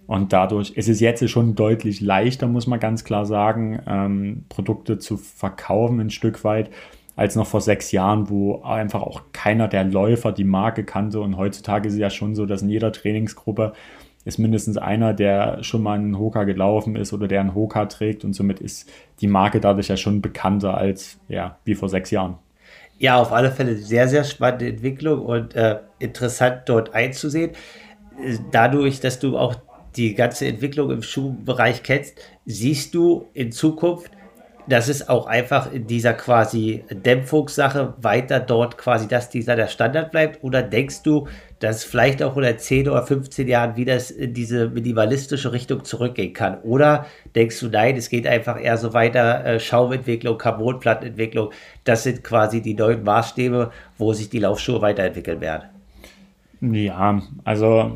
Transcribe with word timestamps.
Und 0.08 0.32
dadurch 0.32 0.72
ist 0.72 0.88
es 0.88 1.00
jetzt 1.02 1.30
schon 1.30 1.56
deutlich 1.56 2.00
leichter, 2.00 2.48
muss 2.48 2.66
man 2.66 2.80
ganz 2.80 3.04
klar 3.04 3.26
sagen, 3.26 3.82
ähm, 3.88 4.46
Produkte 4.48 5.00
zu 5.00 5.18
verkaufen 5.18 6.00
ein 6.00 6.10
Stück 6.10 6.44
weit, 6.46 6.70
als 7.18 7.36
noch 7.36 7.48
vor 7.48 7.62
sechs 7.62 7.92
Jahren, 7.92 8.30
wo 8.30 8.62
einfach 8.62 9.02
auch 9.02 9.24
keiner 9.34 9.68
der 9.68 9.84
Läufer 9.84 10.32
die 10.32 10.46
Marke 10.46 10.86
kannte. 10.86 11.20
Und 11.20 11.36
heutzutage 11.36 11.88
ist 11.90 11.96
es 11.96 12.00
ja 12.00 12.10
schon 12.10 12.36
so, 12.36 12.46
dass 12.46 12.62
in 12.62 12.70
jeder 12.70 12.94
Trainingsgruppe 12.94 13.74
ist 14.28 14.38
mindestens 14.38 14.78
einer, 14.78 15.14
der 15.14 15.64
schon 15.64 15.82
mal 15.82 15.98
einen 15.98 16.20
Hoka 16.20 16.44
gelaufen 16.44 16.96
ist 16.96 17.14
oder 17.14 17.28
der 17.28 17.40
einen 17.40 17.56
Hoka 17.56 17.86
trägt 17.86 18.26
und 18.26 18.34
somit 18.34 18.60
ist 18.60 18.90
die 19.22 19.28
Marke 19.28 19.62
dadurch 19.62 19.88
ja 19.88 19.98
schon 19.98 20.22
bekannter 20.22 20.78
als 20.78 21.18
ja, 21.30 21.58
wie 21.64 21.76
vor 21.76 21.88
sechs 21.88 22.12
Jahren. 22.12 22.38
Ja, 23.00 23.18
auf 23.18 23.32
alle 23.32 23.52
Fälle 23.52 23.76
sehr, 23.78 24.08
sehr 24.08 24.24
spannende 24.24 24.68
Entwicklung 24.68 25.26
und 25.26 25.56
äh, 25.56 25.80
interessant 26.00 26.64
dort 26.66 26.94
einzusehen. 26.94 27.52
Dadurch, 28.52 29.00
dass 29.00 29.20
du 29.20 29.38
auch 29.38 29.56
die 29.96 30.14
ganze 30.14 30.48
Entwicklung 30.48 30.92
im 30.92 31.04
Schuhbereich 31.04 31.84
kennst, 31.84 32.16
siehst 32.46 32.94
du 32.96 33.28
in 33.34 33.52
Zukunft 33.52 34.12
das 34.68 34.90
ist 34.90 35.10
auch 35.10 35.28
einfach 35.28 35.72
in 35.72 35.88
dieser 35.88 36.14
quasi 36.14 36.84
Dämpfungssache 36.90 37.94
weiter 38.02 38.40
dort 38.40 38.78
quasi, 38.78 39.08
dass 39.08 39.30
dieser 39.30 39.56
der 39.56 39.68
Standard 39.68 40.12
bleibt? 40.12 40.44
Oder 40.44 40.62
denkst 40.62 41.04
du, 41.04 41.28
dass 41.60 41.84
vielleicht 41.84 42.22
auch 42.22 42.38
in 42.38 42.58
10 42.58 42.90
oder 42.90 43.04
15 43.04 43.48
Jahren 43.48 43.76
wieder 43.78 43.98
in 44.18 44.34
diese 44.34 44.70
minimalistische 44.70 45.54
Richtung 45.54 45.86
zurückgehen 45.86 46.34
kann? 46.34 46.60
Oder 46.62 47.06
denkst 47.36 47.60
du, 47.60 47.70
nein, 47.70 47.96
es 47.96 48.10
geht 48.10 48.28
einfach 48.28 48.62
eher 48.62 48.78
so 48.78 48.94
weiter, 48.94 49.46
äh, 49.46 49.60
Schaumentwicklung, 49.60 50.38
Carbonplattenentwicklung, 50.38 51.52
das 51.84 52.04
sind 52.04 52.24
quasi 52.24 52.62
die 52.62 52.74
neuen 52.74 53.04
Maßstäbe, 53.04 53.72
wo 53.98 54.14
sich 54.14 54.30
die 54.30 54.40
Laufschuhe 54.40 54.82
weiterentwickeln 54.82 55.42
werden? 55.42 55.70
Ja, 56.60 57.22
also 57.44 57.92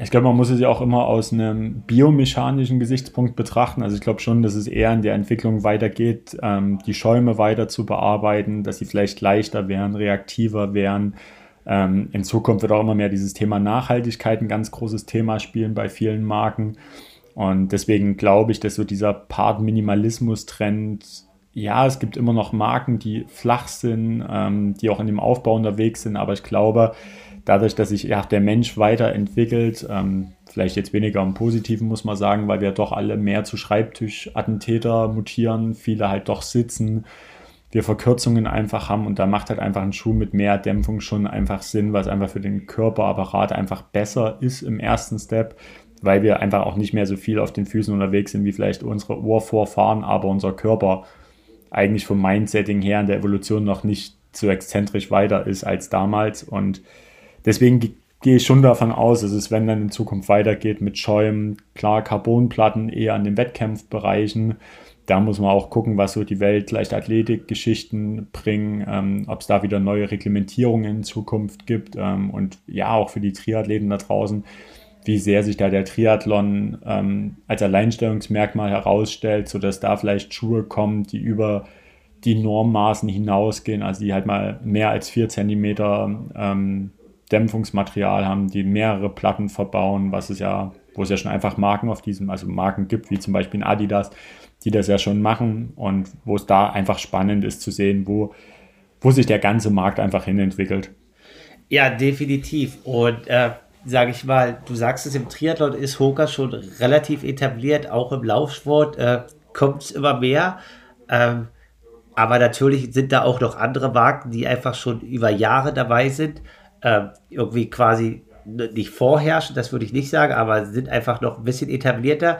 ich 0.00 0.10
glaube, 0.10 0.28
man 0.28 0.36
muss 0.36 0.50
es 0.50 0.60
ja 0.60 0.68
auch 0.68 0.80
immer 0.80 1.06
aus 1.06 1.32
einem 1.32 1.82
biomechanischen 1.82 2.78
Gesichtspunkt 2.78 3.34
betrachten. 3.34 3.82
Also 3.82 3.96
ich 3.96 4.00
glaube 4.00 4.20
schon, 4.20 4.42
dass 4.42 4.54
es 4.54 4.68
eher 4.68 4.92
in 4.92 5.02
der 5.02 5.14
Entwicklung 5.14 5.64
weitergeht, 5.64 6.36
ähm, 6.40 6.78
die 6.86 6.94
Schäume 6.94 7.36
weiter 7.36 7.66
zu 7.66 7.84
bearbeiten, 7.84 8.62
dass 8.62 8.78
sie 8.78 8.84
vielleicht 8.84 9.20
leichter 9.20 9.66
werden, 9.66 9.96
reaktiver 9.96 10.72
werden. 10.72 11.16
Ähm, 11.66 12.10
in 12.12 12.22
Zukunft 12.22 12.62
wird 12.62 12.70
auch 12.70 12.80
immer 12.80 12.94
mehr 12.94 13.08
dieses 13.08 13.34
Thema 13.34 13.58
Nachhaltigkeit 13.58 14.40
ein 14.40 14.46
ganz 14.46 14.70
großes 14.70 15.06
Thema 15.06 15.40
spielen 15.40 15.74
bei 15.74 15.88
vielen 15.88 16.24
Marken. 16.24 16.76
Und 17.34 17.72
deswegen 17.72 18.16
glaube 18.16 18.52
ich, 18.52 18.60
dass 18.60 18.76
so 18.76 18.84
dieser 18.84 19.12
Part-Minimalismus-Trend, 19.12 21.24
ja, 21.54 21.86
es 21.86 21.98
gibt 21.98 22.16
immer 22.16 22.32
noch 22.32 22.52
Marken, 22.52 23.00
die 23.00 23.24
flach 23.26 23.66
sind, 23.66 24.24
ähm, 24.30 24.74
die 24.74 24.90
auch 24.90 25.00
in 25.00 25.08
dem 25.08 25.18
Aufbau 25.18 25.56
unterwegs 25.56 26.02
sind, 26.02 26.16
aber 26.16 26.34
ich 26.34 26.44
glaube, 26.44 26.92
dadurch, 27.48 27.74
dass 27.74 27.88
sich 27.88 28.02
ja, 28.02 28.20
der 28.22 28.40
Mensch 28.40 28.76
weiterentwickelt, 28.76 29.86
ähm, 29.88 30.32
vielleicht 30.50 30.76
jetzt 30.76 30.92
weniger 30.92 31.22
im 31.22 31.32
Positiven, 31.32 31.88
muss 31.88 32.04
man 32.04 32.14
sagen, 32.14 32.46
weil 32.46 32.60
wir 32.60 32.72
doch 32.72 32.92
alle 32.92 33.16
mehr 33.16 33.42
zu 33.44 33.56
Schreibtischattentäter 33.56 35.08
mutieren, 35.08 35.74
viele 35.74 36.10
halt 36.10 36.28
doch 36.28 36.42
sitzen, 36.42 37.06
wir 37.70 37.82
Verkürzungen 37.82 38.46
einfach 38.46 38.90
haben 38.90 39.06
und 39.06 39.18
da 39.18 39.26
macht 39.26 39.48
halt 39.48 39.60
einfach 39.60 39.80
ein 39.80 39.94
Schuh 39.94 40.12
mit 40.12 40.34
mehr 40.34 40.58
Dämpfung 40.58 41.00
schon 41.00 41.26
einfach 41.26 41.62
Sinn, 41.62 41.94
was 41.94 42.06
einfach 42.06 42.28
für 42.28 42.40
den 42.40 42.66
Körperapparat 42.66 43.52
einfach 43.52 43.80
besser 43.80 44.36
ist 44.40 44.60
im 44.60 44.78
ersten 44.78 45.18
Step, 45.18 45.56
weil 46.02 46.22
wir 46.22 46.40
einfach 46.40 46.66
auch 46.66 46.76
nicht 46.76 46.92
mehr 46.92 47.06
so 47.06 47.16
viel 47.16 47.38
auf 47.38 47.52
den 47.52 47.64
Füßen 47.64 47.94
unterwegs 47.94 48.32
sind 48.32 48.44
wie 48.44 48.52
vielleicht 48.52 48.82
unsere 48.82 49.20
Urvorfahren, 49.20 50.04
aber 50.04 50.28
unser 50.28 50.52
Körper 50.52 51.04
eigentlich 51.70 52.06
vom 52.06 52.20
Mindsetting 52.20 52.82
her 52.82 53.00
in 53.00 53.06
der 53.06 53.18
Evolution 53.18 53.64
noch 53.64 53.84
nicht 53.84 54.16
so 54.32 54.50
exzentrisch 54.50 55.10
weiter 55.10 55.46
ist 55.46 55.64
als 55.64 55.88
damals 55.88 56.42
und 56.42 56.82
deswegen 57.44 57.80
gehe 58.20 58.36
ich 58.36 58.46
schon 58.46 58.62
davon 58.62 58.92
aus, 58.92 59.20
dass 59.20 59.32
es, 59.32 59.50
wenn 59.50 59.66
dann 59.66 59.82
in 59.82 59.90
Zukunft 59.90 60.28
weitergeht 60.28 60.80
mit 60.80 60.98
Schäumen, 60.98 61.56
klar 61.74 62.02
Carbonplatten 62.02 62.88
eher 62.88 63.14
an 63.14 63.24
den 63.24 63.36
Wettkampfbereichen. 63.36 64.56
Da 65.06 65.20
muss 65.20 65.38
man 65.38 65.50
auch 65.50 65.70
gucken, 65.70 65.96
was 65.96 66.12
so 66.12 66.24
die 66.24 66.40
Welt 66.40 66.70
Leichtathletik-Geschichten 66.70 68.28
bringen, 68.32 68.84
ähm, 68.86 69.24
ob 69.26 69.40
es 69.40 69.46
da 69.46 69.62
wieder 69.62 69.80
neue 69.80 70.10
Reglementierungen 70.10 70.96
in 70.96 71.02
Zukunft 71.02 71.66
gibt 71.66 71.96
ähm, 71.96 72.30
und 72.30 72.58
ja, 72.66 72.92
auch 72.92 73.08
für 73.08 73.20
die 73.20 73.32
Triathleten 73.32 73.88
da 73.88 73.96
draußen, 73.96 74.44
wie 75.04 75.16
sehr 75.16 75.42
sich 75.44 75.56
da 75.56 75.70
der 75.70 75.86
Triathlon 75.86 76.78
ähm, 76.84 77.36
als 77.46 77.62
Alleinstellungsmerkmal 77.62 78.70
herausstellt, 78.70 79.48
sodass 79.48 79.80
da 79.80 79.96
vielleicht 79.96 80.34
Schuhe 80.34 80.64
kommen, 80.64 81.04
die 81.04 81.18
über 81.18 81.64
die 82.24 82.34
Normmaßen 82.34 83.08
hinausgehen, 83.08 83.82
also 83.82 84.04
die 84.04 84.12
halt 84.12 84.26
mal 84.26 84.60
mehr 84.62 84.90
als 84.90 85.08
vier 85.08 85.30
Zentimeter 85.30 86.20
ähm, 86.34 86.90
Dämpfungsmaterial 87.28 88.26
haben, 88.26 88.48
die 88.48 88.64
mehrere 88.64 89.08
Platten 89.08 89.48
verbauen, 89.48 90.12
was 90.12 90.30
es 90.30 90.38
ja, 90.38 90.72
wo 90.94 91.02
es 91.02 91.10
ja 91.10 91.16
schon 91.16 91.30
einfach 91.30 91.56
Marken 91.56 91.88
auf 91.88 92.02
diesem, 92.02 92.30
also 92.30 92.46
Marken 92.46 92.88
gibt, 92.88 93.10
wie 93.10 93.18
zum 93.18 93.32
Beispiel 93.32 93.62
Adidas, 93.62 94.10
die 94.64 94.70
das 94.70 94.88
ja 94.88 94.98
schon 94.98 95.22
machen 95.22 95.72
und 95.76 96.10
wo 96.24 96.36
es 96.36 96.46
da 96.46 96.70
einfach 96.70 96.98
spannend 96.98 97.44
ist 97.44 97.62
zu 97.62 97.70
sehen, 97.70 98.06
wo, 98.06 98.34
wo 99.00 99.10
sich 99.10 99.26
der 99.26 99.38
ganze 99.38 99.70
Markt 99.70 100.00
einfach 100.00 100.24
hinentwickelt. 100.24 100.90
Ja, 101.68 101.90
definitiv. 101.90 102.78
Und 102.84 103.26
äh, 103.28 103.50
sage 103.84 104.10
ich 104.10 104.24
mal, 104.24 104.58
du 104.66 104.74
sagst 104.74 105.06
es, 105.06 105.14
im 105.14 105.28
Triathlon 105.28 105.74
ist 105.74 106.00
Hoka 106.00 106.26
schon 106.26 106.54
relativ 106.80 107.24
etabliert, 107.24 107.90
auch 107.90 108.12
im 108.12 108.22
Laufsport 108.22 108.96
äh, 108.96 109.22
kommt 109.52 109.82
es 109.82 109.90
immer 109.90 110.18
mehr. 110.18 110.58
Ähm, 111.08 111.48
aber 112.14 112.38
natürlich 112.38 112.92
sind 112.92 113.12
da 113.12 113.22
auch 113.22 113.40
noch 113.40 113.56
andere 113.56 113.92
Marken, 113.92 114.30
die 114.30 114.46
einfach 114.46 114.74
schon 114.74 115.00
über 115.02 115.30
Jahre 115.30 115.72
dabei 115.72 116.08
sind 116.08 116.42
äh, 116.80 117.06
irgendwie 117.30 117.70
quasi 117.70 118.24
nicht 118.44 118.90
vorherrschen, 118.90 119.54
das 119.54 119.72
würde 119.72 119.84
ich 119.84 119.92
nicht 119.92 120.10
sagen, 120.10 120.32
aber 120.32 120.66
sind 120.66 120.88
einfach 120.88 121.20
noch 121.20 121.38
ein 121.38 121.44
bisschen 121.44 121.68
etablierter. 121.68 122.38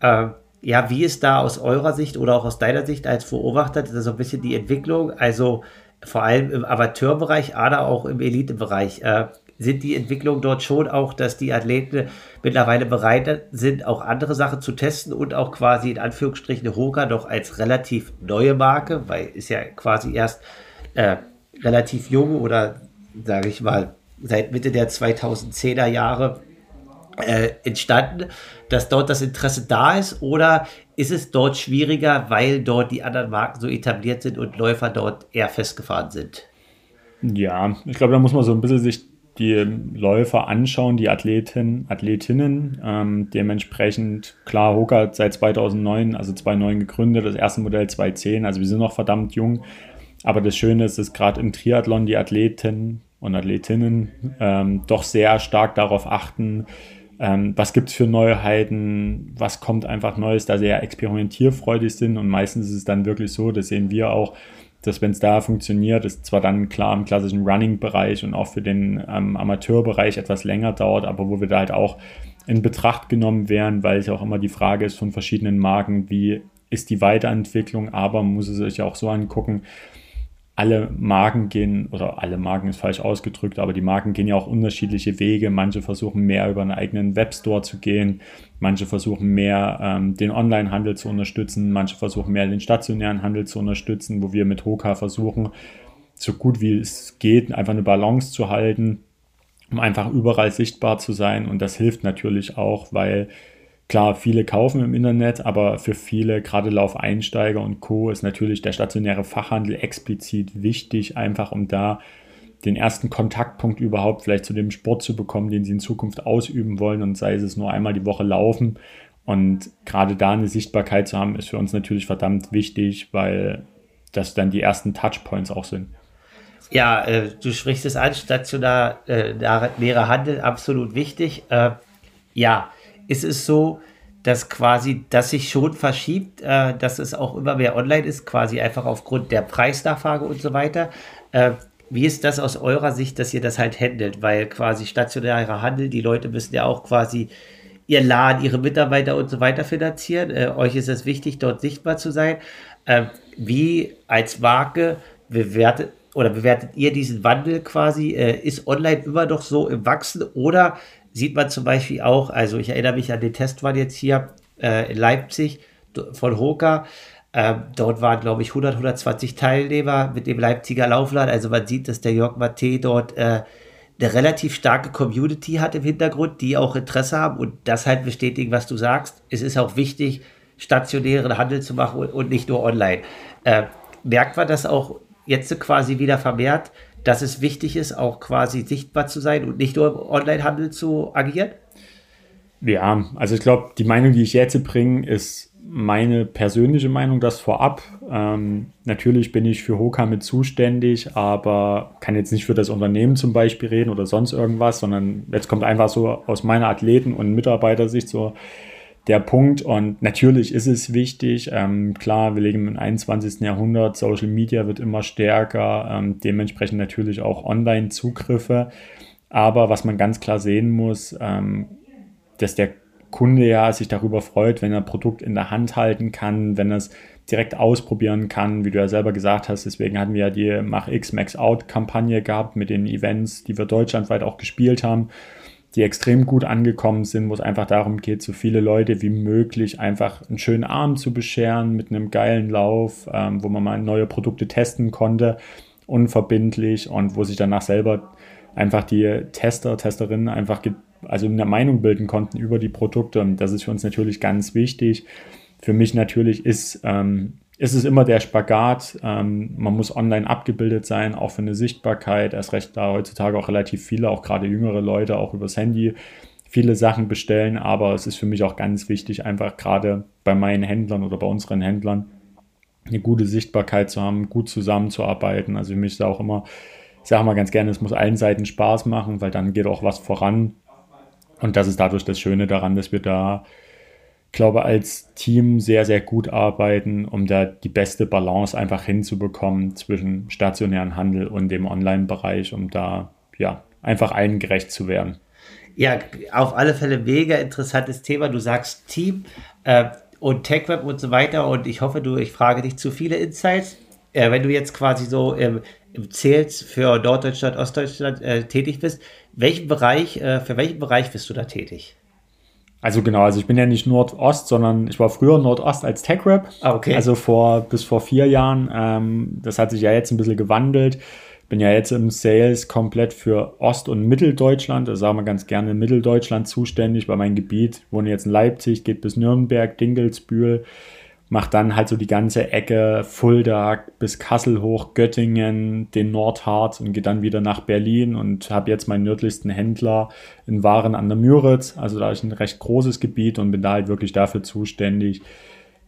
Äh, 0.00 0.28
ja, 0.62 0.88
wie 0.90 1.04
ist 1.04 1.22
da 1.22 1.38
aus 1.38 1.58
eurer 1.58 1.92
Sicht 1.92 2.16
oder 2.16 2.34
auch 2.34 2.44
aus 2.44 2.58
deiner 2.58 2.86
Sicht 2.86 3.06
als 3.06 3.28
Beobachter 3.28 3.84
so 3.86 4.10
ein 4.10 4.16
bisschen 4.16 4.42
die 4.42 4.56
Entwicklung? 4.56 5.10
Also 5.12 5.62
vor 6.02 6.22
allem 6.22 6.50
im 6.50 6.64
Amateurbereich, 6.64 7.56
aber 7.56 7.86
auch 7.86 8.06
im 8.06 8.20
Elitebereich. 8.20 9.02
Äh, 9.02 9.26
sind 9.58 9.82
die 9.82 9.94
Entwicklungen 9.94 10.42
dort 10.42 10.62
schon 10.62 10.88
auch, 10.88 11.14
dass 11.14 11.36
die 11.36 11.52
Athleten 11.52 12.08
mittlerweile 12.42 12.86
bereit 12.86 13.42
sind, 13.52 13.86
auch 13.86 14.00
andere 14.00 14.34
Sachen 14.34 14.60
zu 14.60 14.72
testen 14.72 15.12
und 15.12 15.32
auch 15.32 15.52
quasi 15.52 15.92
in 15.92 15.98
Anführungsstrichen 15.98 16.74
Hoka 16.74 17.06
doch 17.06 17.24
als 17.26 17.58
relativ 17.58 18.12
neue 18.20 18.54
Marke, 18.54 19.08
weil 19.08 19.26
ist 19.26 19.50
ja 19.50 19.62
quasi 19.62 20.14
erst 20.14 20.42
äh, 20.94 21.16
relativ 21.62 22.10
jung 22.10 22.40
oder 22.40 22.80
sage 23.24 23.48
ich 23.48 23.60
mal, 23.60 23.94
seit 24.22 24.52
Mitte 24.52 24.70
der 24.70 24.88
2010er 24.88 25.86
Jahre 25.86 26.40
äh, 27.16 27.50
entstanden, 27.64 28.28
dass 28.68 28.88
dort 28.88 29.10
das 29.10 29.22
Interesse 29.22 29.66
da 29.68 29.98
ist 29.98 30.20
oder 30.22 30.66
ist 30.96 31.10
es 31.10 31.30
dort 31.30 31.56
schwieriger, 31.56 32.26
weil 32.28 32.62
dort 32.62 32.90
die 32.90 33.02
anderen 33.02 33.30
Marken 33.30 33.60
so 33.60 33.68
etabliert 33.68 34.22
sind 34.22 34.38
und 34.38 34.56
Läufer 34.56 34.90
dort 34.90 35.26
eher 35.32 35.48
festgefahren 35.48 36.10
sind? 36.10 36.44
Ja, 37.22 37.76
ich 37.84 37.96
glaube, 37.96 38.12
da 38.12 38.18
muss 38.18 38.32
man 38.32 38.42
so 38.42 38.52
ein 38.52 38.60
bisschen 38.60 38.80
sich 38.80 39.04
die 39.38 39.66
Läufer 39.94 40.46
anschauen, 40.46 40.96
die 40.96 41.08
Athleten, 41.08 41.86
Athletinnen. 41.88 42.80
Ähm, 42.84 43.30
dementsprechend, 43.30 44.36
klar, 44.44 44.76
Hoka 44.76 45.00
hat 45.00 45.16
seit 45.16 45.34
2009, 45.34 46.14
also 46.14 46.32
2009 46.32 46.80
gegründet, 46.80 47.26
das 47.26 47.34
erste 47.34 47.60
Modell 47.60 47.88
2010, 47.88 48.46
also 48.46 48.60
wir 48.60 48.66
sind 48.66 48.78
noch 48.78 48.92
verdammt 48.92 49.34
jung. 49.34 49.64
Aber 50.24 50.40
das 50.40 50.56
Schöne 50.56 50.86
ist, 50.86 50.98
dass 50.98 51.12
gerade 51.12 51.40
im 51.40 51.52
Triathlon 51.52 52.06
die 52.06 52.16
Athleten 52.16 53.02
und 53.20 53.36
Athletinnen 53.36 54.10
ähm, 54.40 54.82
doch 54.88 55.04
sehr 55.04 55.38
stark 55.38 55.76
darauf 55.76 56.06
achten, 56.06 56.66
ähm, 57.20 57.52
was 57.56 57.72
gibt 57.72 57.90
es 57.90 57.94
für 57.94 58.06
Neuheiten, 58.06 59.32
was 59.38 59.60
kommt 59.60 59.86
einfach 59.86 60.16
Neues, 60.16 60.46
da 60.46 60.58
sehr 60.58 60.82
experimentierfreudig 60.82 61.94
sind. 61.94 62.16
Und 62.16 62.28
meistens 62.28 62.70
ist 62.70 62.76
es 62.76 62.84
dann 62.84 63.04
wirklich 63.04 63.32
so, 63.32 63.52
das 63.52 63.68
sehen 63.68 63.90
wir 63.90 64.10
auch, 64.10 64.34
dass 64.82 65.00
wenn 65.00 65.12
es 65.12 65.20
da 65.20 65.40
funktioniert, 65.40 66.04
ist 66.04 66.26
zwar 66.26 66.40
dann 66.40 66.68
klar 66.68 66.94
im 66.94 67.04
klassischen 67.04 67.46
Running-Bereich 67.46 68.24
und 68.24 68.34
auch 68.34 68.48
für 68.48 68.62
den 68.62 69.02
ähm, 69.08 69.36
Amateurbereich 69.36 70.18
etwas 70.18 70.44
länger 70.44 70.72
dauert, 70.72 71.04
aber 71.04 71.28
wo 71.28 71.40
wir 71.40 71.48
da 71.48 71.58
halt 71.58 71.70
auch 71.70 71.98
in 72.46 72.62
Betracht 72.62 73.08
genommen 73.08 73.48
werden, 73.48 73.82
weil 73.82 73.98
es 73.98 74.08
auch 74.08 74.22
immer 74.22 74.38
die 74.38 74.48
Frage 74.48 74.84
ist 74.84 74.98
von 74.98 75.12
verschiedenen 75.12 75.58
Marken, 75.58 76.10
wie 76.10 76.42
ist 76.68 76.90
die 76.90 77.00
Weiterentwicklung, 77.00 77.94
aber 77.94 78.22
man 78.22 78.34
muss 78.34 78.48
es 78.48 78.58
sich 78.58 78.82
auch 78.82 78.96
so 78.96 79.08
angucken, 79.08 79.62
alle 80.56 80.88
Marken 80.96 81.48
gehen, 81.48 81.88
oder 81.90 82.22
alle 82.22 82.36
Marken 82.36 82.68
ist 82.68 82.76
falsch 82.76 83.00
ausgedrückt, 83.00 83.58
aber 83.58 83.72
die 83.72 83.80
Marken 83.80 84.12
gehen 84.12 84.28
ja 84.28 84.36
auch 84.36 84.46
unterschiedliche 84.46 85.18
Wege. 85.18 85.50
Manche 85.50 85.82
versuchen 85.82 86.22
mehr 86.22 86.48
über 86.48 86.62
einen 86.62 86.70
eigenen 86.70 87.16
Webstore 87.16 87.62
zu 87.62 87.78
gehen, 87.80 88.20
manche 88.60 88.86
versuchen 88.86 89.28
mehr 89.34 89.80
ähm, 89.82 90.16
den 90.16 90.30
Online-Handel 90.30 90.96
zu 90.96 91.08
unterstützen, 91.08 91.72
manche 91.72 91.96
versuchen 91.96 92.32
mehr 92.32 92.46
den 92.46 92.60
stationären 92.60 93.22
Handel 93.22 93.46
zu 93.46 93.58
unterstützen, 93.58 94.22
wo 94.22 94.32
wir 94.32 94.44
mit 94.44 94.64
Hoka 94.64 94.94
versuchen, 94.94 95.48
so 96.14 96.34
gut 96.34 96.60
wie 96.60 96.78
es 96.78 97.18
geht, 97.18 97.52
einfach 97.52 97.72
eine 97.72 97.82
Balance 97.82 98.30
zu 98.30 98.48
halten, 98.48 99.00
um 99.72 99.80
einfach 99.80 100.12
überall 100.12 100.52
sichtbar 100.52 100.98
zu 100.98 101.12
sein. 101.12 101.48
Und 101.48 101.60
das 101.60 101.76
hilft 101.76 102.04
natürlich 102.04 102.56
auch, 102.56 102.92
weil 102.92 103.28
Klar, 103.88 104.14
viele 104.14 104.44
kaufen 104.44 104.82
im 104.82 104.94
Internet, 104.94 105.44
aber 105.44 105.78
für 105.78 105.94
viele, 105.94 106.40
gerade 106.40 106.70
Laufeinsteiger 106.70 107.60
und 107.60 107.80
Co., 107.80 108.10
ist 108.10 108.22
natürlich 108.22 108.62
der 108.62 108.72
stationäre 108.72 109.24
Fachhandel 109.24 109.76
explizit 109.76 110.62
wichtig, 110.62 111.16
einfach 111.16 111.52
um 111.52 111.68
da 111.68 112.00
den 112.64 112.76
ersten 112.76 113.10
Kontaktpunkt 113.10 113.80
überhaupt 113.80 114.22
vielleicht 114.24 114.46
zu 114.46 114.54
dem 114.54 114.70
Sport 114.70 115.02
zu 115.02 115.14
bekommen, 115.14 115.50
den 115.50 115.64
sie 115.64 115.72
in 115.72 115.80
Zukunft 115.80 116.24
ausüben 116.24 116.78
wollen 116.78 117.02
und 117.02 117.18
sei 117.18 117.34
es 117.34 117.56
nur 117.58 117.70
einmal 117.70 117.92
die 117.92 118.06
Woche 118.06 118.24
laufen. 118.24 118.78
Und 119.26 119.70
gerade 119.84 120.16
da 120.16 120.32
eine 120.32 120.48
Sichtbarkeit 120.48 121.08
zu 121.08 121.18
haben, 121.18 121.36
ist 121.36 121.50
für 121.50 121.58
uns 121.58 121.72
natürlich 121.72 122.06
verdammt 122.06 122.52
wichtig, 122.52 123.08
weil 123.12 123.66
das 124.12 124.34
dann 124.34 124.50
die 124.50 124.60
ersten 124.60 124.94
Touchpoints 124.94 125.50
auch 125.50 125.64
sind. 125.64 125.88
Ja, 126.70 127.04
äh, 127.04 127.30
du 127.42 127.52
sprichst 127.52 127.84
es 127.84 127.96
an, 127.96 128.14
stationär 128.14 128.98
äh, 129.06 129.34
Handel, 129.44 130.40
absolut 130.40 130.94
wichtig. 130.94 131.44
Äh, 131.50 131.72
ja, 132.32 132.70
ist 133.08 133.24
es 133.24 133.46
so, 133.46 133.80
dass 134.22 134.48
quasi 134.48 135.04
das 135.10 135.30
sich 135.30 135.50
schon 135.50 135.74
verschiebt, 135.74 136.40
äh, 136.40 136.74
dass 136.76 136.98
es 136.98 137.14
auch 137.14 137.36
immer 137.36 137.56
mehr 137.56 137.76
online 137.76 138.06
ist, 138.06 138.24
quasi 138.24 138.60
einfach 138.60 138.86
aufgrund 138.86 139.30
der 139.30 139.42
Preisnachfrage 139.42 140.24
und 140.24 140.40
so 140.40 140.52
weiter. 140.52 140.90
Äh, 141.32 141.52
wie 141.90 142.06
ist 142.06 142.24
das 142.24 142.40
aus 142.40 142.56
eurer 142.56 142.92
Sicht, 142.92 143.18
dass 143.18 143.34
ihr 143.34 143.42
das 143.42 143.58
halt 143.58 143.78
handelt? 143.78 144.22
Weil 144.22 144.46
quasi 144.46 144.86
stationärer 144.86 145.60
Handel, 145.60 145.88
die 145.90 146.00
Leute 146.00 146.28
müssen 146.28 146.54
ja 146.54 146.64
auch 146.64 146.84
quasi 146.84 147.28
ihr 147.86 148.02
Laden, 148.02 148.42
ihre 148.42 148.58
Mitarbeiter 148.58 149.16
und 149.16 149.28
so 149.28 149.40
weiter 149.40 149.64
finanzieren. 149.64 150.30
Äh, 150.30 150.52
euch 150.56 150.74
ist 150.74 150.88
es 150.88 151.04
wichtig, 151.04 151.38
dort 151.38 151.60
sichtbar 151.60 151.98
zu 151.98 152.10
sein. 152.10 152.38
Äh, 152.86 153.04
wie 153.36 153.94
als 154.06 154.40
Marke 154.40 154.96
bewertet 155.28 155.92
oder 156.14 156.30
bewertet 156.30 156.70
ihr 156.76 156.92
diesen 156.92 157.24
Wandel 157.24 157.60
quasi? 157.60 158.12
Äh, 158.12 158.38
ist 158.40 158.66
online 158.66 159.02
immer 159.04 159.26
noch 159.26 159.42
so 159.42 159.68
im 159.68 159.84
Wachsen 159.84 160.22
oder 160.34 160.78
sieht 161.14 161.34
man 161.34 161.48
zum 161.48 161.64
Beispiel 161.64 162.02
auch, 162.02 162.28
also 162.28 162.58
ich 162.58 162.68
erinnere 162.68 162.94
mich 162.94 163.12
an 163.12 163.20
den 163.20 163.32
Testwahl 163.32 163.76
jetzt 163.76 163.96
hier 163.96 164.34
äh, 164.60 164.90
in 164.92 164.98
Leipzig 164.98 165.60
von 166.12 166.38
Hoka. 166.38 166.84
Ähm, 167.32 167.62
dort 167.76 168.00
waren, 168.00 168.20
glaube 168.20 168.42
ich, 168.42 168.50
100, 168.50 168.74
120 168.74 169.36
Teilnehmer 169.36 170.12
mit 170.12 170.26
dem 170.26 170.38
Leipziger 170.38 170.86
Laufladen. 170.88 171.30
Also 171.30 171.48
man 171.48 171.66
sieht, 171.66 171.88
dass 171.88 172.00
der 172.00 172.12
Jörg 172.12 172.36
Matte 172.36 172.80
dort 172.80 173.16
äh, 173.16 173.42
eine 174.00 174.12
relativ 174.12 174.54
starke 174.54 174.90
Community 174.90 175.54
hat 175.54 175.76
im 175.76 175.84
Hintergrund, 175.84 176.40
die 176.40 176.56
auch 176.56 176.74
Interesse 176.74 177.16
haben 177.16 177.38
und 177.38 177.58
das 177.64 177.86
halt 177.86 178.04
bestätigen, 178.04 178.50
was 178.50 178.66
du 178.66 178.76
sagst. 178.76 179.22
Es 179.30 179.40
ist 179.40 179.56
auch 179.56 179.76
wichtig, 179.76 180.22
stationären 180.56 181.38
Handel 181.38 181.62
zu 181.62 181.74
machen 181.74 182.00
und, 182.00 182.12
und 182.12 182.28
nicht 182.28 182.48
nur 182.48 182.62
online. 182.62 183.02
Äh, 183.44 183.64
merkt 184.02 184.36
man 184.36 184.48
das 184.48 184.66
auch 184.66 185.00
jetzt 185.26 185.58
quasi 185.60 185.98
wieder 185.98 186.18
vermehrt, 186.18 186.72
dass 187.04 187.22
es 187.22 187.40
wichtig 187.40 187.76
ist, 187.76 187.92
auch 187.92 188.18
quasi 188.18 188.62
sichtbar 188.62 189.06
zu 189.06 189.20
sein 189.20 189.44
und 189.44 189.58
nicht 189.58 189.76
nur 189.76 189.88
im 189.88 190.10
Onlinehandel 190.10 190.70
zu 190.70 191.14
agieren? 191.14 191.50
Ja, 192.60 193.04
also 193.16 193.34
ich 193.34 193.40
glaube, 193.40 193.72
die 193.76 193.84
Meinung, 193.84 194.12
die 194.12 194.22
ich 194.22 194.32
jetzt 194.32 194.62
bringe, 194.64 195.06
ist 195.06 195.52
meine 195.66 196.24
persönliche 196.24 196.88
Meinung, 196.88 197.20
das 197.20 197.40
vorab. 197.40 197.82
Ähm, 198.10 198.66
natürlich 198.84 199.32
bin 199.32 199.44
ich 199.44 199.62
für 199.62 199.78
Hoka 199.78 200.06
mit 200.06 200.22
zuständig, 200.22 201.16
aber 201.16 201.96
kann 202.00 202.16
jetzt 202.16 202.32
nicht 202.32 202.44
für 202.44 202.54
das 202.54 202.70
Unternehmen 202.70 203.16
zum 203.16 203.32
Beispiel 203.32 203.68
reden 203.68 203.90
oder 203.90 204.06
sonst 204.06 204.32
irgendwas, 204.32 204.80
sondern 204.80 205.24
jetzt 205.32 205.48
kommt 205.48 205.64
einfach 205.64 205.88
so 205.88 206.22
aus 206.26 206.42
meiner 206.44 206.68
Athleten- 206.68 207.14
und 207.14 207.34
Mitarbeitersicht 207.34 208.08
so 208.08 208.34
der 209.06 209.20
Punkt. 209.20 209.62
Und 209.62 210.02
natürlich 210.02 210.54
ist 210.54 210.66
es 210.66 210.92
wichtig. 210.92 211.50
Ähm, 211.52 211.94
klar, 211.94 212.34
wir 212.34 212.42
leben 212.42 212.68
im 212.68 212.76
21. 212.76 213.40
Jahrhundert, 213.40 213.96
Social 213.96 214.28
Media 214.28 214.66
wird 214.66 214.80
immer 214.80 215.02
stärker, 215.02 215.88
ähm, 215.90 216.20
dementsprechend 216.20 216.78
natürlich 216.78 217.20
auch 217.20 217.44
Online-Zugriffe. 217.44 218.70
Aber 219.28 219.68
was 219.68 219.84
man 219.84 219.98
ganz 219.98 220.20
klar 220.20 220.38
sehen 220.38 220.70
muss, 220.70 221.16
ähm, 221.20 221.66
dass 222.38 222.54
der 222.54 222.70
Kunde 223.10 223.46
ja 223.46 223.72
sich 223.72 223.86
darüber 223.86 224.20
freut, 224.22 224.60
wenn 224.60 224.72
er 224.72 224.78
ein 224.78 224.84
Produkt 224.84 225.22
in 225.22 225.34
der 225.34 225.50
Hand 225.50 225.76
halten 225.76 226.10
kann, 226.10 226.56
wenn 226.56 226.70
er 226.70 226.78
es 226.78 226.90
direkt 227.30 227.54
ausprobieren 227.54 228.28
kann, 228.28 228.64
wie 228.64 228.70
du 228.70 228.78
ja 228.78 228.88
selber 228.88 229.12
gesagt 229.12 229.48
hast. 229.48 229.66
Deswegen 229.66 229.98
hatten 229.98 230.14
wir 230.14 230.20
ja 230.20 230.30
die 230.30 230.62
Mach 230.62 230.88
X 230.88 231.12
Max 231.12 231.36
Out 231.36 231.68
Kampagne 231.68 232.22
gehabt 232.22 232.56
mit 232.56 232.70
den 232.70 232.86
Events, 232.86 233.44
die 233.44 233.56
wir 233.56 233.66
deutschlandweit 233.66 234.22
auch 234.22 234.36
gespielt 234.36 234.82
haben, 234.82 235.10
die 235.74 235.82
extrem 235.82 236.24
gut 236.24 236.44
angekommen 236.44 237.04
sind, 237.04 237.28
wo 237.28 237.34
es 237.34 237.40
einfach 237.40 237.66
darum 237.66 237.98
geht, 237.98 238.22
so 238.22 238.32
viele 238.32 238.60
Leute 238.60 239.02
wie 239.02 239.10
möglich 239.10 239.80
einfach 239.80 240.28
einen 240.28 240.38
schönen 240.38 240.64
Abend 240.64 241.00
zu 241.00 241.12
bescheren 241.12 241.72
mit 241.72 241.90
einem 241.90 242.10
geilen 242.10 242.48
Lauf, 242.48 243.08
ähm, 243.12 243.42
wo 243.42 243.48
man 243.48 243.62
mal 243.62 243.80
neue 243.80 244.06
Produkte 244.06 244.46
testen 244.46 244.90
konnte, 244.92 245.38
unverbindlich 245.86 246.88
und 246.88 247.16
wo 247.16 247.24
sich 247.24 247.36
danach 247.36 247.62
selber 247.62 248.12
einfach 248.54 248.84
die 248.84 249.22
Tester, 249.32 249.76
Testerinnen 249.76 250.28
einfach 250.28 250.62
also 251.02 251.26
eine 251.26 251.44
Meinung 251.44 251.82
bilden 251.82 252.06
konnten 252.06 252.38
über 252.38 252.58
die 252.58 252.68
Produkte. 252.68 253.20
Und 253.20 253.36
das 253.36 253.52
ist 253.52 253.64
für 253.64 253.70
uns 253.70 253.82
natürlich 253.82 254.20
ganz 254.20 254.54
wichtig. 254.54 255.04
Für 255.60 255.72
mich 255.72 255.94
natürlich 255.94 256.46
ist, 256.46 256.80
ähm, 256.84 257.34
ist 257.64 257.72
es 257.72 257.86
immer 257.86 258.04
der 258.04 258.20
Spagat. 258.20 258.98
Ähm, 259.02 259.54
man 259.56 259.74
muss 259.74 259.94
online 259.96 260.28
abgebildet 260.28 260.84
sein, 260.84 261.14
auch 261.14 261.30
für 261.30 261.40
eine 261.40 261.54
Sichtbarkeit. 261.54 262.34
Erst 262.34 262.52
recht 262.52 262.76
da 262.76 262.92
heutzutage 262.92 263.38
auch 263.38 263.48
relativ 263.48 263.84
viele, 263.84 264.10
auch 264.10 264.20
gerade 264.20 264.46
jüngere 264.46 264.82
Leute, 264.82 265.16
auch 265.16 265.32
übers 265.32 265.56
Handy 265.56 265.94
viele 266.46 266.76
Sachen 266.76 267.08
bestellen. 267.08 267.56
Aber 267.56 267.94
es 267.94 268.06
ist 268.06 268.16
für 268.16 268.26
mich 268.26 268.42
auch 268.42 268.56
ganz 268.56 268.90
wichtig, 268.90 269.24
einfach 269.24 269.56
gerade 269.56 270.04
bei 270.24 270.34
meinen 270.34 270.62
Händlern 270.62 271.02
oder 271.02 271.16
bei 271.16 271.26
unseren 271.26 271.62
Händlern 271.62 272.10
eine 272.86 273.00
gute 273.00 273.24
Sichtbarkeit 273.24 273.88
zu 273.88 274.02
haben, 274.02 274.28
gut 274.28 274.50
zusammenzuarbeiten. 274.50 275.56
Also 275.56 275.72
ich 275.72 275.78
möchte 275.78 276.06
auch 276.06 276.20
immer, 276.20 276.44
ich 277.02 277.08
sage 277.08 277.24
mal 277.24 277.34
ganz 277.34 277.50
gerne, 277.50 277.70
es 277.70 277.80
muss 277.80 277.94
allen 277.94 278.18
Seiten 278.18 278.44
Spaß 278.44 278.84
machen, 278.84 279.22
weil 279.22 279.30
dann 279.30 279.54
geht 279.54 279.66
auch 279.66 279.82
was 279.82 279.98
voran. 279.98 280.54
Und 281.40 281.56
das 281.56 281.66
ist 281.66 281.80
dadurch 281.80 282.04
das 282.04 282.20
Schöne 282.20 282.46
daran, 282.46 282.76
dass 282.76 282.92
wir 282.92 283.00
da, 283.00 283.46
glaube 284.34 284.64
als 284.64 285.12
Team 285.14 285.60
sehr, 285.60 285.84
sehr 285.84 286.00
gut 286.00 286.28
arbeiten, 286.28 287.06
um 287.06 287.26
da 287.26 287.44
die 287.44 287.68
beste 287.68 288.06
Balance 288.06 288.56
einfach 288.56 288.84
hinzubekommen 288.84 289.76
zwischen 289.76 290.30
stationären 290.30 290.96
Handel 290.96 291.26
und 291.26 291.48
dem 291.48 291.66
Online-Bereich, 291.66 292.52
um 292.52 292.70
da 292.70 293.14
ja 293.38 293.64
einfach 293.82 294.12
allen 294.12 294.38
gerecht 294.38 294.70
zu 294.70 294.88
werden. 294.88 295.18
Ja, 295.76 295.98
auf 296.32 296.56
alle 296.56 296.74
Fälle 296.74 296.98
mega 296.98 297.36
interessantes 297.36 298.02
Thema. 298.02 298.28
Du 298.28 298.38
sagst 298.38 298.86
Team 298.86 299.24
äh, 299.64 299.86
und 300.20 300.44
TechWeb 300.44 300.84
und 300.84 301.00
so 301.00 301.10
weiter. 301.10 301.48
Und 301.48 301.66
ich 301.66 301.80
hoffe, 301.80 302.00
du, 302.00 302.16
ich 302.16 302.32
frage 302.32 302.62
dich 302.62 302.76
zu 302.76 302.90
viele 302.90 303.16
Insights. 303.16 303.76
Äh, 304.12 304.30
wenn 304.30 304.42
du 304.42 304.50
jetzt 304.50 304.72
quasi 304.72 305.04
so 305.04 305.34
im, 305.34 305.62
im 305.92 306.10
Sales 306.10 306.62
für 306.62 306.98
Norddeutschland, 306.98 307.56
Ostdeutschland 307.56 308.22
äh, 308.22 308.44
tätig 308.44 308.78
bist, 308.78 309.02
welchen 309.32 309.66
Bereich, 309.66 310.18
äh, 310.18 310.40
für 310.40 310.56
welchen 310.56 310.78
Bereich 310.78 311.10
bist 311.10 311.28
du 311.28 311.34
da 311.34 311.44
tätig? 311.44 311.96
Also 312.84 313.00
genau, 313.00 313.22
also 313.22 313.40
ich 313.40 313.46
bin 313.46 313.56
ja 313.56 313.64
nicht 313.64 313.86
Nordost, 313.86 314.46
sondern 314.46 314.88
ich 314.88 315.00
war 315.00 315.08
früher 315.08 315.38
Nordost 315.38 315.86
als 315.86 316.02
TechRap. 316.02 316.50
Ah, 316.60 316.74
okay. 316.74 316.94
Also 316.94 317.14
vor 317.14 317.62
bis 317.62 317.82
vor 317.82 318.02
vier 318.02 318.26
Jahren. 318.26 318.70
Ähm, 318.74 319.38
das 319.40 319.58
hat 319.58 319.70
sich 319.70 319.80
ja 319.80 319.90
jetzt 319.90 320.10
ein 320.10 320.18
bisschen 320.18 320.36
gewandelt. 320.36 320.98
Bin 321.48 321.60
ja 321.60 321.72
jetzt 321.72 321.92
im 321.92 322.10
Sales 322.10 322.68
komplett 322.68 323.14
für 323.14 323.58
Ost- 323.58 323.88
und 323.88 324.06
Mitteldeutschland, 324.06 324.86
also 324.86 325.00
sagen 325.00 325.16
wir 325.16 325.22
ganz 325.22 325.46
gerne 325.46 325.72
Mitteldeutschland 325.72 326.46
zuständig, 326.46 327.08
weil 327.08 327.16
mein 327.16 327.34
Gebiet 327.34 327.80
wohne 327.90 328.10
jetzt 328.10 328.26
in 328.26 328.32
Leipzig, 328.32 328.84
geht 328.84 329.00
bis 329.00 329.16
Nürnberg, 329.16 329.78
Dingelsbühl 329.78 330.64
mache 331.34 331.50
dann 331.50 331.74
halt 331.74 331.88
so 331.88 331.96
die 331.96 332.06
ganze 332.06 332.52
Ecke 332.52 333.02
Fulda 333.02 333.82
bis 333.98 334.20
Kassel 334.20 334.62
hoch, 334.62 334.94
Göttingen, 334.94 335.90
den 335.90 336.12
Nordharz 336.12 336.78
und 336.78 336.92
gehe 336.92 337.02
dann 337.02 337.22
wieder 337.22 337.40
nach 337.40 337.62
Berlin 337.62 338.14
und 338.14 338.52
habe 338.52 338.70
jetzt 338.70 338.86
meinen 338.86 339.02
nördlichsten 339.02 339.50
Händler 339.50 340.10
in 340.46 340.62
Waren 340.62 340.94
an 340.94 341.08
der 341.08 341.18
Müritz. 341.18 341.76
Also 341.76 341.98
da 341.98 342.12
ist 342.12 342.22
ein 342.22 342.30
recht 342.30 342.60
großes 342.60 343.00
Gebiet 343.00 343.40
und 343.40 343.50
bin 343.50 343.62
da 343.62 343.72
halt 343.72 343.88
wirklich 343.88 344.12
dafür 344.12 344.44
zuständig, 344.44 345.22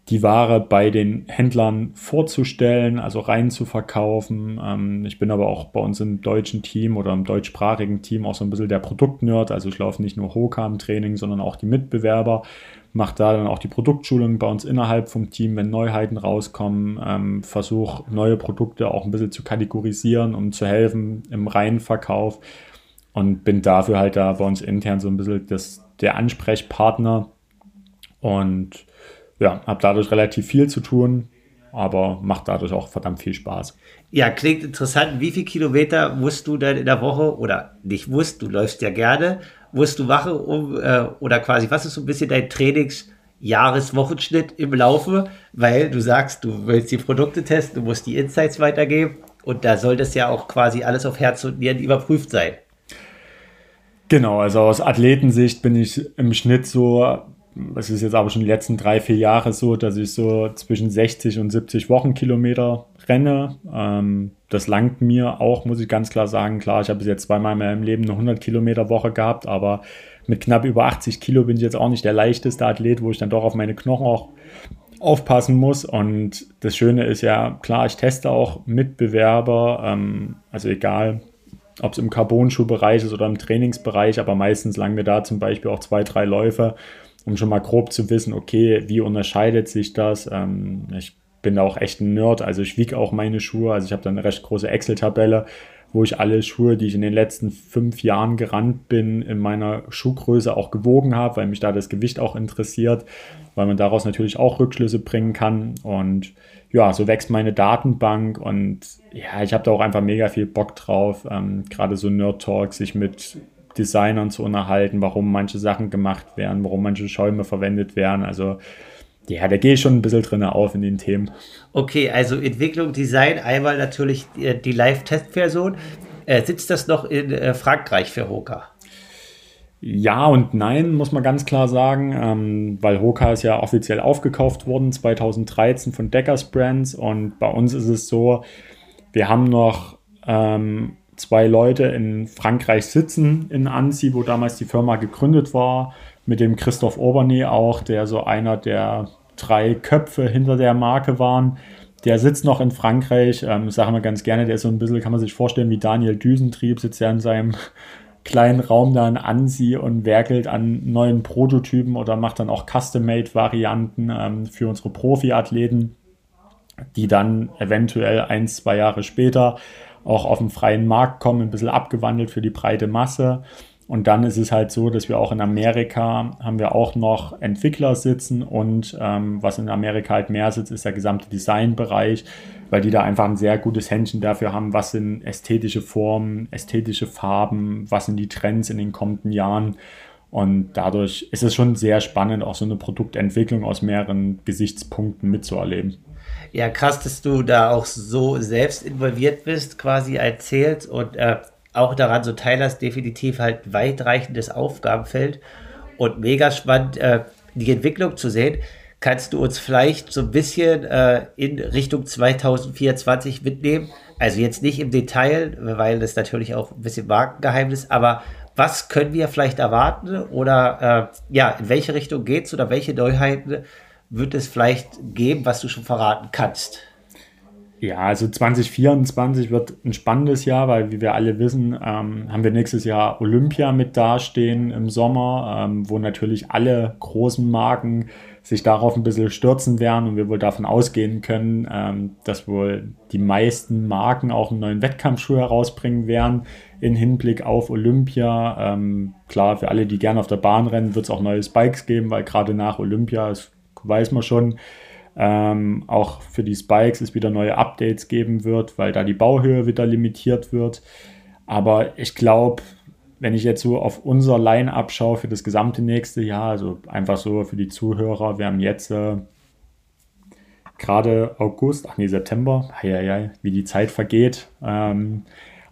die 0.08 0.24
Ware 0.24 0.58
bei 0.58 0.90
den 0.90 1.26
Händlern 1.28 1.92
vorzustellen, 1.94 2.98
also 2.98 3.20
rein 3.20 3.52
zu 3.52 3.66
verkaufen. 3.66 4.60
Ähm, 4.60 5.04
ich 5.04 5.20
bin 5.20 5.30
aber 5.30 5.46
auch 5.46 5.66
bei 5.66 5.80
uns 5.80 6.00
im 6.00 6.22
deutschen 6.22 6.62
Team 6.62 6.96
oder 6.96 7.12
im 7.12 7.22
deutschsprachigen 7.22 8.02
Team 8.02 8.26
auch 8.26 8.34
so 8.34 8.44
ein 8.44 8.50
bisschen 8.50 8.68
der 8.68 8.80
Produktnerd. 8.80 9.52
Also 9.52 9.68
ich 9.68 9.78
laufe 9.78 10.02
nicht 10.02 10.16
nur 10.16 10.34
Hoka 10.34 10.66
im 10.66 10.78
Training, 10.78 11.16
sondern 11.16 11.40
auch 11.40 11.54
die 11.54 11.66
Mitbewerber 11.66 12.42
mache 12.96 13.14
da 13.14 13.34
dann 13.34 13.46
auch 13.46 13.58
die 13.58 13.68
Produktschulung 13.68 14.38
bei 14.38 14.46
uns 14.46 14.64
innerhalb 14.64 15.10
vom 15.10 15.28
Team, 15.30 15.54
wenn 15.56 15.68
Neuheiten 15.68 16.16
rauskommen, 16.16 16.98
ähm, 17.04 17.42
versuche 17.42 18.04
neue 18.10 18.38
Produkte 18.38 18.90
auch 18.90 19.04
ein 19.04 19.10
bisschen 19.10 19.30
zu 19.30 19.44
kategorisieren, 19.44 20.34
um 20.34 20.50
zu 20.50 20.66
helfen 20.66 21.22
im 21.30 21.46
reinen 21.46 21.78
Verkauf 21.78 22.40
und 23.12 23.44
bin 23.44 23.60
dafür 23.60 23.98
halt 23.98 24.16
da 24.16 24.32
bei 24.32 24.44
uns 24.46 24.62
intern 24.62 24.98
so 24.98 25.08
ein 25.08 25.18
bisschen 25.18 25.46
das, 25.46 25.84
der 26.00 26.16
Ansprechpartner 26.16 27.28
und 28.20 28.86
ja, 29.38 29.60
habe 29.66 29.82
dadurch 29.82 30.10
relativ 30.10 30.46
viel 30.46 30.68
zu 30.68 30.80
tun, 30.80 31.28
aber 31.72 32.20
macht 32.22 32.48
dadurch 32.48 32.72
auch 32.72 32.88
verdammt 32.88 33.20
viel 33.20 33.34
Spaß. 33.34 33.76
Ja, 34.10 34.30
klingt 34.30 34.64
interessant. 34.64 35.20
Wie 35.20 35.32
viele 35.32 35.44
Kilometer 35.44 36.14
musst 36.14 36.46
du 36.46 36.56
denn 36.56 36.78
in 36.78 36.86
der 36.86 37.02
Woche 37.02 37.36
oder 37.36 37.76
nicht 37.82 38.08
musst, 38.08 38.40
du 38.40 38.48
läufst 38.48 38.80
ja 38.80 38.88
gerne, 38.88 39.40
musst 39.76 39.98
du 39.98 40.04
machen, 40.04 40.32
um, 40.32 40.80
äh, 40.80 41.04
oder 41.20 41.38
quasi, 41.38 41.70
was 41.70 41.84
ist 41.84 41.92
so 41.94 42.00
ein 42.00 42.06
bisschen 42.06 42.30
dein 42.30 42.48
Trainingsjahreswochenschnitt 42.48 44.52
im 44.56 44.72
Laufe? 44.72 45.28
Weil 45.52 45.90
du 45.90 46.00
sagst, 46.00 46.42
du 46.44 46.66
willst 46.66 46.90
die 46.90 46.96
Produkte 46.96 47.44
testen, 47.44 47.82
du 47.82 47.86
musst 47.86 48.06
die 48.06 48.16
Insights 48.16 48.58
weitergeben 48.58 49.18
und 49.44 49.66
da 49.66 49.76
soll 49.76 49.98
das 49.98 50.14
ja 50.14 50.30
auch 50.30 50.48
quasi 50.48 50.82
alles 50.82 51.04
auf 51.04 51.20
Herz 51.20 51.44
und 51.44 51.58
Nieren 51.58 51.78
überprüft 51.78 52.30
sein. 52.30 52.54
Genau, 54.08 54.40
also 54.40 54.60
aus 54.60 54.80
Athletensicht 54.80 55.60
bin 55.60 55.76
ich 55.76 56.16
im 56.16 56.32
Schnitt 56.32 56.66
so, 56.66 57.26
es 57.74 57.90
ist 57.90 58.02
jetzt 58.02 58.14
aber 58.14 58.30
schon 58.30 58.42
die 58.42 58.48
letzten 58.48 58.76
drei, 58.76 59.00
vier 59.00 59.16
Jahre 59.16 59.52
so, 59.52 59.76
dass 59.76 59.96
ich 59.96 60.12
so 60.12 60.50
zwischen 60.54 60.90
60 60.90 61.38
und 61.38 61.50
70 61.50 61.88
Wochenkilometer 61.88 62.86
renne. 63.08 63.56
Ähm, 63.72 64.32
das 64.48 64.66
langt 64.66 65.00
mir 65.00 65.40
auch, 65.40 65.64
muss 65.64 65.80
ich 65.80 65.88
ganz 65.88 66.10
klar 66.10 66.28
sagen. 66.28 66.58
Klar, 66.58 66.82
ich 66.82 66.88
habe 66.88 66.98
bis 66.98 67.08
jetzt 67.08 67.26
zweimal 67.26 67.52
in 67.52 67.58
meinem 67.58 67.82
Leben 67.82 68.02
eine 68.04 68.12
100 68.12 68.40
Kilometer 68.40 68.88
Woche 68.90 69.12
gehabt, 69.12 69.46
aber 69.46 69.82
mit 70.26 70.40
knapp 70.40 70.64
über 70.64 70.84
80 70.84 71.20
Kilo 71.20 71.44
bin 71.44 71.56
ich 71.56 71.62
jetzt 71.62 71.76
auch 71.76 71.88
nicht 71.88 72.04
der 72.04 72.12
leichteste 72.12 72.66
Athlet, 72.66 73.00
wo 73.00 73.10
ich 73.10 73.18
dann 73.18 73.30
doch 73.30 73.44
auf 73.44 73.54
meine 73.54 73.74
Knochen 73.74 74.06
auch 74.06 74.28
aufpassen 75.00 75.56
muss. 75.56 75.84
Und 75.84 76.46
das 76.60 76.76
Schöne 76.76 77.04
ist 77.04 77.22
ja, 77.22 77.58
klar, 77.62 77.86
ich 77.86 77.96
teste 77.96 78.30
auch 78.30 78.66
Mitbewerber, 78.66 79.82
ähm, 79.84 80.36
also 80.50 80.68
egal, 80.68 81.20
ob 81.82 81.92
es 81.92 81.98
im 81.98 82.10
Carbon-Schuhbereich 82.10 83.04
ist 83.04 83.12
oder 83.12 83.26
im 83.26 83.38
Trainingsbereich, 83.38 84.18
aber 84.18 84.34
meistens 84.34 84.76
langen 84.76 84.94
mir 84.94 85.04
da 85.04 85.24
zum 85.24 85.38
Beispiel 85.38 85.70
auch 85.70 85.80
zwei, 85.80 86.04
drei 86.04 86.24
Läufe, 86.24 86.74
um 87.26 87.36
schon 87.36 87.48
mal 87.48 87.58
grob 87.58 87.92
zu 87.92 88.08
wissen, 88.08 88.32
okay, 88.32 88.84
wie 88.86 89.00
unterscheidet 89.00 89.68
sich 89.68 89.92
das? 89.92 90.30
Ähm, 90.32 90.86
ich 90.96 91.16
bin 91.42 91.56
da 91.56 91.62
auch 91.62 91.76
echt 91.76 92.00
ein 92.00 92.14
Nerd. 92.14 92.40
Also 92.40 92.62
ich 92.62 92.78
wiege 92.78 92.96
auch 92.96 93.12
meine 93.12 93.40
Schuhe. 93.40 93.74
Also 93.74 93.86
ich 93.86 93.92
habe 93.92 94.02
da 94.02 94.10
eine 94.10 94.24
recht 94.24 94.42
große 94.42 94.68
Excel-Tabelle, 94.68 95.44
wo 95.92 96.04
ich 96.04 96.18
alle 96.18 96.42
Schuhe, 96.42 96.76
die 96.76 96.86
ich 96.86 96.94
in 96.94 97.02
den 97.02 97.12
letzten 97.12 97.50
fünf 97.50 98.02
Jahren 98.02 98.36
gerannt 98.36 98.88
bin, 98.88 99.22
in 99.22 99.38
meiner 99.38 99.82
Schuhgröße 99.88 100.56
auch 100.56 100.70
gewogen 100.70 101.16
habe, 101.16 101.36
weil 101.36 101.46
mich 101.46 101.60
da 101.60 101.72
das 101.72 101.88
Gewicht 101.88 102.20
auch 102.20 102.36
interessiert, 102.36 103.04
weil 103.56 103.66
man 103.66 103.76
daraus 103.76 104.04
natürlich 104.04 104.38
auch 104.38 104.60
Rückschlüsse 104.60 105.00
bringen 105.00 105.32
kann. 105.32 105.74
Und 105.82 106.32
ja, 106.70 106.92
so 106.92 107.06
wächst 107.08 107.30
meine 107.30 107.52
Datenbank 107.52 108.38
und 108.38 108.80
ja, 109.12 109.42
ich 109.42 109.52
habe 109.52 109.64
da 109.64 109.70
auch 109.72 109.80
einfach 109.80 110.02
mega 110.02 110.28
viel 110.28 110.46
Bock 110.46 110.76
drauf, 110.76 111.26
ähm, 111.30 111.64
gerade 111.70 111.96
so 111.96 112.08
Nerd 112.10 112.42
Talk, 112.42 112.72
sich 112.72 112.94
mit 112.94 113.38
Designern 113.78 114.30
zu 114.30 114.42
unterhalten, 114.42 115.00
warum 115.00 115.30
manche 115.30 115.58
Sachen 115.58 115.90
gemacht 115.90 116.36
werden, 116.36 116.64
warum 116.64 116.82
manche 116.82 117.08
Schäume 117.08 117.44
verwendet 117.44 117.96
werden. 117.96 118.24
Also 118.24 118.58
ja, 119.28 119.48
da 119.48 119.56
gehe 119.56 119.74
ich 119.74 119.80
schon 119.80 119.96
ein 119.96 120.02
bisschen 120.02 120.22
drin 120.22 120.42
auf 120.42 120.74
in 120.74 120.82
den 120.82 120.98
Themen. 120.98 121.30
Okay, 121.72 122.10
also 122.10 122.36
Entwicklung, 122.36 122.92
Design, 122.92 123.38
einmal 123.38 123.76
natürlich 123.78 124.26
die, 124.36 124.60
die 124.60 124.72
Live-Test-Version. 124.72 125.76
Äh, 126.26 126.44
sitzt 126.44 126.70
das 126.70 126.86
noch 126.86 127.04
in 127.04 127.32
äh, 127.32 127.54
Frankreich 127.54 128.10
für 128.10 128.28
Hoka? 128.28 128.70
Ja 129.80 130.26
und 130.26 130.54
nein, 130.54 130.94
muss 130.94 131.12
man 131.12 131.22
ganz 131.22 131.44
klar 131.44 131.68
sagen, 131.68 132.12
ähm, 132.12 132.78
weil 132.80 133.00
Hoka 133.00 133.32
ist 133.32 133.42
ja 133.42 133.62
offiziell 133.62 134.00
aufgekauft 134.00 134.66
worden 134.66 134.90
2013 134.90 135.92
von 135.92 136.10
Deckers 136.10 136.50
Brands 136.50 136.94
und 136.94 137.38
bei 137.38 137.48
uns 137.48 137.74
ist 137.74 137.88
es 137.88 138.08
so, 138.08 138.42
wir 139.12 139.28
haben 139.28 139.44
noch 139.44 139.98
ähm, 140.26 140.96
zwei 141.16 141.46
Leute 141.46 141.84
in 141.84 142.26
Frankreich 142.26 142.86
sitzen, 142.86 143.46
in 143.50 143.66
Annecy, 143.66 144.14
wo 144.14 144.22
damals 144.22 144.56
die 144.56 144.64
Firma 144.64 144.96
gegründet 144.96 145.54
war, 145.54 145.94
mit 146.26 146.40
dem 146.40 146.56
Christoph 146.56 146.98
Oberny 146.98 147.44
auch, 147.44 147.82
der 147.82 148.06
so 148.06 148.24
einer 148.24 148.56
der 148.56 149.08
drei 149.36 149.74
Köpfe 149.74 150.28
hinter 150.28 150.56
der 150.56 150.74
Marke 150.74 151.18
waren. 151.18 151.58
Der 152.04 152.18
sitzt 152.18 152.44
noch 152.44 152.60
in 152.60 152.70
Frankreich, 152.70 153.44
ähm, 153.48 153.70
sagen 153.70 153.94
wir 153.94 154.00
ganz 154.00 154.22
gerne, 154.22 154.44
der 154.44 154.56
ist 154.56 154.62
so 154.62 154.68
ein 154.68 154.78
bisschen, 154.78 155.00
kann 155.00 155.12
man 155.12 155.20
sich 155.20 155.34
vorstellen, 155.34 155.70
wie 155.70 155.78
Daniel 155.78 156.16
Düsentrieb, 156.16 156.80
sitzt 156.80 157.00
ja 157.00 157.10
in 157.10 157.20
seinem 157.20 157.54
kleinen 158.24 158.60
Raum 158.60 158.92
da 158.92 159.08
in 159.08 159.16
Ansi 159.16 159.76
und 159.76 160.04
werkelt 160.04 160.48
an 160.48 160.92
neuen 160.92 161.22
Prototypen 161.22 161.96
oder 161.96 162.16
macht 162.16 162.40
dann 162.40 162.50
auch 162.50 162.66
Custom-Made-Varianten 162.66 164.10
ähm, 164.10 164.46
für 164.46 164.68
unsere 164.68 164.90
Profi-Athleten, 164.90 165.94
die 166.96 167.06
dann 167.06 167.50
eventuell 167.58 168.20
ein, 168.22 168.48
zwei 168.48 168.76
Jahre 168.76 169.02
später 169.02 169.56
auch 170.06 170.24
auf 170.24 170.38
den 170.38 170.50
freien 170.50 170.86
Markt 170.86 171.20
kommen, 171.20 171.42
ein 171.42 171.50
bisschen 171.50 171.68
abgewandelt 171.68 172.30
für 172.30 172.40
die 172.40 172.50
breite 172.50 172.86
Masse. 172.86 173.42
Und 173.88 174.08
dann 174.08 174.24
ist 174.24 174.36
es 174.36 174.50
halt 174.50 174.72
so, 174.72 174.90
dass 174.90 175.08
wir 175.08 175.18
auch 175.18 175.30
in 175.30 175.40
Amerika 175.40 176.32
haben 176.40 176.58
wir 176.58 176.74
auch 176.74 176.96
noch 176.96 177.40
Entwickler 177.40 177.94
sitzen 177.94 178.42
und 178.42 178.96
ähm, 179.00 179.42
was 179.42 179.58
in 179.58 179.68
Amerika 179.68 180.14
halt 180.14 180.28
mehr 180.28 180.50
sitzt, 180.50 180.72
ist 180.72 180.84
der 180.84 180.92
gesamte 180.92 181.28
Designbereich, 181.30 182.24
weil 182.70 182.80
die 182.80 182.90
da 182.90 183.02
einfach 183.02 183.26
ein 183.26 183.36
sehr 183.36 183.58
gutes 183.58 183.90
Händchen 183.90 184.20
dafür 184.20 184.52
haben, 184.52 184.72
was 184.72 184.90
sind 184.90 185.22
ästhetische 185.22 185.82
Formen, 185.82 186.48
ästhetische 186.50 187.06
Farben, 187.06 187.86
was 187.88 188.06
sind 188.06 188.16
die 188.16 188.28
Trends 188.28 188.70
in 188.70 188.78
den 188.78 188.90
kommenden 188.90 189.30
Jahren. 189.30 189.76
Und 190.32 190.70
dadurch 190.72 191.28
ist 191.30 191.44
es 191.44 191.54
schon 191.54 191.76
sehr 191.76 192.00
spannend, 192.00 192.42
auch 192.42 192.56
so 192.56 192.64
eine 192.64 192.74
Produktentwicklung 192.74 193.62
aus 193.62 193.82
mehreren 193.82 194.40
Gesichtspunkten 194.44 195.30
mitzuerleben. 195.30 195.98
Ja, 196.56 196.70
krass, 196.70 197.00
dass 197.00 197.20
du 197.20 197.42
da 197.42 197.68
auch 197.68 197.84
so 197.84 198.40
selbst 198.40 198.82
involviert 198.82 199.44
bist, 199.44 199.76
quasi 199.76 200.16
erzählt 200.16 200.86
und 200.86 201.14
äh, 201.14 201.36
auch 201.74 201.94
daran 201.94 202.24
so 202.24 202.32
teilhast, 202.32 202.80
definitiv 202.80 203.40
halt 203.40 203.74
weitreichendes 203.74 204.48
Aufgabenfeld 204.48 205.40
und 205.98 206.18
mega 206.18 206.50
spannend, 206.50 206.96
äh, 206.96 207.24
die 207.54 207.70
Entwicklung 207.70 208.16
zu 208.16 208.30
sehen. 208.30 208.62
Kannst 209.00 209.34
du 209.34 209.42
uns 209.42 209.58
vielleicht 209.58 210.10
so 210.10 210.22
ein 210.22 210.30
bisschen 210.30 210.84
äh, 210.84 211.26
in 211.36 211.58
Richtung 211.58 212.06
2024 212.06 213.42
mitnehmen? 213.42 213.90
Also 214.18 214.40
jetzt 214.40 214.62
nicht 214.62 214.80
im 214.80 214.90
Detail, 214.90 215.58
weil 215.60 215.98
das 215.98 216.16
natürlich 216.16 216.54
auch 216.54 216.72
ein 216.72 216.80
bisschen 216.80 217.06
Markengeheimnis, 217.06 217.90
aber 217.90 218.22
was 218.54 218.88
können 218.88 219.12
wir 219.12 219.28
vielleicht 219.28 219.58
erwarten 219.58 220.22
oder 220.22 221.10
äh, 221.12 221.34
ja, 221.36 221.50
in 221.50 221.68
welche 221.68 221.92
Richtung 221.92 222.24
geht 222.24 222.46
es 222.46 222.54
oder 222.54 222.70
welche 222.70 222.94
Neuheiten 222.94 223.66
wird 224.10 224.34
es 224.34 224.46
vielleicht 224.46 225.14
geben, 225.14 225.44
was 225.44 225.60
du 225.60 225.68
schon 225.68 225.84
verraten 225.84 226.28
kannst? 226.32 226.80
Ja, 227.78 227.98
also 227.98 228.26
2024 228.26 229.50
wird 229.50 229.74
ein 229.84 229.92
spannendes 229.92 230.46
Jahr, 230.46 230.66
weil 230.66 230.90
wie 230.92 231.00
wir 231.02 231.12
alle 231.12 231.38
wissen, 231.38 231.74
ähm, 231.74 232.32
haben 232.32 232.42
wir 232.42 232.50
nächstes 232.50 232.84
Jahr 232.84 233.20
Olympia 233.20 233.70
mit 233.70 233.98
dastehen 233.98 234.70
im 234.70 234.88
Sommer, 234.88 235.64
ähm, 235.64 235.88
wo 235.88 235.98
natürlich 235.98 236.50
alle 236.50 236.96
großen 237.00 237.48
Marken 237.50 238.06
sich 238.42 238.62
darauf 238.62 238.96
ein 238.96 239.02
bisschen 239.02 239.28
stürzen 239.28 239.78
werden 239.78 240.08
und 240.08 240.16
wir 240.16 240.28
wohl 240.28 240.38
davon 240.38 240.64
ausgehen 240.64 241.20
können, 241.20 241.68
ähm, 241.70 242.16
dass 242.24 242.48
wohl 242.48 242.94
die 243.12 243.18
meisten 243.18 243.88
Marken 243.88 244.30
auch 244.30 244.52
einen 244.52 244.60
neuen 244.60 244.82
Wettkampfschuh 244.82 245.36
herausbringen 245.36 246.06
werden 246.06 246.44
in 246.80 246.94
Hinblick 246.94 247.42
auf 247.42 247.68
Olympia. 247.68 248.72
Ähm, 248.72 249.14
klar, 249.28 249.58
für 249.58 249.68
alle, 249.68 249.84
die 249.84 249.98
gerne 249.98 250.20
auf 250.20 250.28
der 250.28 250.36
Bahn 250.36 250.66
rennen, 250.66 250.94
wird 250.94 251.06
es 251.06 251.10
auch 251.10 251.20
neue 251.20 251.42
Spikes 251.42 251.84
geben, 251.84 252.08
weil 252.08 252.24
gerade 252.24 252.54
nach 252.54 252.78
Olympia, 252.78 253.28
das 253.28 253.50
weiß 253.86 254.12
man 254.12 254.22
schon, 254.22 254.58
ähm, 255.16 255.84
auch 255.86 256.20
für 256.20 256.44
die 256.44 256.54
Spikes 256.54 257.00
es 257.00 257.14
wieder 257.14 257.30
neue 257.30 257.56
Updates 257.56 258.08
geben 258.08 258.44
wird, 258.44 258.78
weil 258.78 258.92
da 258.92 259.02
die 259.02 259.14
Bauhöhe 259.14 259.66
wieder 259.66 259.86
limitiert 259.86 260.52
wird. 260.52 260.82
Aber 261.46 261.98
ich 261.98 262.14
glaube, 262.14 262.62
wenn 263.18 263.34
ich 263.34 263.44
jetzt 263.44 263.62
so 263.62 263.78
auf 263.78 264.04
unser 264.04 264.38
Line-Up 264.38 264.90
schaue 264.90 265.16
für 265.16 265.28
das 265.28 265.42
gesamte 265.42 265.80
nächste 265.80 266.22
Jahr, 266.22 266.50
also 266.50 266.78
einfach 266.86 267.16
so 267.16 267.44
für 267.44 267.56
die 267.56 267.68
Zuhörer, 267.68 268.38
wir 268.38 268.46
haben 268.46 268.60
jetzt 268.60 268.90
äh, 268.90 269.16
gerade 270.78 271.36
August, 271.38 271.88
ach 271.88 271.96
nee, 271.96 272.08
September, 272.08 272.70
ja, 272.82 273.00
ja, 273.00 273.30
wie 273.40 273.50
die 273.50 273.64
Zeit 273.64 273.90
vergeht. 273.90 274.48
Ähm, 274.62 275.22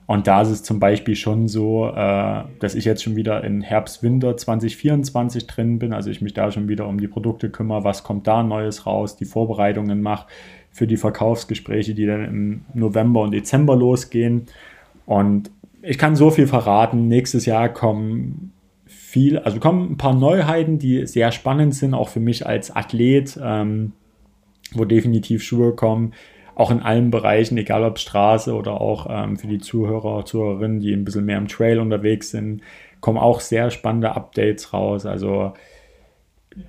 und 0.07 0.27
da 0.27 0.43
ist 0.43 0.51
es 0.51 0.63
zum 0.63 0.81
Beispiel 0.81 1.17
schon 1.17 1.49
so, 1.49 1.87
äh, 1.89 2.45
dass 2.59 2.75
ich 2.75 2.85
jetzt 2.85 3.03
schon 3.03 3.17
wieder 3.17 3.43
in 3.43 3.63
Herbst, 3.63 4.03
Winter 4.03 4.37
2024 4.37 5.47
drin 5.47 5.79
bin. 5.79 5.95
Also 5.95 6.11
ich 6.11 6.21
mich 6.21 6.35
da 6.35 6.51
schon 6.51 6.69
wieder 6.69 6.87
um 6.87 7.01
die 7.01 7.09
Produkte 7.09 7.49
kümmere, 7.49 7.85
was 7.85 8.03
kommt 8.03 8.27
da 8.27 8.43
Neues 8.43 8.85
raus, 8.85 9.17
die 9.17 9.25
Vorbereitungen 9.25 10.03
mache 10.03 10.27
für 10.71 10.87
die 10.87 10.99
Verkaufsgespräche, 10.99 11.95
die 11.95 12.05
dann 12.05 12.25
im 12.25 12.63
November 12.75 13.23
und 13.23 13.31
Dezember 13.31 13.77
losgehen. 13.77 14.47
Und 15.07 15.51
ich 15.81 15.97
kann 15.97 16.17
so 16.17 16.31
viel 16.31 16.49
verraten. 16.49 17.09
Nächstes 17.09 17.47
Jahr 17.47 17.71
kommen 17.71 18.53
viel, 18.85 19.39
also 19.39 19.59
kommen 19.59 19.93
ein 19.93 19.97
paar 19.97 20.15
Neuheiten, 20.15 20.79
die 20.79 21.07
sehr 21.07 21.33
spannend 21.33 21.75
sind, 21.75 21.95
auch 21.95 22.11
für 22.11 22.21
mich 22.21 22.47
als 22.47 22.75
Athlet, 22.75 23.39
ähm, 23.43 23.93
wo 24.73 24.85
definitiv 24.85 25.43
Schuhe 25.43 25.73
kommen 25.73 26.13
auch 26.55 26.71
in 26.71 26.83
allen 26.83 27.11
Bereichen, 27.11 27.57
egal 27.59 27.85
ob 27.85 27.99
Straße 27.99 28.55
oder 28.55 28.81
auch 28.81 29.07
ähm, 29.11 29.37
für 29.37 29.47
die 29.47 29.59
Zuhörer, 29.59 30.25
Zuhörerinnen, 30.25 30.81
die 30.81 30.93
ein 30.93 31.05
bisschen 31.05 31.25
mehr 31.25 31.39
im 31.39 31.49
Trail 31.49 31.81
unterwegs 31.81 32.31
sind, 32.31 32.63
kommen 33.01 33.19
auch 33.19 33.41
sehr 33.41 33.71
spannende 33.71 34.15
Updates 34.15 34.73
raus. 34.73 35.07
Also 35.07 35.53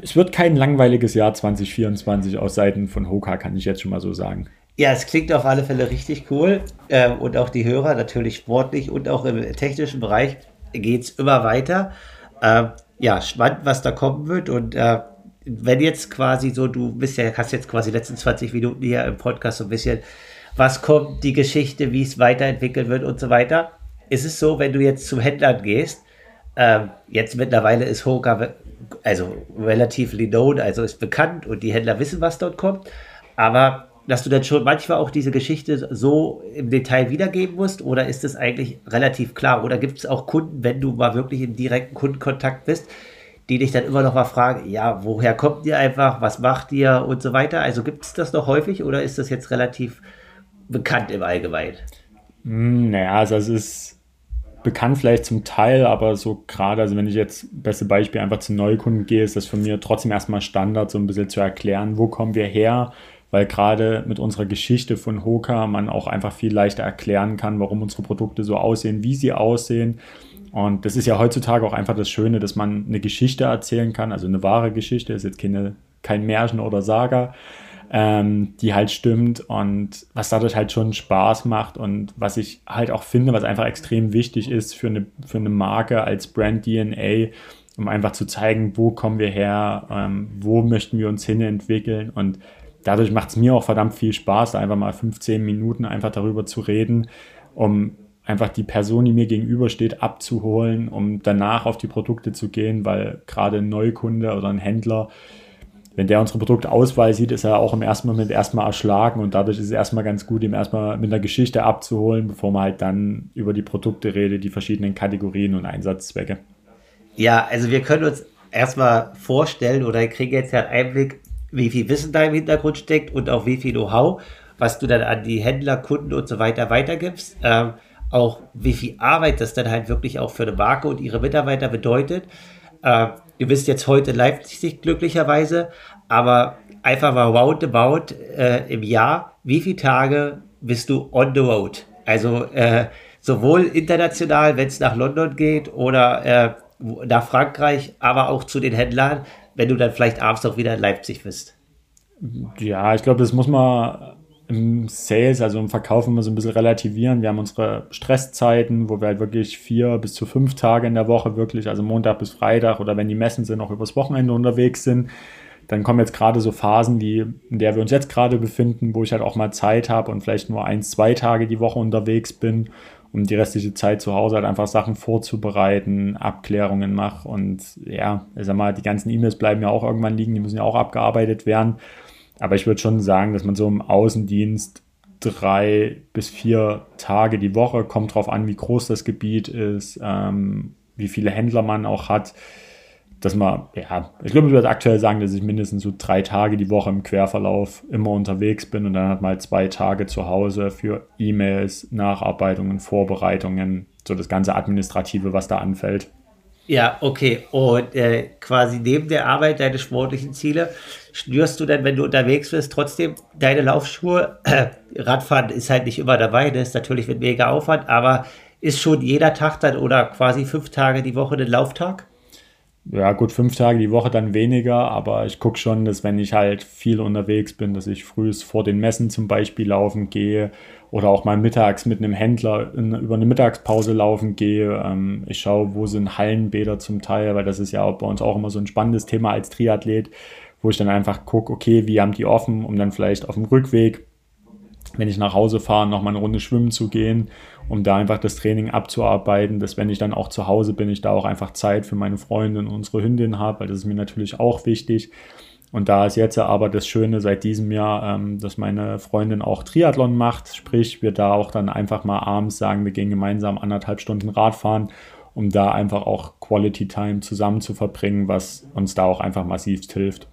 es 0.02 0.16
wird 0.16 0.32
kein 0.32 0.56
langweiliges 0.56 1.14
Jahr 1.14 1.34
2024 1.34 2.38
aus 2.38 2.56
Seiten 2.56 2.88
von 2.88 3.10
Hoka, 3.10 3.38
kann 3.38 3.56
ich 3.56 3.66
jetzt 3.66 3.82
schon 3.82 3.92
mal 3.92 4.02
so 4.02 4.14
sagen. 4.14 4.48
Ja, 4.78 4.92
es 4.92 5.06
klingt 5.06 5.32
auf 5.32 5.46
alle 5.46 5.64
Fälle 5.64 5.90
richtig 5.90 6.26
cool. 6.32 6.62
Äh, 6.90 7.12
und 7.12 7.38
auch 7.38 7.50
die 7.50 7.64
Hörer, 7.64 7.96
natürlich 7.96 8.36
sportlich 8.38 8.92
und 8.92 9.08
auch 9.08 9.24
im 9.26 9.42
technischen 9.54 10.00
Bereich 10.00 10.38
geht 10.74 11.04
es 11.04 11.10
immer 11.12 11.44
weiter. 11.44 11.92
Äh, 12.42 12.66
ja, 13.00 13.22
spannend, 13.22 13.60
was 13.64 13.82
da 13.82 13.92
kommen 13.92 14.28
wird. 14.28 14.50
Und 14.50 14.76
äh, 14.76 15.00
wenn 15.46 15.80
jetzt 15.80 16.10
quasi 16.10 16.50
so, 16.50 16.68
du 16.68 16.91
bist 16.91 17.18
ja, 17.18 17.32
hast 17.36 17.52
jetzt 17.52 17.68
quasi 17.68 17.91
letzten 17.91 18.18
20 18.18 18.54
Minuten 18.54 18.82
hier 18.82 19.06
im 19.06 19.18
Podcast 19.18 19.60
so 19.60 19.66
ein 19.66 19.70
bisschen, 19.70 20.00
was 20.56 20.82
kommt, 20.82 21.24
die 21.24 21.34
Geschichte, 21.34 21.91
wie 21.91 22.02
es 22.02 22.18
weiterentwickelt 22.18 22.89
wird 22.89 23.04
und 23.04 23.20
so 23.20 23.30
weiter. 23.30 23.72
Ist 24.10 24.26
es 24.26 24.39
so, 24.39 24.60
wenn 24.60 24.74
du 24.74 24.80
jetzt 24.80 25.08
zum 25.08 25.20
Händler 25.20 25.54
gehst, 25.54 26.02
ähm, 26.56 26.91
jetzt 27.08 27.36
mittlerweile 27.36 27.86
ist 27.86 28.06
Hoka 28.06 28.54
also 29.04 29.46
relativ 29.58 30.12
known, 30.18 30.60
also 30.60 30.84
ist 30.84 31.00
bekannt 31.00 31.46
und 31.46 31.64
die 31.64 31.74
Händler 31.74 32.00
wissen, 32.00 32.22
was 32.22 32.38
dort 32.38 32.58
kommt, 32.58 32.89
aber 33.36 33.89
dass 34.08 34.24
du 34.24 34.30
dann 34.30 34.43
schon 34.43 34.64
manchmal 34.64 35.00
auch 35.00 35.10
diese 35.10 35.32
Geschichte 35.32 35.88
so 35.91 36.43
im 36.54 36.70
Detail 36.70 37.10
wiedergeben 37.10 37.56
musst 37.56 37.82
oder 37.82 38.08
ist 38.08 38.24
es 38.24 38.36
eigentlich 38.36 38.80
relativ 38.88 39.34
klar 39.34 39.64
oder 39.64 39.80
gibt 39.80 39.98
es 39.98 40.06
auch 40.06 40.28
Kunden, 40.28 40.64
wenn 40.64 40.80
du 40.80 40.91
mal 40.91 41.16
wirklich 41.16 41.41
im 41.41 41.56
direkten 41.56 41.96
Kundenkontakt 41.96 42.66
bist, 42.66 42.88
die 43.50 43.60
dich 43.60 43.72
dann 43.72 43.86
immer 43.86 44.02
noch 44.02 44.14
mal 44.14 44.26
fragen, 44.26 44.70
ja, 44.70 45.04
woher 45.04 45.36
kommt 45.36 45.66
ihr 45.66 45.78
einfach, 45.78 46.22
was 46.22 46.39
macht 46.39 46.72
ihr 46.72 47.06
und 47.08 47.22
so 47.22 47.32
weiter. 47.34 47.62
Also 47.62 47.84
gibt 47.84 48.04
es 48.04 48.14
das 48.14 48.34
noch 48.34 48.48
häufig 48.48 48.84
oder 48.84 49.04
ist 49.04 49.18
das 49.18 49.30
jetzt 49.30 49.52
relativ 49.52 50.02
bekannt 50.68 51.12
im 51.12 51.22
Allgemeinen? 51.22 51.78
Hm, 52.43 52.89
naja, 52.89 53.14
also 53.14 53.36
es 53.36 53.50
ist 53.50 53.96
bekannt 54.64 54.98
vielleicht 54.98 55.26
zum 55.26 55.43
Teil, 55.43 55.86
aber 55.86 56.16
so 56.16 56.43
gerade, 56.48 56.82
also 56.82 56.96
wenn 56.96 57.06
ich 57.06 57.14
jetzt, 57.14 57.48
beste 57.52 57.86
Beispiel, 57.86 58.20
einfach 58.20 58.39
zu 58.39 58.52
Neukunden 58.54 59.06
gehe, 59.06 59.24
ist 59.24 59.36
das 59.36 59.46
für 59.46 59.58
mich 59.58 59.72
trotzdem 59.80 60.12
erstmal 60.12 60.41
Standard, 60.41 60.89
so 60.89 60.98
ein 60.98 61.06
bisschen 61.06 61.30
zu 61.30 61.39
erklären, 61.39 62.00
wo 62.00 62.08
kommen 62.08 62.34
wir 62.34 62.48
her, 62.48 62.91
weil 63.30 63.46
gerade 63.46 64.04
mit 64.08 64.18
unserer 64.18 64.46
Geschichte 64.46 64.98
von 64.98 65.24
Hoka 65.24 65.68
man 65.68 65.88
auch 65.88 66.08
einfach 66.08 66.34
viel 66.34 66.52
leichter 66.52 66.82
erklären 66.82 67.38
kann, 67.38 67.60
warum 67.60 67.84
unsere 67.84 68.02
Produkte 68.02 68.43
so 68.43 68.58
aussehen, 68.58 69.04
wie 69.04 69.14
sie 69.14 69.34
aussehen 69.34 70.00
und 70.56 70.86
das 70.86 70.95
ist 70.95 71.06
ja 71.06 71.20
heutzutage 71.20 71.68
auch 71.68 71.74
einfach 71.74 71.97
das 71.97 72.10
Schöne, 72.10 72.39
dass 72.39 72.56
man 72.56 72.86
eine 72.88 73.01
Geschichte 73.01 73.43
erzählen 73.43 73.91
kann, 73.91 74.14
also 74.14 74.26
eine 74.26 74.41
wahre 74.41 74.72
Geschichte, 74.72 75.12
ist 75.12 75.24
jetzt 75.24 75.38
keine, 75.38 75.76
kein 76.01 76.26
Märchen 76.26 76.62
oder 76.62 76.82
Saga, 76.82 77.34
ähm, 77.91 78.53
die 78.62 78.74
halt 78.74 78.89
stimmt. 78.89 79.41
Und 79.41 80.08
was 80.14 80.30
dadurch 80.30 80.56
halt 80.56 80.72
schon 80.72 80.93
Spaß 80.93 81.43
macht 81.43 81.78
und 81.78 82.14
was 82.16 82.38
ich 82.38 82.62
halt 82.66 82.89
auch 82.89 83.03
finde, 83.03 83.34
was 83.34 83.43
einfach 83.43 83.66
extrem 83.66 84.14
wichtig 84.14 84.49
ist 84.49 84.76
für 84.76 84.88
eine, 84.88 85.08
für 85.26 85.39
eine 85.39 85.49
Marke 85.49 86.06
als 86.06 86.28
Brand 86.28 86.64
DNA, 86.64 87.34
um 87.76 87.89
einfach 87.89 88.14
zu 88.14 88.26
zeigen, 88.26 88.78
wo 88.78 88.91
kommen 88.91 89.20
wir 89.20 89.30
her, 89.30 89.86
ähm, 89.91 90.30
wo 90.39 90.62
möchten 90.62 90.97
wir 90.97 91.10
uns 91.10 91.26
hin 91.26 91.41
entwickeln. 91.41 92.12
Und 92.12 92.39
dadurch 92.86 93.12
macht 93.12 93.28
es 93.28 93.36
mir 93.36 93.53
auch 93.53 93.66
verdammt 93.66 93.93
viel 93.93 94.14
Spaß, 94.14 94.53
da 94.53 94.60
einfach 94.60 94.78
mal 94.78 94.93
15 94.93 95.43
Minuten 95.43 95.84
einfach 95.84 96.12
darüber 96.12 96.45
zu 96.45 96.62
reden, 96.62 97.10
um 97.56 97.97
einfach 98.26 98.50
die 98.50 98.64
Person, 98.64 99.06
die 99.06 99.14
mir 99.14 99.28
gegenübersteht, 99.28 100.02
abzuholen, 100.02 100.88
um 100.90 101.22
danach 101.22 101.66
auf 101.66 101.78
die 101.78 101.88
Produkte 101.88 102.32
zu 102.32 102.50
gehen, 102.50 102.86
weil 102.86 103.22
gerade 103.28 103.60
ein 103.60 103.70
Neukunde 103.70 104.36
oder 104.36 104.50
ein 104.50 104.58
Händler 104.58 105.10
wenn 105.96 106.08
der 106.08 106.20
unsere 106.20 106.40
Produktauswahl 106.40 107.14
sieht, 107.14 107.32
ist 107.32 107.46
er 107.46 107.58
auch 107.58 107.74
im 107.74 107.82
ersten 107.82 108.08
Moment 108.10 108.30
erstmal 108.30 108.68
erschlagen 108.68 109.22
und 109.22 109.34
dadurch 109.34 109.58
ist 109.58 109.66
es 109.66 109.72
erstmal 109.72 110.04
ganz 110.04 110.28
gut, 110.28 110.44
ihm 110.44 110.54
erstmal 110.54 110.98
mit 110.98 111.12
einer 111.12 111.22
Geschichte 111.22 111.64
abzuholen, 111.64 112.28
bevor 112.28 112.52
man 112.52 112.64
halt 112.64 112.82
dann 112.82 113.30
über 113.34 113.54
die 113.54 113.62
Produkte 113.62 114.14
redet, 114.14 114.44
die 114.44 114.50
verschiedenen 114.50 114.94
Kategorien 114.94 115.56
und 115.56 115.66
Einsatzzwecke. 115.66 116.40
Ja, 117.16 117.48
also 117.50 117.72
wir 117.72 117.82
können 117.82 118.04
uns 118.04 118.26
erstmal 118.52 119.14
vorstellen 119.16 119.86
oder 119.86 120.06
kriegen 120.08 120.34
jetzt 120.34 120.52
ja 120.52 120.66
einen 120.66 120.88
Einblick, 120.88 121.22
wie 121.52 121.70
viel 121.70 121.88
Wissen 121.88 122.12
da 122.12 122.24
im 122.24 122.34
Hintergrund 122.34 122.78
steckt 122.78 123.16
und 123.16 123.30
auch 123.30 123.46
wie 123.46 123.56
viel 123.56 123.72
Know-how, 123.72 124.22
was 124.58 124.80
du 124.80 124.88
dann 124.88 125.02
an 125.02 125.24
die 125.24 125.40
Händler, 125.40 125.78
Kunden 125.78 126.14
und 126.14 126.28
so 126.28 126.40
weiter 126.40 126.70
weitergibst. 126.70 127.38
Ähm, 127.42 127.74
auch 128.16 128.39
wie 128.53 128.72
viel 128.72 128.95
Arbeit 128.97 129.41
das 129.41 129.53
dann 129.53 129.70
halt 129.70 129.89
wirklich 129.89 130.20
auch 130.20 130.32
für 130.32 130.43
eine 130.43 130.53
Marke 130.53 130.88
und 130.88 131.01
ihre 131.01 131.20
Mitarbeiter 131.20 131.68
bedeutet. 131.68 132.24
Äh, 132.82 133.07
ihr 133.38 133.47
bist 133.47 133.68
jetzt 133.68 133.88
heute 133.88 134.13
Leipzig 134.13 134.82
glücklicherweise, 134.82 135.70
aber 136.07 136.57
einfach 136.82 137.13
mal 137.13 137.26
roundabout 137.26 138.16
äh, 138.38 138.72
im 138.74 138.84
Jahr, 138.84 139.36
wie 139.43 139.59
viele 139.59 139.76
Tage 139.76 140.43
bist 140.61 140.89
du 140.89 141.09
on 141.11 141.34
the 141.36 141.41
road? 141.41 141.86
Also 142.05 142.45
äh, 142.53 142.86
sowohl 143.20 143.63
international, 143.63 144.55
wenn 144.55 144.68
es 144.68 144.80
nach 144.80 144.95
London 144.95 145.36
geht 145.36 145.74
oder 145.74 146.26
äh, 146.26 146.53
nach 146.80 147.28
Frankreich, 147.28 147.95
aber 147.99 148.30
auch 148.30 148.45
zu 148.45 148.61
den 148.61 148.74
Händlern, 148.74 149.26
wenn 149.55 149.68
du 149.68 149.76
dann 149.76 149.91
vielleicht 149.91 150.22
abends 150.22 150.45
auch 150.45 150.55
wieder 150.55 150.74
in 150.74 150.80
Leipzig 150.80 151.24
bist. 151.24 151.57
Ja, 152.59 152.95
ich 152.95 153.03
glaube, 153.03 153.20
das 153.20 153.34
muss 153.34 153.47
man 153.47 154.14
im 154.48 154.88
Sales, 154.88 155.41
also 155.41 155.60
im 155.60 155.70
Verkauf 155.70 156.08
immer 156.08 156.22
so 156.22 156.32
ein 156.32 156.36
bisschen 156.36 156.52
relativieren. 156.52 157.22
Wir 157.22 157.30
haben 157.30 157.39
unsere 157.39 157.88
Stresszeiten, 157.89 158.89
wo 158.89 159.02
wir 159.02 159.08
halt 159.08 159.20
wirklich 159.20 159.58
vier 159.58 159.98
bis 159.98 160.14
zu 160.14 160.26
fünf 160.26 160.56
Tage 160.56 160.88
in 160.88 160.93
der 160.93 161.08
Woche 161.08 161.36
wirklich, 161.36 161.68
also 161.68 161.82
Montag 161.82 162.20
bis 162.20 162.32
Freitag 162.32 162.80
oder 162.80 162.96
wenn 162.98 163.10
die 163.10 163.16
Messen 163.16 163.46
sind, 163.46 163.62
auch 163.62 163.72
übers 163.72 163.96
Wochenende 163.96 164.34
unterwegs 164.34 164.84
sind. 164.84 165.10
Dann 165.68 165.82
kommen 165.82 166.00
jetzt 166.00 166.14
gerade 166.14 166.41
so 166.41 166.52
Phasen, 166.52 167.00
die, 167.00 167.26
in 167.50 167.60
der 167.60 167.76
wir 167.76 167.82
uns 167.82 167.89
jetzt 167.89 168.10
gerade 168.10 168.38
befinden, 168.38 168.93
wo 168.93 169.04
ich 169.04 169.12
halt 169.12 169.24
auch 169.24 169.36
mal 169.36 169.52
Zeit 169.52 169.89
habe 169.89 170.12
und 170.12 170.22
vielleicht 170.22 170.50
nur 170.50 170.64
eins, 170.64 170.91
zwei 170.91 171.16
Tage 171.16 171.48
die 171.48 171.60
Woche 171.60 171.80
unterwegs 171.80 172.34
bin, 172.34 172.70
um 173.12 173.24
die 173.24 173.36
restliche 173.36 173.74
Zeit 173.74 174.02
zu 174.02 174.14
Hause 174.14 174.36
halt 174.36 174.46
einfach 174.46 174.68
Sachen 174.68 174.96
vorzubereiten, 174.96 176.18
Abklärungen 176.18 176.93
mache 176.93 177.28
und 177.28 177.64
ja, 177.84 178.28
ich 178.36 178.46
sag 178.46 178.56
mal, 178.56 178.74
die 178.74 178.84
ganzen 178.84 179.10
E-Mails 179.10 179.38
bleiben 179.38 179.62
ja 179.62 179.70
auch 179.70 179.84
irgendwann 179.84 180.18
liegen, 180.18 180.36
die 180.36 180.39
müssen 180.39 180.58
ja 180.58 180.64
auch 180.64 180.76
abgearbeitet 180.76 181.48
werden. 181.48 181.78
Aber 182.40 182.56
ich 182.56 182.68
würde 182.68 182.82
schon 182.82 183.00
sagen, 183.00 183.34
dass 183.34 183.44
man 183.44 183.56
so 183.56 183.68
im 183.68 183.82
Außendienst 183.82 184.84
drei 185.20 185.98
bis 186.14 186.30
vier 186.30 186.86
Tage 186.98 187.40
die 187.40 187.56
Woche, 187.56 187.84
kommt 187.84 188.14
drauf 188.14 188.30
an, 188.30 188.48
wie 188.48 188.56
groß 188.56 188.88
das 188.88 189.06
Gebiet 189.06 189.48
ist, 189.48 190.00
ähm, 190.02 190.76
wie 190.96 191.08
viele 191.08 191.32
Händler 191.32 191.62
man 191.62 191.86
auch 191.86 192.10
hat, 192.10 192.34
dass 193.22 193.36
man, 193.36 193.64
ja, 193.76 194.12
ich 194.24 194.32
glaube, 194.32 194.48
ich 194.48 194.54
würde 194.54 194.70
aktuell 194.70 195.00
sagen, 195.00 195.20
dass 195.20 195.34
ich 195.34 195.42
mindestens 195.42 195.84
so 195.84 195.94
drei 195.98 196.22
Tage 196.22 196.58
die 196.58 196.70
Woche 196.70 196.90
im 196.90 197.02
Querverlauf 197.02 197.84
immer 197.90 198.12
unterwegs 198.12 198.66
bin 198.66 198.86
und 198.86 198.94
dann 198.94 199.10
hat 199.10 199.22
halt 199.22 199.42
zwei 199.42 199.68
Tage 199.68 200.06
zu 200.06 200.28
Hause 200.28 200.70
für 200.70 201.08
E-Mails, 201.18 201.92
Nacharbeitungen, 201.92 202.80
Vorbereitungen, 202.80 203.88
so 204.08 204.14
das 204.14 204.30
ganze 204.30 204.56
Administrative, 204.56 205.34
was 205.34 205.48
da 205.48 205.58
anfällt. 205.58 206.12
Ja, 206.68 206.97
okay. 207.01 207.43
Und 207.51 207.95
äh, 207.95 208.30
quasi 208.39 208.80
neben 208.80 209.07
der 209.07 209.28
Arbeit 209.28 209.59
deine 209.59 209.78
sportlichen 209.78 210.34
Ziele, 210.34 210.70
schnürst 211.11 211.59
du 211.59 211.66
dann, 211.66 211.84
wenn 211.84 211.95
du 211.95 212.03
unterwegs 212.03 212.51
bist, 212.51 212.72
trotzdem 212.72 213.16
deine 213.38 213.61
Laufschuhe? 213.61 214.39
Radfahren 214.95 215.49
ist 215.49 215.70
halt 215.70 215.86
nicht 215.86 215.99
immer 215.99 216.18
dabei, 216.18 216.49
das 216.49 216.70
ist 216.70 216.74
natürlich 216.74 217.07
mit 217.07 217.20
mega 217.20 217.49
Aufwand, 217.49 217.88
aber 217.88 218.26
ist 218.61 218.80
schon 218.80 219.01
jeder 219.01 219.34
Tag 219.34 219.59
dann 219.59 219.78
oder 219.78 220.05
quasi 220.05 220.45
fünf 220.45 220.70
Tage 220.70 221.03
die 221.03 221.13
Woche 221.16 221.36
ein 221.36 221.47
Lauftag? 221.47 222.07
Ja, 222.91 223.13
gut, 223.13 223.32
fünf 223.32 223.55
Tage 223.55 223.80
die 223.80 223.89
Woche 223.91 224.11
dann 224.11 224.34
weniger, 224.34 224.76
aber 224.76 225.26
ich 225.26 225.39
gucke 225.39 225.57
schon, 225.57 225.86
dass 225.86 226.03
wenn 226.03 226.20
ich 226.20 226.34
halt 226.34 226.63
viel 226.63 226.99
unterwegs 226.99 227.53
bin, 227.53 227.74
dass 227.74 227.88
ich 227.88 228.03
frühs 228.03 228.43
vor 228.43 228.63
den 228.63 228.80
Messen 228.80 229.09
zum 229.09 229.28
Beispiel 229.28 229.70
laufen 229.70 230.09
gehe 230.11 230.51
oder 230.92 231.10
auch 231.10 231.26
mal 231.26 231.38
mittags 231.38 231.86
mit 231.86 232.00
einem 232.00 232.14
Händler 232.14 232.74
in, 232.76 232.94
über 232.94 233.16
eine 233.16 233.26
Mittagspause 233.26 233.94
laufen 233.94 234.36
gehe. 234.36 234.82
Ähm, 234.84 235.24
ich 235.28 235.40
schaue, 235.40 235.74
wo 235.76 235.86
sind 235.86 236.18
Hallenbäder 236.18 236.80
zum 236.80 237.02
Teil, 237.02 237.36
weil 237.36 237.46
das 237.46 237.60
ist 237.60 237.72
ja 237.72 237.90
bei 237.92 238.06
uns 238.06 238.22
auch 238.22 238.36
immer 238.36 238.50
so 238.50 238.60
ein 238.60 238.68
spannendes 238.68 239.06
Thema 239.06 239.32
als 239.32 239.50
Triathlet, 239.50 240.10
wo 240.62 240.70
ich 240.70 240.78
dann 240.78 240.90
einfach 240.90 241.26
gucke, 241.26 241.54
okay, 241.54 241.88
wie 241.88 242.02
haben 242.02 242.14
die 242.14 242.26
offen, 242.26 242.66
um 242.66 242.76
dann 242.78 242.92
vielleicht 242.92 243.28
auf 243.28 243.36
dem 243.36 243.46
Rückweg, 243.46 244.08
wenn 244.98 245.08
ich 245.08 245.18
nach 245.18 245.34
Hause 245.34 245.60
fahre, 245.60 245.88
nochmal 245.88 246.14
eine 246.14 246.20
Runde 246.20 246.40
schwimmen 246.40 246.72
zu 246.72 246.90
gehen 246.90 247.30
um 247.68 247.84
da 247.84 247.98
einfach 247.98 248.20
das 248.20 248.36
Training 248.36 248.70
abzuarbeiten, 248.70 249.60
dass 249.60 249.78
wenn 249.78 249.90
ich 249.90 249.98
dann 249.98 250.14
auch 250.14 250.30
zu 250.30 250.48
Hause 250.48 250.74
bin, 250.74 250.90
ich 250.90 251.02
da 251.02 251.12
auch 251.12 251.26
einfach 251.26 251.52
Zeit 251.52 251.86
für 251.86 251.96
meine 251.96 252.18
Freundin 252.18 252.68
und 252.68 252.74
unsere 252.74 253.02
Hündin 253.02 253.40
habe, 253.40 253.62
weil 253.62 253.68
das 253.68 253.80
ist 253.80 253.86
mir 253.86 253.96
natürlich 253.96 254.40
auch 254.40 254.66
wichtig. 254.66 255.12
Und 255.76 255.90
da 255.90 256.06
ist 256.06 256.16
jetzt 256.16 256.38
aber 256.38 256.70
das 256.70 256.88
Schöne 256.88 257.20
seit 257.20 257.44
diesem 257.44 257.70
Jahr, 257.70 258.16
ähm, 258.16 258.40
dass 258.40 258.58
meine 258.58 258.98
Freundin 258.98 259.42
auch 259.42 259.62
Triathlon 259.62 260.16
macht, 260.16 260.56
sprich 260.56 261.02
wir 261.02 261.12
da 261.12 261.34
auch 261.34 261.52
dann 261.52 261.68
einfach 261.68 262.06
mal 262.06 262.20
abends 262.20 262.58
sagen, 262.58 262.86
wir 262.86 262.94
gehen 262.94 263.10
gemeinsam 263.10 263.58
anderthalb 263.58 264.00
Stunden 264.00 264.30
Radfahren, 264.30 264.88
um 265.34 265.50
da 265.50 265.74
einfach 265.74 266.04
auch 266.04 266.40
Quality 266.40 266.88
Time 266.88 267.20
zusammen 267.20 267.60
zu 267.60 267.74
verbringen, 267.74 268.30
was 268.30 268.66
uns 268.74 268.96
da 268.96 269.04
auch 269.04 269.20
einfach 269.20 269.44
massiv 269.44 269.82
hilft. 269.92 270.30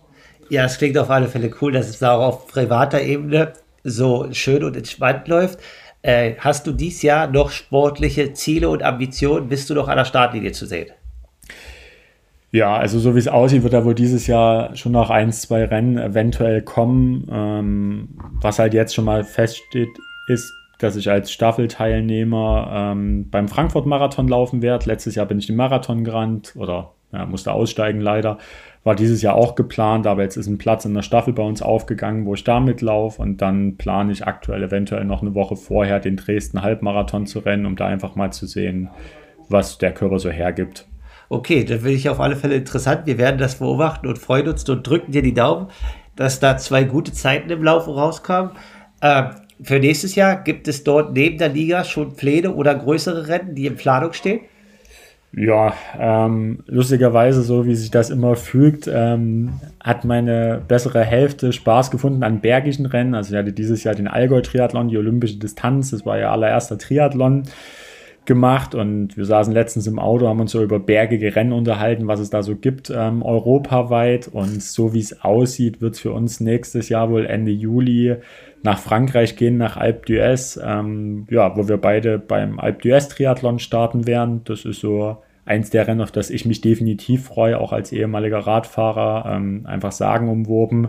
Ja, 0.49 0.65
es 0.65 0.79
klingt 0.79 0.97
auf 0.97 1.11
alle 1.11 1.27
Fälle 1.27 1.51
cool, 1.61 1.73
dass 1.73 1.89
es 1.89 1.99
da 1.99 2.15
auch 2.15 2.25
auf 2.25 2.47
privater 2.47 3.03
Ebene 3.03 3.55
so 3.83 4.29
schön 4.31 4.63
und 4.63 4.77
entspannt 4.77 5.27
läuft. 5.27 5.59
Äh, 6.03 6.35
hast 6.39 6.69
du 6.69 6.73
dieses 6.73 7.03
Jahr 7.03 7.27
noch 7.27 7.51
sportliche 7.51 8.33
Ziele 8.33 8.69
und 8.69 8.85
Ambitionen? 8.85 9.49
Bist 9.49 9.69
du 9.69 9.75
noch 9.75 9.89
an 9.89 9.97
der 9.97 10.05
Startlinie 10.05 10.53
zu 10.53 10.67
sehen? 10.67 10.93
Ja, 12.53 12.77
also 12.77 12.99
so 12.99 13.15
wie 13.15 13.19
es 13.19 13.29
aussieht, 13.29 13.63
wird 13.63 13.73
da 13.73 13.87
wohl 13.87 13.95
dieses 13.95 14.27
Jahr 14.27 14.77
schon 14.77 14.93
noch 14.93 15.09
ein, 15.09 15.33
zwei 15.33 15.65
Rennen 15.65 15.97
eventuell 15.97 16.61
kommen. 16.61 17.27
Ähm, 17.33 18.09
was 18.43 18.59
halt 18.59 18.75
jetzt 18.75 18.95
schon 18.95 19.07
mal 19.07 19.25
feststeht, 19.25 19.89
ist, 20.29 20.53
dass 20.79 20.97
ich 20.97 21.11
als 21.11 21.33
Staffelteilnehmer 21.33 22.93
ähm, 22.93 23.31
beim 23.31 23.49
Frankfurt-Marathon 23.49 24.29
laufen 24.29 24.61
werde. 24.61 24.87
Letztes 24.87 25.15
Jahr 25.15 25.25
bin 25.25 25.39
ich 25.39 25.47
den 25.47 25.57
Marathon 25.57 26.05
gerannt 26.05 26.53
oder 26.55 26.93
ja, 27.11 27.25
musste 27.25 27.53
aussteigen 27.53 28.03
leider. 28.03 28.37
War 28.85 28.97
dieses 28.97 29.23
Jahr 29.23 29.35
auch 29.35 29.55
geplant, 29.55 30.07
aber 30.07 30.23
jetzt 30.23 30.37
ist 30.37 30.47
ein 30.47 30.59
Platz 30.59 30.85
in 30.85 30.93
der 30.93 31.03
Staffel 31.03 31.33
bei 31.33 31.43
uns 31.43 31.63
aufgegangen, 31.63 32.27
wo 32.27 32.35
ich 32.35 32.45
da 32.45 32.61
mitlaufe 32.61 33.23
und 33.23 33.41
dann 33.41 33.77
plane 33.79 34.13
ich 34.13 34.27
aktuell 34.27 34.63
eventuell 34.63 35.07
noch 35.07 35.23
eine 35.23 35.35
Woche 35.35 35.57
vorher 35.57 36.01
den 36.01 36.17
Dresden 36.17 36.61
Halbmarathon 36.61 37.27
zu 37.27 37.39
rennen, 37.39 37.65
um 37.65 37.77
da 37.77 37.87
einfach 37.87 38.15
mal 38.15 38.31
zu 38.31 38.47
sehen, 38.47 38.91
was 39.49 39.79
der 39.79 39.93
Körper 39.93 40.19
so 40.19 40.29
hergibt. 40.29 40.87
Okay, 41.33 41.65
das 41.65 41.83
will 41.83 41.95
ich 41.95 42.11
auf 42.11 42.21
alle 42.21 42.37
Fälle 42.37 42.57
interessant. 42.57 43.07
Wir 43.07 43.17
werden 43.17 43.39
das 43.39 43.55
beobachten 43.55 44.07
und 44.07 44.19
freuen 44.19 44.49
uns 44.49 44.69
und 44.69 44.87
drücken 44.87 45.13
dir 45.13 45.23
die 45.23 45.33
Daumen, 45.33 45.69
dass 46.15 46.41
da 46.41 46.59
zwei 46.59 46.85
gute 46.85 47.15
Zeiten 47.15 47.49
im 47.49 47.65
Laufe 47.65 47.91
rauskommen. 47.91 48.51
Äh, 49.01 49.31
für 49.63 49.79
nächstes 49.79 50.15
Jahr 50.15 50.37
gibt 50.37 50.69
es 50.69 50.85
dort 50.85 51.15
neben 51.15 51.39
der 51.39 51.49
Liga 51.49 51.85
schon 51.85 52.17
Pläne 52.17 52.53
oder 52.53 52.75
größere 52.75 53.29
Rennen, 53.29 53.55
die 53.55 53.65
in 53.65 53.77
Planung 53.77 54.13
stehen? 54.13 54.41
Ja, 55.35 55.73
ähm, 55.99 56.65
lustigerweise, 56.67 57.43
so 57.43 57.65
wie 57.65 57.77
sich 57.77 57.91
das 57.91 58.11
immer 58.11 58.37
fügt, 58.37 58.87
ähm, 58.93 59.55
hat 59.83 60.05
meine 60.05 60.61
bessere 60.69 61.03
Hälfte 61.03 61.55
Spaß 61.55 61.91
gefunden 61.91 62.25
an 62.25 62.43
bergigen 62.43 62.85
Rennen. 62.85 63.15
Also 63.15 63.33
ich 63.33 63.39
hatte 63.39 63.55
dieses 63.55 63.85
Jahr 63.85 63.95
den 63.95 64.07
Allgäu-Triathlon, 64.07 64.89
die 64.89 64.99
olympische 64.99 65.39
Distanz, 65.39 65.93
das 65.93 66.05
war 66.05 66.19
ja 66.19 66.31
allererster 66.31 66.77
Triathlon 66.77 67.45
gemacht 68.25 68.75
und 68.75 69.17
wir 69.17 69.25
saßen 69.25 69.53
letztens 69.53 69.87
im 69.87 69.99
Auto, 69.99 70.29
haben 70.29 70.41
uns 70.41 70.53
so 70.53 70.63
über 70.63 70.79
bergige 70.79 71.35
Rennen 71.35 71.53
unterhalten, 71.53 72.07
was 72.07 72.21
es 72.21 72.31
da 72.31 72.43
so 72.43 72.55
gibt, 72.55 72.91
ähm, 72.91 73.23
europaweit 73.23 74.29
und 74.29 74.63
so 74.63 74.95
wie 74.95 75.01
es 75.01 75.25
aussieht, 75.25 75.81
wird 75.81 75.95
es 75.95 76.01
für 76.01 76.13
uns 76.13 76.41
nächstes 76.41 76.89
Jahr 76.89 77.11
wohl 77.11 77.27
Ende 77.27 77.51
Juli 77.51 78.17
nach 78.63 78.79
Frankreich 78.79 79.37
gehen, 79.37 79.57
nach 79.57 79.77
Alpe 79.77 80.07
d'Huez, 80.07 80.61
ähm, 80.65 81.27
ja, 81.31 81.57
wo 81.57 81.69
wir 81.69 81.79
beide 81.79 82.19
beim 82.19 82.61
Alpe 82.61 82.89
d'Huez 82.89 83.09
Triathlon 83.09 83.59
starten 83.59 84.07
werden. 84.07 84.43
Das 84.45 84.65
ist 84.65 84.81
so 84.81 85.17
eins 85.45 85.71
der 85.71 85.89
Rennen, 85.89 86.01
auf 86.01 86.13
das 86.13 86.31
ich 86.31 86.47
mich 86.47 86.61
definitiv 86.61 87.25
freue, 87.25 87.59
auch 87.59 87.73
als 87.73 87.91
ehemaliger 87.91 88.39
Radfahrer, 88.39 89.35
ähm, 89.35 89.67
einfach 89.67 89.93
sagen 89.93 90.29
umworben. 90.29 90.89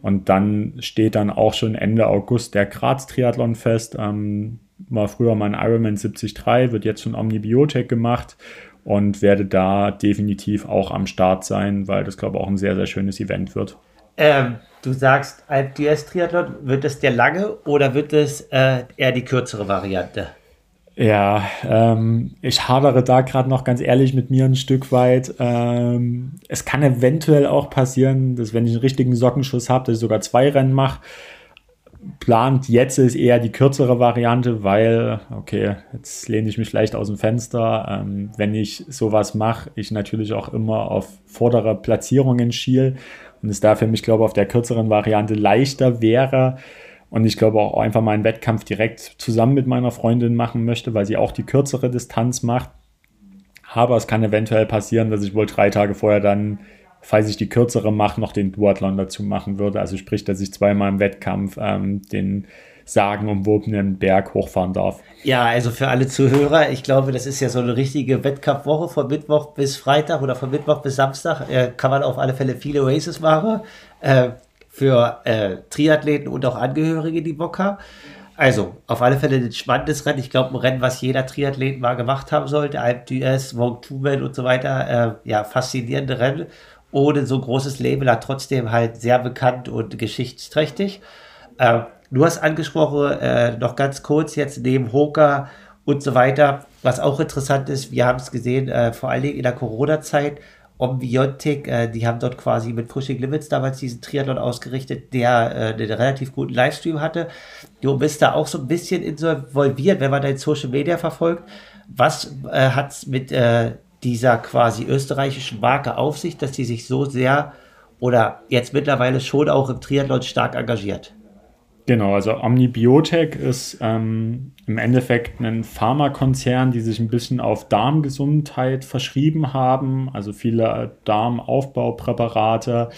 Und 0.00 0.30
dann 0.30 0.74
steht 0.78 1.14
dann 1.14 1.28
auch 1.28 1.52
schon 1.52 1.74
Ende 1.74 2.06
August 2.06 2.54
der 2.54 2.64
Graz 2.64 3.06
Triathlon 3.06 3.54
fest. 3.54 3.96
Ähm, 3.98 4.60
war 4.88 5.08
früher 5.08 5.34
mal 5.34 5.54
ein 5.54 5.68
Ironman 5.68 5.96
73, 5.96 6.34
wird 6.72 6.84
jetzt 6.84 7.02
schon 7.02 7.14
Omnibiotech 7.14 7.88
gemacht 7.88 8.36
und 8.84 9.22
werde 9.22 9.44
da 9.44 9.90
definitiv 9.90 10.66
auch 10.66 10.90
am 10.90 11.06
Start 11.06 11.44
sein, 11.44 11.88
weil 11.88 12.04
das, 12.04 12.16
glaube 12.16 12.38
ich, 12.38 12.42
auch 12.44 12.48
ein 12.48 12.56
sehr, 12.56 12.74
sehr 12.74 12.86
schönes 12.86 13.20
Event 13.20 13.54
wird. 13.54 13.76
Ähm, 14.16 14.56
du 14.82 14.92
sagst, 14.92 15.44
Alp 15.48 15.76
d'Huez 15.76 16.06
Triathlon, 16.06 16.54
wird 16.62 16.84
es 16.84 17.00
der 17.00 17.10
lange 17.10 17.56
oder 17.64 17.94
wird 17.94 18.12
es 18.12 18.42
äh, 18.50 18.84
eher 18.96 19.12
die 19.12 19.24
kürzere 19.24 19.68
Variante? 19.68 20.28
Ja, 20.96 21.48
ähm, 21.66 22.34
ich 22.42 22.68
hadere 22.68 23.02
da 23.02 23.22
gerade 23.22 23.48
noch 23.48 23.64
ganz 23.64 23.80
ehrlich 23.80 24.12
mit 24.12 24.30
mir 24.30 24.44
ein 24.44 24.56
Stück 24.56 24.92
weit. 24.92 25.34
Ähm, 25.38 26.32
es 26.48 26.64
kann 26.64 26.82
eventuell 26.82 27.46
auch 27.46 27.70
passieren, 27.70 28.36
dass 28.36 28.52
wenn 28.52 28.66
ich 28.66 28.72
einen 28.72 28.80
richtigen 28.80 29.14
Sockenschuss 29.14 29.70
habe, 29.70 29.86
dass 29.86 29.94
ich 29.94 30.00
sogar 30.00 30.20
zwei 30.20 30.50
Rennen 30.50 30.74
mache 30.74 31.00
plant 32.18 32.68
jetzt 32.68 32.98
ist 32.98 33.14
eher 33.14 33.38
die 33.38 33.52
kürzere 33.52 33.98
Variante, 33.98 34.62
weil, 34.62 35.20
okay, 35.30 35.76
jetzt 35.92 36.28
lehne 36.28 36.48
ich 36.48 36.58
mich 36.58 36.68
vielleicht 36.68 36.94
aus 36.94 37.08
dem 37.08 37.16
Fenster. 37.16 38.02
Ähm, 38.02 38.30
wenn 38.36 38.54
ich 38.54 38.84
sowas 38.88 39.34
mache, 39.34 39.70
ich 39.74 39.90
natürlich 39.90 40.32
auch 40.32 40.52
immer 40.52 40.90
auf 40.90 41.08
vordere 41.26 41.74
Platzierungen 41.74 42.52
schiel 42.52 42.96
und 43.42 43.48
es 43.48 43.60
da 43.60 43.74
für 43.76 43.86
mich, 43.86 44.02
glaube 44.02 44.22
ich, 44.22 44.26
auf 44.26 44.32
der 44.32 44.46
kürzeren 44.46 44.88
Variante 44.90 45.34
leichter 45.34 46.00
wäre. 46.00 46.56
Und 47.10 47.24
ich 47.24 47.36
glaube 47.36 47.60
auch 47.60 47.78
einfach 47.78 48.02
mal 48.02 48.12
einen 48.12 48.24
Wettkampf 48.24 48.64
direkt 48.64 49.00
zusammen 49.18 49.54
mit 49.54 49.66
meiner 49.66 49.90
Freundin 49.90 50.34
machen 50.34 50.64
möchte, 50.64 50.94
weil 50.94 51.06
sie 51.06 51.16
auch 51.16 51.32
die 51.32 51.42
kürzere 51.42 51.90
Distanz 51.90 52.42
macht. 52.42 52.70
Aber 53.72 53.96
es 53.96 54.06
kann 54.06 54.22
eventuell 54.22 54.66
passieren, 54.66 55.10
dass 55.10 55.22
ich 55.22 55.34
wohl 55.34 55.46
drei 55.46 55.70
Tage 55.70 55.94
vorher 55.94 56.20
dann, 56.20 56.60
falls 57.00 57.28
ich 57.28 57.36
die 57.36 57.48
kürzere 57.48 57.92
mache, 57.92 58.20
noch 58.20 58.32
den 58.32 58.52
Duathlon 58.52 58.96
dazu 58.96 59.22
machen 59.22 59.58
würde. 59.58 59.80
Also 59.80 59.96
sprich, 59.96 60.24
dass 60.24 60.40
ich 60.40 60.52
zweimal 60.52 60.88
im 60.88 61.00
Wettkampf 61.00 61.58
ähm, 61.60 62.02
den 62.02 62.46
sagenumwobenen 62.84 63.98
Berg 63.98 64.34
hochfahren 64.34 64.72
darf. 64.72 65.00
Ja, 65.22 65.44
also 65.44 65.70
für 65.70 65.88
alle 65.88 66.08
Zuhörer, 66.08 66.70
ich 66.70 66.82
glaube, 66.82 67.12
das 67.12 67.26
ist 67.26 67.40
ja 67.40 67.48
so 67.48 67.60
eine 67.60 67.76
richtige 67.76 68.24
Wettkampfwoche 68.24 68.88
von 68.92 69.06
Mittwoch 69.06 69.52
bis 69.52 69.76
Freitag 69.76 70.22
oder 70.22 70.34
von 70.34 70.50
Mittwoch 70.50 70.82
bis 70.82 70.96
Samstag. 70.96 71.48
Äh, 71.48 71.72
kann 71.76 71.90
man 71.90 72.02
auf 72.02 72.18
alle 72.18 72.34
Fälle 72.34 72.56
viele 72.56 72.84
Races 72.84 73.20
machen. 73.20 73.60
Äh, 74.00 74.30
für 74.70 75.20
äh, 75.24 75.56
Triathleten 75.68 76.28
und 76.28 76.46
auch 76.46 76.54
Angehörige, 76.54 77.22
die 77.22 77.32
Bock 77.32 77.58
haben. 77.58 77.78
Also, 78.36 78.76
auf 78.86 79.02
alle 79.02 79.18
Fälle 79.18 79.36
ein 79.36 79.52
spannendes 79.52 80.06
Rennen. 80.06 80.18
Ich 80.18 80.30
glaube, 80.30 80.50
ein 80.50 80.56
Rennen, 80.56 80.80
was 80.80 81.02
jeder 81.02 81.26
Triathlet 81.26 81.78
mal 81.78 81.94
gemacht 81.94 82.32
haben 82.32 82.48
sollte. 82.48 82.80
Alp 82.80 83.06
d'Huez, 83.06 83.54
Wong 83.56 83.82
Tumen 83.82 84.22
und 84.22 84.34
so 84.34 84.44
weiter. 84.44 85.18
Äh, 85.24 85.28
ja, 85.28 85.44
faszinierende 85.44 86.18
Rennen. 86.18 86.46
Ohne 86.92 87.26
so 87.26 87.40
großes 87.40 87.78
Label, 87.78 88.10
hat 88.10 88.24
trotzdem 88.24 88.70
halt 88.72 89.00
sehr 89.00 89.18
bekannt 89.18 89.68
und 89.68 89.98
geschichtsträchtig. 89.98 91.00
Äh, 91.58 91.80
du 92.10 92.24
hast 92.24 92.38
angesprochen, 92.38 93.18
äh, 93.20 93.56
noch 93.56 93.76
ganz 93.76 94.02
kurz 94.02 94.34
jetzt 94.34 94.62
neben 94.62 94.92
Hoka 94.92 95.48
und 95.84 96.02
so 96.02 96.14
weiter, 96.14 96.66
was 96.82 97.00
auch 97.00 97.20
interessant 97.20 97.68
ist, 97.68 97.90
wir 97.90 98.06
haben 98.06 98.18
es 98.18 98.30
gesehen, 98.30 98.68
äh, 98.68 98.92
vor 98.92 99.10
allen 99.10 99.22
Dingen 99.22 99.36
in 99.36 99.42
der 99.42 99.52
Corona-Zeit, 99.52 100.40
Ombiotic, 100.78 101.68
äh, 101.68 101.88
die 101.88 102.06
haben 102.06 102.18
dort 102.20 102.38
quasi 102.38 102.72
mit 102.72 102.88
Pushing 102.88 103.18
Limits 103.18 103.50
damals 103.50 103.78
diesen 103.78 104.00
Triathlon 104.00 104.38
ausgerichtet, 104.38 105.12
der 105.12 105.54
äh, 105.54 105.74
einen 105.74 105.92
relativ 105.92 106.32
guten 106.32 106.54
Livestream 106.54 107.00
hatte. 107.00 107.28
Du 107.82 107.98
bist 107.98 108.22
da 108.22 108.32
auch 108.32 108.46
so 108.46 108.58
ein 108.58 108.66
bisschen 108.66 109.02
involviert, 109.02 110.00
wenn 110.00 110.10
man 110.10 110.22
dein 110.22 110.38
Social 110.38 110.70
Media 110.70 110.96
verfolgt. 110.96 111.44
Was 111.88 112.34
äh, 112.50 112.70
hat 112.70 112.92
es 112.92 113.06
mit 113.06 113.30
äh, 113.30 113.72
dieser 114.02 114.38
quasi 114.38 114.84
österreichischen 114.84 115.60
Marke 115.60 115.96
auf 115.96 116.18
sich, 116.18 116.36
dass 116.36 116.52
die 116.52 116.64
sich 116.64 116.86
so 116.86 117.04
sehr 117.04 117.52
oder 117.98 118.42
jetzt 118.48 118.72
mittlerweile 118.72 119.20
schon 119.20 119.48
auch 119.48 119.68
im 119.68 119.80
Triathlon 119.80 120.22
stark 120.22 120.54
engagiert? 120.54 121.14
Genau, 121.86 122.14
also 122.14 122.36
Omnibiotech 122.40 123.34
ist 123.34 123.78
ähm, 123.80 124.52
im 124.66 124.78
Endeffekt 124.78 125.40
ein 125.40 125.64
Pharmakonzern, 125.64 126.70
die 126.70 126.80
sich 126.80 127.00
ein 127.00 127.08
bisschen 127.08 127.40
auf 127.40 127.68
Darmgesundheit 127.68 128.84
verschrieben 128.84 129.52
haben, 129.52 130.08
also 130.12 130.32
viele 130.32 130.96
Darmaufbaupräparate, 131.04 132.90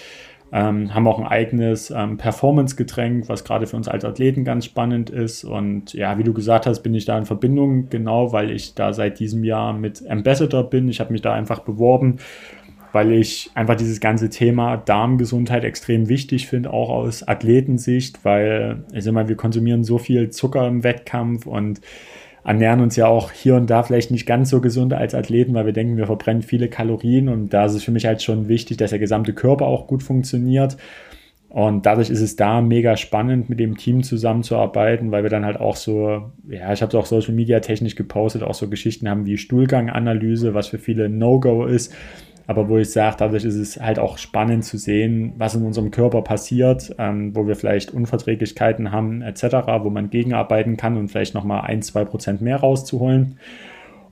ähm, 0.53 0.95
haben 0.95 1.07
auch 1.07 1.19
ein 1.19 1.27
eigenes 1.27 1.91
ähm, 1.91 2.19
Performance-Getränk, 2.19 3.29
was 3.29 3.45
gerade 3.45 3.67
für 3.67 3.77
uns 3.77 3.89
als 3.89 4.05
Athleten 4.05 4.45
ganz 4.45 4.67
spannend 4.67 5.09
ist. 5.09 5.45
Und 5.45 5.95
ja, 5.95 6.19
wie 6.19 6.25
du 6.25 6.35
gesagt 6.35 6.67
hast, 6.67 6.83
bin 6.83 6.95
ich 6.95 7.07
da 7.07 7.17
in 7.17 7.25
Verbindung, 7.25 7.89
genau, 7.89 8.33
weil 8.33 8.51
ich 8.51 8.75
da 8.75 8.93
seit 8.93 9.19
diesem 9.19 9.45
Jahr 9.45 9.73
mit 9.73 10.09
Ambassador 10.09 10.69
bin. 10.69 10.89
Ich 10.89 11.01
habe 11.01 11.13
mich 11.13 11.23
da 11.23 11.33
einfach 11.33 11.61
beworben 11.61 12.19
weil 12.93 13.13
ich 13.13 13.51
einfach 13.55 13.75
dieses 13.75 14.01
ganze 14.01 14.29
Thema 14.29 14.77
Darmgesundheit 14.77 15.65
extrem 15.65 16.09
wichtig 16.09 16.47
finde, 16.47 16.73
auch 16.73 16.91
aus 16.91 17.27
Athletensicht, 17.27 18.25
weil 18.25 18.85
ich 18.93 19.05
sag 19.05 19.15
mal, 19.15 19.29
wir 19.29 19.37
konsumieren 19.37 19.83
so 19.83 19.99
viel 19.99 20.29
Zucker 20.29 20.69
im 20.69 20.85
Wettkampf 20.85 21.47
und 21.47 21.81
ernähren 22.45 22.81
uns 22.81 22.97
ja 22.97 23.07
auch 23.07 23.31
hier 23.31 23.55
und 23.55 23.71
da 23.71 23.83
vielleicht 23.83 24.11
nicht 24.11 24.27
ganz 24.27 24.51
so 24.51 24.61
gesund 24.61 24.93
als 24.93 25.15
Athleten, 25.15 25.55
weil 25.55 25.67
wir 25.67 25.73
denken, 25.73 25.97
wir 25.97 26.07
verbrennen 26.07 26.43
viele 26.43 26.69
Kalorien 26.69 27.29
und 27.29 27.51
da 27.51 27.67
ist 27.67 27.75
es 27.75 27.85
für 27.85 27.93
mich 27.93 28.07
halt 28.07 28.23
schon 28.23 28.49
wichtig, 28.49 28.77
dass 28.77 28.91
der 28.91 28.99
gesamte 28.99 29.33
Körper 29.33 29.67
auch 29.67 29.87
gut 29.87 30.03
funktioniert. 30.03 30.77
Und 31.49 31.85
dadurch 31.85 32.09
ist 32.09 32.23
es 32.23 32.35
da 32.35 32.63
mega 32.63 32.97
spannend, 32.97 33.51
mit 33.51 33.61
dem 33.61 33.77
Team 33.77 34.03
zusammenzuarbeiten, 34.03 35.11
weil 35.11 35.23
wir 35.23 35.29
dann 35.29 35.45
halt 35.45 35.61
auch 35.61 35.77
so, 35.77 36.33
ja, 36.49 36.73
ich 36.73 36.81
habe 36.81 36.89
es 36.89 36.95
auch 36.95 37.05
Social 37.05 37.35
Media 37.35 37.61
technisch 37.61 37.95
gepostet, 37.95 38.43
auch 38.43 38.55
so 38.55 38.69
Geschichten 38.71 39.07
haben 39.07 39.27
wie 39.27 39.37
Stuhlganganalyse, 39.37 40.55
was 40.55 40.69
für 40.69 40.79
viele 40.79 41.11
No-Go 41.11 41.67
ist 41.67 41.95
aber 42.47 42.69
wo 42.69 42.79
ich 42.79 42.91
sage, 42.91 43.17
dadurch 43.19 43.45
ist 43.45 43.55
es 43.55 43.81
halt 43.81 43.99
auch 43.99 44.19
spannend 44.19 44.65
zu 44.65 44.79
sehen, 44.79 45.33
was 45.37 45.55
in 45.55 45.65
unserem 45.65 45.91
Körper 45.91 46.23
passiert, 46.23 46.95
ähm, 46.99 47.35
wo 47.35 47.47
wir 47.47 47.57
vielleicht 47.57 47.93
Unverträglichkeiten 47.93 48.91
haben 48.93 49.23
etc., 49.23 49.45
wo 49.83 49.91
man 49.91 50.11
gegenarbeiten 50.11 50.77
kann 50.77 50.97
und 50.97 51.09
vielleicht 51.09 51.35
nochmal 51.35 51.63
ein, 51.63 51.83
zwei 51.83 52.05
Prozent 52.05 52.41
mehr 52.41 52.57
rauszuholen. 52.59 53.39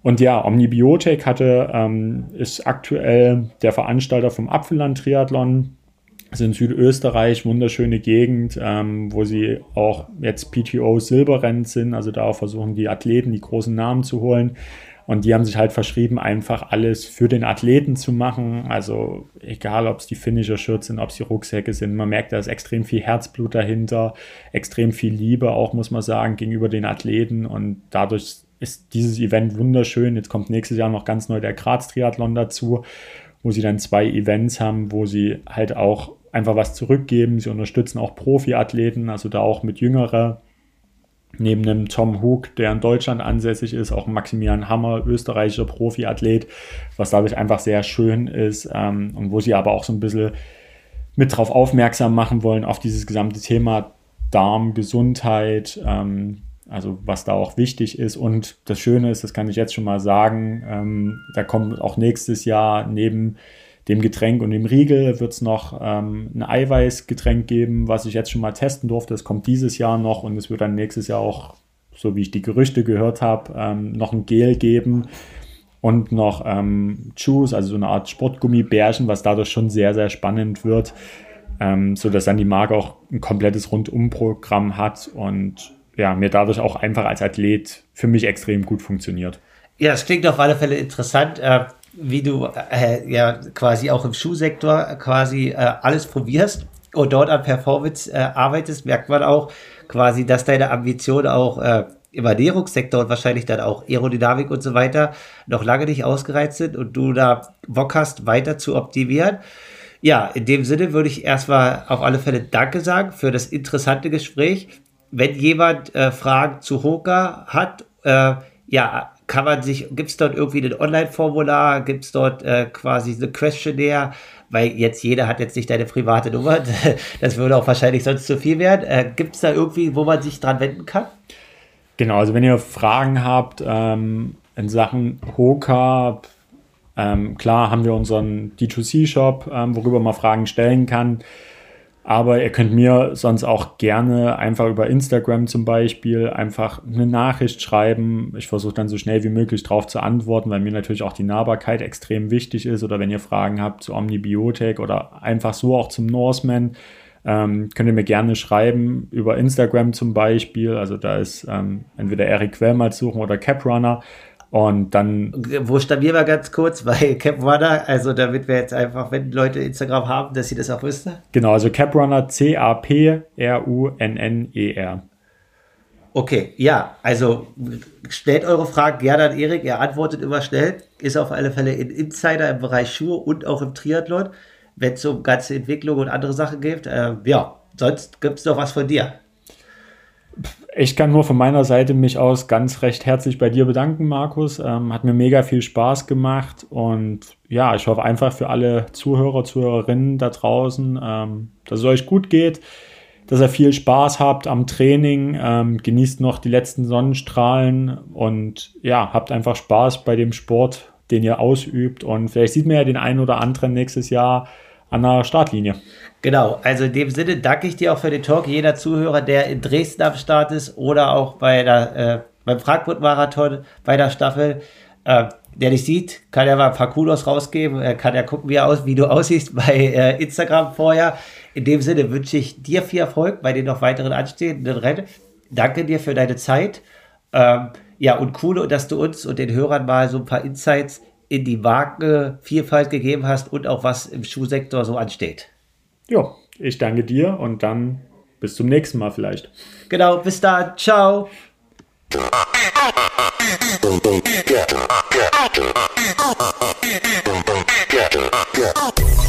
Und 0.03 0.21
ja, 0.21 0.43
Omnibiotech 0.45 1.27
hatte, 1.27 1.71
ähm, 1.73 2.27
ist 2.37 2.67
aktuell 2.67 3.51
der 3.63 3.73
Veranstalter 3.73 4.31
vom 4.31 4.49
Apfelland-Triathlon. 4.49 5.77
Ist 6.31 6.41
in 6.41 6.53
Südösterreich, 6.53 7.45
wunderschöne 7.45 7.99
Gegend, 7.99 8.59
ähm, 8.63 9.13
wo 9.13 9.25
sie 9.25 9.59
auch 9.75 10.09
jetzt 10.21 10.53
PTO 10.53 11.01
Silberrennen 11.01 11.65
sind. 11.65 11.93
Also 11.93 12.13
da 12.13 12.33
versuchen 12.33 12.77
die 12.77 12.89
Athleten 12.89 13.33
die 13.33 13.41
großen 13.41 13.75
Namen 13.75 14.05
zu 14.05 14.21
holen. 14.21 14.53
Und 15.11 15.25
die 15.25 15.35
haben 15.35 15.45
sich 15.45 15.57
halt 15.57 15.73
verschrieben, 15.73 16.21
einfach 16.21 16.71
alles 16.71 17.05
für 17.05 17.27
den 17.27 17.43
Athleten 17.43 17.97
zu 17.97 18.13
machen. 18.13 18.67
Also 18.69 19.29
egal, 19.41 19.89
ob 19.89 19.99
es 19.99 20.07
die 20.07 20.15
Finisher-Shirts 20.15 20.87
sind, 20.87 21.01
ob 21.01 21.09
es 21.09 21.17
die 21.17 21.25
Rucksäcke 21.25 21.75
sind. 21.75 21.97
Man 21.97 22.11
merkt, 22.11 22.31
da 22.31 22.39
ist 22.39 22.47
extrem 22.47 22.85
viel 22.85 23.01
Herzblut 23.01 23.57
dahinter, 23.57 24.15
extrem 24.53 24.93
viel 24.93 25.13
Liebe 25.13 25.51
auch, 25.51 25.73
muss 25.73 25.91
man 25.91 26.03
sagen, 26.03 26.37
gegenüber 26.37 26.69
den 26.69 26.85
Athleten. 26.85 27.45
Und 27.45 27.83
dadurch 27.91 28.43
ist 28.61 28.95
dieses 28.95 29.19
Event 29.19 29.59
wunderschön. 29.59 30.15
Jetzt 30.15 30.29
kommt 30.29 30.49
nächstes 30.49 30.79
Jahr 30.79 30.91
noch 30.91 31.05
ganz 31.05 31.29
neu 31.29 31.41
der 31.41 31.55
Graz-Triathlon 31.55 32.37
dazu, 32.37 32.85
wo 33.43 33.51
sie 33.51 33.63
dann 33.63 33.81
zwei 33.81 34.07
Events 34.07 34.61
haben, 34.61 34.93
wo 34.93 35.07
sie 35.07 35.39
halt 35.45 35.77
auch 35.77 36.13
einfach 36.31 36.55
was 36.55 36.75
zurückgeben. 36.75 37.41
Sie 37.41 37.51
unterstützen 37.51 37.99
auch 37.99 38.15
Profiathleten, 38.15 39.11
also 39.11 39.29
da 39.29 39.41
auch 39.41 39.65
mit 39.65 39.81
jüngerer 39.81 40.41
neben 41.41 41.63
einem 41.63 41.89
Tom 41.89 42.21
Hook, 42.23 42.55
der 42.57 42.71
in 42.71 42.81
Deutschland 42.81 43.21
ansässig 43.21 43.73
ist, 43.73 43.93
auch 43.93 44.07
Maximilian 44.07 44.69
Hammer, 44.69 45.07
österreichischer 45.07 45.65
Profiathlet, 45.65 46.47
was 46.97 47.11
dadurch 47.11 47.37
einfach 47.37 47.59
sehr 47.59 47.83
schön 47.83 48.27
ist 48.27 48.69
ähm, 48.73 49.13
und 49.17 49.31
wo 49.33 49.41
sie 49.41 49.55
aber 49.55 49.73
auch 49.73 49.85
so 49.85 49.93
ein 49.93 50.01
bisschen 50.01 50.33
mit 51.17 51.37
drauf 51.37 51.51
aufmerksam 51.51 52.15
machen 52.15 52.43
wollen 52.43 52.65
auf 52.65 52.79
dieses 52.79 53.07
gesamte 53.07 53.41
Thema 53.41 53.95
Darm, 54.31 54.75
Gesundheit, 54.75 55.81
ähm, 55.85 56.43
also 56.69 56.99
was 57.05 57.25
da 57.25 57.33
auch 57.33 57.57
wichtig 57.57 57.99
ist. 57.99 58.17
Und 58.17 58.59
das 58.69 58.79
Schöne 58.79 59.11
ist, 59.11 59.25
das 59.25 59.33
kann 59.33 59.49
ich 59.49 59.57
jetzt 59.57 59.75
schon 59.75 59.85
mal 59.85 59.99
sagen, 59.99 60.63
ähm, 60.69 61.21
da 61.35 61.43
kommt 61.43 61.81
auch 61.81 61.97
nächstes 61.97 62.45
Jahr 62.45 62.87
neben 62.87 63.37
dem 63.91 64.01
Getränk 64.01 64.41
und 64.41 64.53
dem 64.53 64.67
Riegel 64.67 65.19
wird 65.19 65.33
es 65.33 65.43
noch 65.43 65.81
ähm, 65.83 66.31
ein 66.35 66.43
Eiweißgetränk 66.45 67.49
geben, 67.49 67.89
was 67.89 68.07
ich 68.07 68.15
jetzt 68.15 68.31
schon 68.31 68.41
mal 68.41 68.53
testen 68.53 68.89
durfte. 68.89 69.13
Das 69.13 69.25
kommt 69.25 69.49
dieses 69.49 69.79
Jahr 69.79 69.99
noch 69.99 70.23
und 70.23 70.37
es 70.37 70.49
wird 70.49 70.61
dann 70.61 70.77
nächstes 70.77 71.09
Jahr 71.09 71.19
auch, 71.19 71.57
so 71.95 72.15
wie 72.15 72.23
ich 72.23 72.31
die 72.31 72.41
Gerüchte 72.41 72.85
gehört 72.85 73.21
habe, 73.21 73.53
ähm, 73.57 73.93
noch 73.93 74.13
ein 74.13 74.27
Gel 74.27 74.55
geben 74.55 75.09
und 75.81 76.13
noch 76.13 76.45
ähm, 76.47 77.13
Juice, 77.17 77.53
also 77.53 77.71
so 77.71 77.75
eine 77.75 77.89
Art 77.89 78.09
Sportgummibärchen, 78.09 79.09
was 79.09 79.23
dadurch 79.23 79.51
schon 79.51 79.71
sehr, 79.71 79.93
sehr 79.93 80.09
spannend 80.09 80.65
wird, 80.65 80.95
ähm, 81.59 81.97
sodass 81.97 82.27
dann 82.27 82.37
die 82.37 82.45
Marke 82.45 82.77
auch 82.77 82.97
ein 83.11 83.21
komplettes 83.21 83.73
Rundumprogramm 83.73 84.77
hat 84.77 85.11
und 85.13 85.73
ja, 85.97 86.15
mir 86.15 86.31
dadurch 86.31 86.61
auch 86.61 86.77
einfach 86.77 87.07
als 87.07 87.23
Athlet 87.23 87.83
für 87.93 88.07
mich 88.07 88.25
extrem 88.25 88.65
gut 88.65 88.83
funktioniert. 88.83 89.41
Ja, 89.79 89.95
es 89.95 90.07
klingt 90.07 90.27
auf 90.27 90.39
alle 90.39 90.55
Fälle 90.55 90.77
interessant. 90.77 91.41
Äh, 91.41 91.65
wie 91.93 92.23
du 92.23 92.49
äh, 92.71 93.11
ja 93.11 93.33
quasi 93.55 93.91
auch 93.91 94.05
im 94.05 94.15
Schuhsektor 94.15 94.85
quasi 94.99 95.49
äh, 95.49 95.55
alles 95.57 96.07
probierst 96.07 96.67
und 96.95 97.13
dort 97.13 97.31
an 97.31 97.43
Performance 97.43 98.13
äh, 98.13 98.19
arbeitest, 98.19 98.87
merkt 98.87 99.09
man 99.09 99.23
auch 99.23 99.53
quasi, 99.89 100.27
dass 100.27 100.45
deine 100.45 100.71
Ambitionen 100.71 101.27
auch 101.27 101.59
äh, 101.59 101.85
im 102.13 102.27
Ernährungssektor 102.27 103.01
und 103.01 103.09
wahrscheinlich 103.09 103.47
dann 103.47 103.61
auch 103.61 103.89
Aerodynamik 103.89 104.51
und 104.51 104.63
so 104.63 104.75
weiter 104.75 105.13
noch 105.47 105.65
lange 105.65 105.87
nicht 105.87 106.05
ausgereizt 106.05 106.59
sind 106.59 106.77
und 106.77 106.93
du 106.97 107.13
da 107.13 107.55
Bock 107.69 107.95
hast, 107.95 108.27
weiter 108.27 108.59
zu 108.59 108.77
optimieren. 108.77 109.39
Ja, 110.01 110.27
in 110.33 110.45
dem 110.45 110.65
Sinne 110.65 110.93
würde 110.93 111.09
ich 111.09 111.25
erstmal 111.25 111.85
auf 111.89 112.01
alle 112.01 112.19
Fälle 112.19 112.41
Danke 112.41 112.81
sagen 112.81 113.13
für 113.13 113.31
das 113.31 113.47
interessante 113.47 114.11
Gespräch. 114.11 114.69
Wenn 115.11 115.35
jemand 115.35 115.95
äh, 115.95 116.11
Fragen 116.11 116.63
zu 116.63 116.83
Hoka 116.83 117.45
hat, 117.47 117.85
äh, 118.03 118.35
ja, 118.67 119.13
kann 119.31 119.45
man 119.45 119.63
sich, 119.63 119.87
gibt 119.93 120.11
es 120.11 120.17
dort 120.17 120.35
irgendwie 120.35 120.61
ein 120.61 120.81
Online-Formular, 120.81 121.83
gibt 121.83 122.03
es 122.05 122.11
dort 122.11 122.43
äh, 122.43 122.67
quasi 122.67 123.15
eine 123.15 123.31
Questionnaire, 123.31 124.13
weil 124.51 124.73
jetzt 124.73 125.05
jeder 125.05 125.29
hat 125.29 125.39
jetzt 125.39 125.55
nicht 125.55 125.71
deine 125.71 125.85
private 125.85 126.33
Nummer, 126.33 126.59
das 127.21 127.37
würde 127.37 127.57
auch 127.57 127.65
wahrscheinlich 127.65 128.03
sonst 128.03 128.27
zu 128.27 128.37
viel 128.37 128.59
werden. 128.59 128.85
Äh, 128.89 129.13
gibt 129.15 129.37
es 129.37 129.43
da 129.43 129.53
irgendwie, 129.53 129.95
wo 129.95 130.03
man 130.03 130.21
sich 130.21 130.41
dran 130.41 130.59
wenden 130.59 130.85
kann? 130.85 131.07
Genau, 131.97 132.19
also 132.19 132.35
wenn 132.35 132.43
ihr 132.43 132.59
Fragen 132.59 133.23
habt 133.23 133.63
ähm, 133.65 134.35
in 134.57 134.69
Sachen 134.69 135.21
Hoka, 135.37 136.23
ähm, 136.97 137.39
klar 137.39 137.71
haben 137.71 137.85
wir 137.85 137.95
unseren 137.95 138.51
D2C-Shop, 138.59 139.49
ähm, 139.53 139.77
worüber 139.77 140.01
man 140.01 140.13
Fragen 140.13 140.49
stellen 140.49 140.87
kann. 140.87 141.21
Aber 142.03 142.43
ihr 142.43 142.51
könnt 142.51 142.73
mir 142.73 143.11
sonst 143.15 143.45
auch 143.45 143.77
gerne 143.77 144.39
einfach 144.39 144.67
über 144.67 144.89
Instagram 144.89 145.47
zum 145.47 145.65
Beispiel 145.65 146.31
einfach 146.31 146.83
eine 146.85 147.07
Nachricht 147.07 147.61
schreiben. 147.61 148.33
Ich 148.37 148.49
versuche 148.49 148.73
dann 148.73 148.89
so 148.89 148.97
schnell 148.97 149.23
wie 149.23 149.29
möglich 149.29 149.63
darauf 149.63 149.87
zu 149.87 150.01
antworten, 150.01 150.49
weil 150.49 150.61
mir 150.61 150.73
natürlich 150.73 151.03
auch 151.03 151.13
die 151.13 151.25
Nahbarkeit 151.25 151.83
extrem 151.83 152.31
wichtig 152.31 152.65
ist. 152.65 152.83
Oder 152.83 152.99
wenn 152.99 153.11
ihr 153.11 153.21
Fragen 153.21 153.61
habt 153.61 153.83
zu 153.83 153.95
Omnibiotik 153.95 154.81
oder 154.81 155.23
einfach 155.23 155.53
so 155.53 155.77
auch 155.77 155.89
zum 155.89 156.07
Norseman, 156.07 156.73
ähm, 157.25 157.69
könnt 157.75 157.87
ihr 157.87 157.93
mir 157.93 158.05
gerne 158.05 158.35
schreiben 158.35 159.09
über 159.11 159.37
Instagram 159.37 159.93
zum 159.93 160.15
Beispiel. 160.15 160.77
Also 160.77 160.97
da 160.97 161.19
ist 161.19 161.47
ähm, 161.51 161.85
entweder 161.99 162.25
Eric 162.25 162.53
Quellmalz 162.53 162.97
suchen 162.97 163.21
oder 163.21 163.37
Caprunner. 163.37 164.01
Und 164.51 164.91
dann. 164.91 165.33
Wo 165.61 165.79
stabieren 165.79 166.17
wir 166.17 166.25
ganz 166.25 166.51
kurz? 166.51 166.83
Bei 166.87 167.15
Caprunner, 167.15 167.89
also 167.89 168.13
damit 168.13 168.49
wir 168.49 168.57
jetzt 168.57 168.75
einfach, 168.75 169.13
wenn 169.13 169.31
Leute 169.31 169.61
Instagram 169.61 170.09
haben, 170.09 170.35
dass 170.35 170.49
sie 170.49 170.57
das 170.57 170.69
auch 170.71 170.83
wüssten. 170.83 171.13
Genau, 171.33 171.53
also 171.53 171.71
Caprunner 171.71 172.27
C-A-P-R-U-N-N-E-R. 172.29 173.23
Okay, 176.13 176.55
ja, 176.57 176.97
also 177.05 177.47
stellt 178.09 178.45
eure 178.45 178.67
Fragen 178.67 178.99
gerne 178.99 179.31
an 179.31 179.39
Erik, 179.39 179.65
er 179.65 179.79
antwortet 179.81 180.21
immer 180.23 180.43
schnell, 180.43 180.79
ist 180.99 181.17
auf 181.17 181.31
alle 181.31 181.53
Fälle 181.53 181.71
ein 181.71 181.89
Insider 181.89 182.51
im 182.51 182.59
Bereich 182.59 182.93
Schuhe 182.93 183.15
und 183.15 183.47
auch 183.47 183.63
im 183.63 183.75
Triathlon, 183.75 184.31
wenn 184.75 184.95
es 184.95 185.05
um 185.05 185.23
ganze 185.23 185.55
Entwicklung 185.55 185.99
und 185.99 186.09
andere 186.09 186.33
Sachen 186.33 186.61
geht. 186.61 186.89
Äh, 186.89 187.15
ja, 187.25 187.61
sonst 187.77 188.21
gibt 188.21 188.41
es 188.41 188.45
noch 188.45 188.57
was 188.57 188.73
von 188.73 188.89
dir 188.89 189.21
ich 190.77 190.95
kann 190.95 191.11
nur 191.11 191.25
von 191.25 191.37
meiner 191.37 191.65
Seite 191.65 191.95
mich 191.95 192.17
aus 192.17 192.47
ganz 192.47 192.83
recht 192.83 193.05
herzlich 193.05 193.39
bei 193.39 193.51
dir 193.51 193.65
bedanken, 193.65 194.07
Markus. 194.07 194.59
Ähm, 194.59 194.93
hat 194.93 195.05
mir 195.05 195.13
mega 195.13 195.43
viel 195.43 195.63
Spaß 195.63 196.07
gemacht 196.07 196.67
und 196.71 197.37
ja, 197.49 197.75
ich 197.75 197.87
hoffe 197.87 198.03
einfach 198.03 198.33
für 198.33 198.49
alle 198.49 198.87
Zuhörer, 198.93 199.45
Zuhörerinnen 199.45 200.19
da 200.19 200.31
draußen, 200.31 200.99
ähm, 201.03 201.51
dass 201.65 201.81
es 201.81 201.85
euch 201.85 202.07
gut 202.07 202.31
geht, 202.31 202.61
dass 203.27 203.41
ihr 203.41 203.49
viel 203.49 203.73
Spaß 203.73 204.21
habt 204.21 204.47
am 204.47 204.67
Training, 204.67 205.37
ähm, 205.41 205.79
genießt 205.79 206.21
noch 206.21 206.39
die 206.39 206.49
letzten 206.49 206.85
Sonnenstrahlen 206.85 207.99
und 208.13 208.73
ja, 208.83 209.11
habt 209.13 209.33
einfach 209.33 209.57
Spaß 209.57 210.05
bei 210.05 210.15
dem 210.15 210.33
Sport, 210.33 210.93
den 211.11 211.25
ihr 211.25 211.41
ausübt 211.41 212.05
und 212.05 212.29
vielleicht 212.29 212.53
sieht 212.53 212.67
man 212.67 212.77
ja 212.77 212.85
den 212.85 212.97
einen 212.97 213.19
oder 213.19 213.41
anderen 213.41 213.73
nächstes 213.73 214.11
Jahr 214.11 214.47
an 214.89 215.03
der 215.03 215.25
Startlinie. 215.25 215.77
Genau, 216.23 216.61
also 216.63 216.85
in 216.85 216.93
dem 216.93 217.11
Sinne 217.11 217.39
danke 217.39 217.67
ich 217.67 217.77
dir 217.77 217.93
auch 217.93 217.99
für 217.99 218.11
den 218.11 218.23
Talk. 218.23 218.47
Jeder 218.47 218.75
Zuhörer, 218.75 219.23
der 219.23 219.47
in 219.47 219.63
Dresden 219.63 220.03
am 220.03 220.15
Start 220.17 220.53
ist 220.53 220.77
oder 220.77 221.13
auch 221.13 221.35
bei 221.37 221.63
der, 221.63 221.97
äh, 221.97 222.21
beim 222.45 222.61
Frankfurt-Marathon 222.61 223.65
bei 223.85 223.97
der 223.97 224.11
Staffel, 224.11 224.61
äh, 225.05 225.25
der 225.55 225.71
dich 225.71 225.85
sieht, 225.85 226.21
kann 226.31 226.47
ja 226.47 226.57
mal 226.57 226.69
ein 226.69 226.77
paar 226.77 226.91
Kudos 226.91 227.27
rausgeben, 227.27 227.81
er 227.81 227.95
kann 227.95 228.15
ja 228.15 228.23
gucken, 228.23 228.51
wie, 228.51 228.57
er 228.57 228.67
aus, 228.67 228.85
wie 228.85 228.95
du 228.95 229.07
aussiehst 229.11 229.55
bei 229.55 229.73
äh, 229.73 230.23
Instagram 230.23 230.75
vorher. 230.75 231.17
In 231.55 231.65
dem 231.65 231.81
Sinne 231.81 232.11
wünsche 232.11 232.37
ich 232.37 232.63
dir 232.63 232.83
viel 232.83 233.01
Erfolg 233.01 233.41
bei 233.41 233.53
den 233.53 233.65
noch 233.65 233.81
weiteren 233.81 234.13
anstehenden 234.13 234.77
Rennen. 234.77 235.07
Danke 235.51 235.85
dir 235.85 236.01
für 236.01 236.15
deine 236.15 236.37
Zeit. 236.37 236.83
Ähm, 237.33 237.71
ja, 237.99 238.17
und 238.17 238.43
cool, 238.43 238.69
dass 238.69 238.89
du 238.89 239.03
uns 239.03 239.25
und 239.25 239.39
den 239.39 239.53
Hörern 239.53 239.87
mal 239.87 240.09
so 240.09 240.19
ein 240.19 240.25
paar 240.27 240.45
Insights 240.45 241.01
in 241.29 241.45
die 241.45 241.57
Markenvielfalt 241.57 242.91
gegeben 242.91 243.27
hast 243.27 243.53
und 243.53 243.67
auch 243.67 243.85
was 243.85 244.07
im 244.07 244.25
Schuhsektor 244.25 244.85
so 244.85 244.97
ansteht. 244.97 245.49
Ja, 246.11 246.35
ich 246.59 246.77
danke 246.77 247.05
dir 247.05 247.39
und 247.39 247.63
dann 247.63 248.01
bis 248.41 248.57
zum 248.57 248.67
nächsten 248.67 248.99
Mal 248.99 249.13
vielleicht. 249.13 249.51
Genau, 249.89 250.19
bis 250.19 250.41
dann. 250.41 250.77
Ciao. 250.77 251.31
Get 258.53 259.20